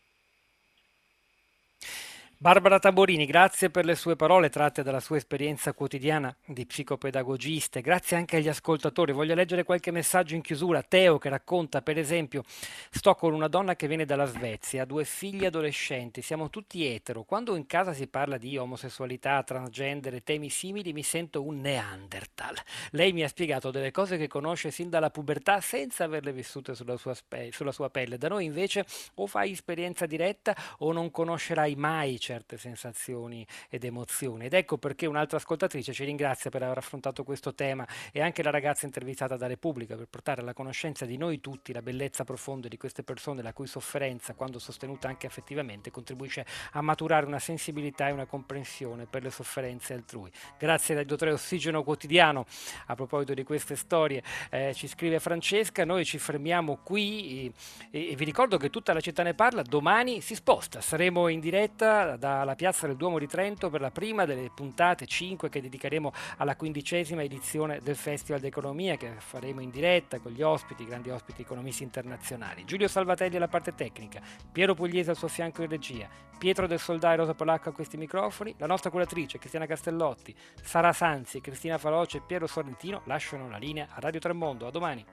Barbara 2.39 2.79
Taborini, 2.79 3.25
grazie 3.25 3.71
per 3.71 3.87
le 3.87 3.95
sue 3.95 4.15
parole 4.15 4.51
tratte 4.51 4.83
dalla 4.83 5.01
sua 5.01 5.17
esperienza 5.17 5.73
quotidiana 5.73 6.37
di 6.45 6.67
psicopedagogista. 6.67 7.81
Grazie 7.81 8.19
anche 8.19 8.37
agli 8.37 8.49
ascoltatori. 8.49 9.13
Voglio 9.13 9.35
leggere 9.35 9.65
qualche 9.65 9.91
messaggio 9.91 10.35
in 10.35 10.43
chiusura. 10.43 10.83
Teo 10.83 11.17
che 11.17 11.31
racconta, 11.31 11.81
per 11.81 11.97
esempio, 11.97 12.43
sto 12.91 13.15
con 13.15 13.33
una 13.33 13.49
donna 13.49 13.75
che 13.75 13.89
viene 13.89 14.05
dalla 14.05 14.27
Svezia, 14.27 14.83
ha 14.83 14.85
due 14.85 15.07
figli 15.07 15.47
adolescenti, 15.47 16.21
siamo 16.21 16.51
tutti 16.51 16.85
etero. 16.85 17.23
Quando 17.23 17.57
in 17.57 17.65
casa 17.65 17.95
si 17.95 18.07
parla 18.07 18.37
di 18.37 18.59
omosessualità, 18.59 19.43
transgender 19.43 20.13
e 20.13 20.23
temi 20.23 20.51
simili, 20.51 20.93
mi 20.93 21.03
sento 21.03 21.43
un 21.43 21.59
Neanderthal. 21.61 22.55
Lei 22.91 23.15
mi 23.15 23.23
ha 23.23 23.29
spiegato 23.29 23.71
delle 23.71 23.91
cose 23.93 24.19
che 24.19 24.29
conosce 24.29 24.71
sin 24.71 24.91
dalla 24.91 25.09
pubertà 25.09 25.63
senza 25.63 26.05
averle 26.05 26.33
vissute 26.33 26.75
sulla 26.75 26.99
sua, 26.99 27.15
spe- 27.15 27.49
sulla 27.51 27.73
sua 27.73 27.89
pelle. 27.89 28.19
Da 28.19 28.29
noi 28.29 28.45
invece 28.45 28.85
o 29.15 29.27
fai 29.27 29.53
esperienza 29.53 30.05
diretta 30.05 30.55
o 30.81 30.93
non 30.93 31.11
conoscerai 31.11 31.75
mai 31.77 32.25
certe 32.27 32.59
sensazioni 32.59 33.47
ed 33.71 33.85
emozioni. 33.85 34.47
Ed 34.47 34.53
ecco 34.53 34.79
perché 34.79 35.07
un'altra 35.07 35.37
ascoltatrice 35.37 35.93
ci 35.93 36.05
ringrazia 36.05 36.51
per 36.51 36.61
aver 36.65 36.79
affrontato 36.79 37.23
questo 37.23 37.55
tema 37.55 37.87
e 38.11 38.21
anche 38.21 38.43
la 38.43 38.51
ragazza 38.51 38.85
intervistata 38.85 39.37
da 39.37 39.47
Repubblica 39.47 39.95
per 39.95 40.09
portare 40.09 40.41
alla 40.41 40.53
conoscenza 40.53 41.05
di 41.05 41.17
noi 41.17 41.41
tutti 41.41 41.73
la 41.73 41.83
bellezza 41.83 42.25
profonda 42.25 42.67
di 42.67 42.77
queste 42.77 43.05
persone, 43.05 43.43
la 43.43 43.53
cui 43.53 43.69
sofferenza, 43.69 44.35
quando 44.35 44.59
sostenuta 44.59 45.07
anche 45.07 45.29
affettivamente, 45.29 45.93
contribuisce 45.93 46.45
a 46.73 46.81
maturare 46.81 47.27
una 47.27 47.39
sensibilità 47.39 48.09
e 48.09 48.11
una 48.11 48.27
comprensione 48.27 49.07
per 49.07 49.23
le 49.23 49.31
sofferenze 49.31 49.95
altrui. 49.95 50.31
Grazie 50.59 50.99
al 50.99 51.05
dottore 51.05 51.31
Ossigeno 51.31 51.85
Quotidiano. 51.85 52.45
A 52.87 52.97
proposito 52.97 53.35
di 53.35 53.45
queste 53.45 53.77
storie, 53.77 54.21
eh, 54.51 54.75
ci 54.75 54.89
scrive 54.89 55.21
Francesca, 55.21 55.85
noi 55.85 56.05
ci 56.05 56.19
fermiamo 56.19 56.81
qui 56.83 57.53
e, 57.93 58.11
e 58.11 58.17
vi 58.17 58.25
ricordo 58.25 58.57
che 58.57 58.69
tutta 58.69 58.93
la 58.93 59.01
città 59.01 59.23
ne 59.23 59.35
parla, 59.35 59.63
domani 59.63 60.21
si 60.21 60.35
sposta, 60.35 60.81
saremo 60.81 61.29
in 61.29 61.39
diretta 61.39 62.16
dalla 62.17 62.55
Piazza 62.55 62.87
del 62.87 62.97
Duomo 62.97 63.19
di 63.19 63.27
Trento 63.27 63.71
per 63.71 63.81
la 63.81 63.91
prima 63.91 64.25
delle 64.25 64.51
puntate 64.55 65.07
5 65.07 65.49
che 65.49 65.61
dedicheremo 65.61 66.13
alla 66.39 66.57
quindicesima 66.57 67.23
edizione 67.23 67.81
del 67.83 67.97
Festival 67.97 68.41
d'Economia 68.41 68.97
che 68.97 69.15
faremo 69.19 69.61
in 69.61 69.71
diretta 69.71 70.19
con 70.19 70.33
gli 70.33 70.43
ospiti, 70.43 70.85
grandi 70.85 71.11
ospiti 71.11 71.43
economisti 71.43 71.83
internazionali. 71.83 72.65
Giulio 72.65 72.89
Salvatelli 72.89 73.37
alla 73.37 73.49
parte 73.49 73.75
tecnica, 73.75 74.21
Piero 74.51 74.75
Pugliese 74.75 75.11
al 75.11 75.17
suo 75.17 75.29
fianco 75.29 75.63
in 75.63 75.69
regia, 75.69 76.09
Pietro 76.39 76.67
del 76.67 76.79
Soldà 76.79 77.13
e 77.13 77.17
Rosa 77.17 77.35
Polacco 77.35 77.71
a 77.71 77.73
questi 77.73 77.97
microfoni, 77.97 78.55
la 78.59 78.67
nostra 78.67 78.91
curatrice 78.91 79.39
Cristiana 79.39 79.67
Castellotti, 79.67 80.35
Sara 80.63 80.93
Sanzi, 80.93 81.41
Cristina 81.41 81.79
Faloce 81.79 82.19
e 82.19 82.23
Piero 82.27 82.47
Sorrentino 82.47 83.03
lasciano 83.05 83.49
la 83.49 83.57
linea 83.57 83.89
a 83.91 84.01
Radio 84.01 84.21
Tremondo. 84.21 84.67
A 84.67 84.71
domani. 84.71 85.05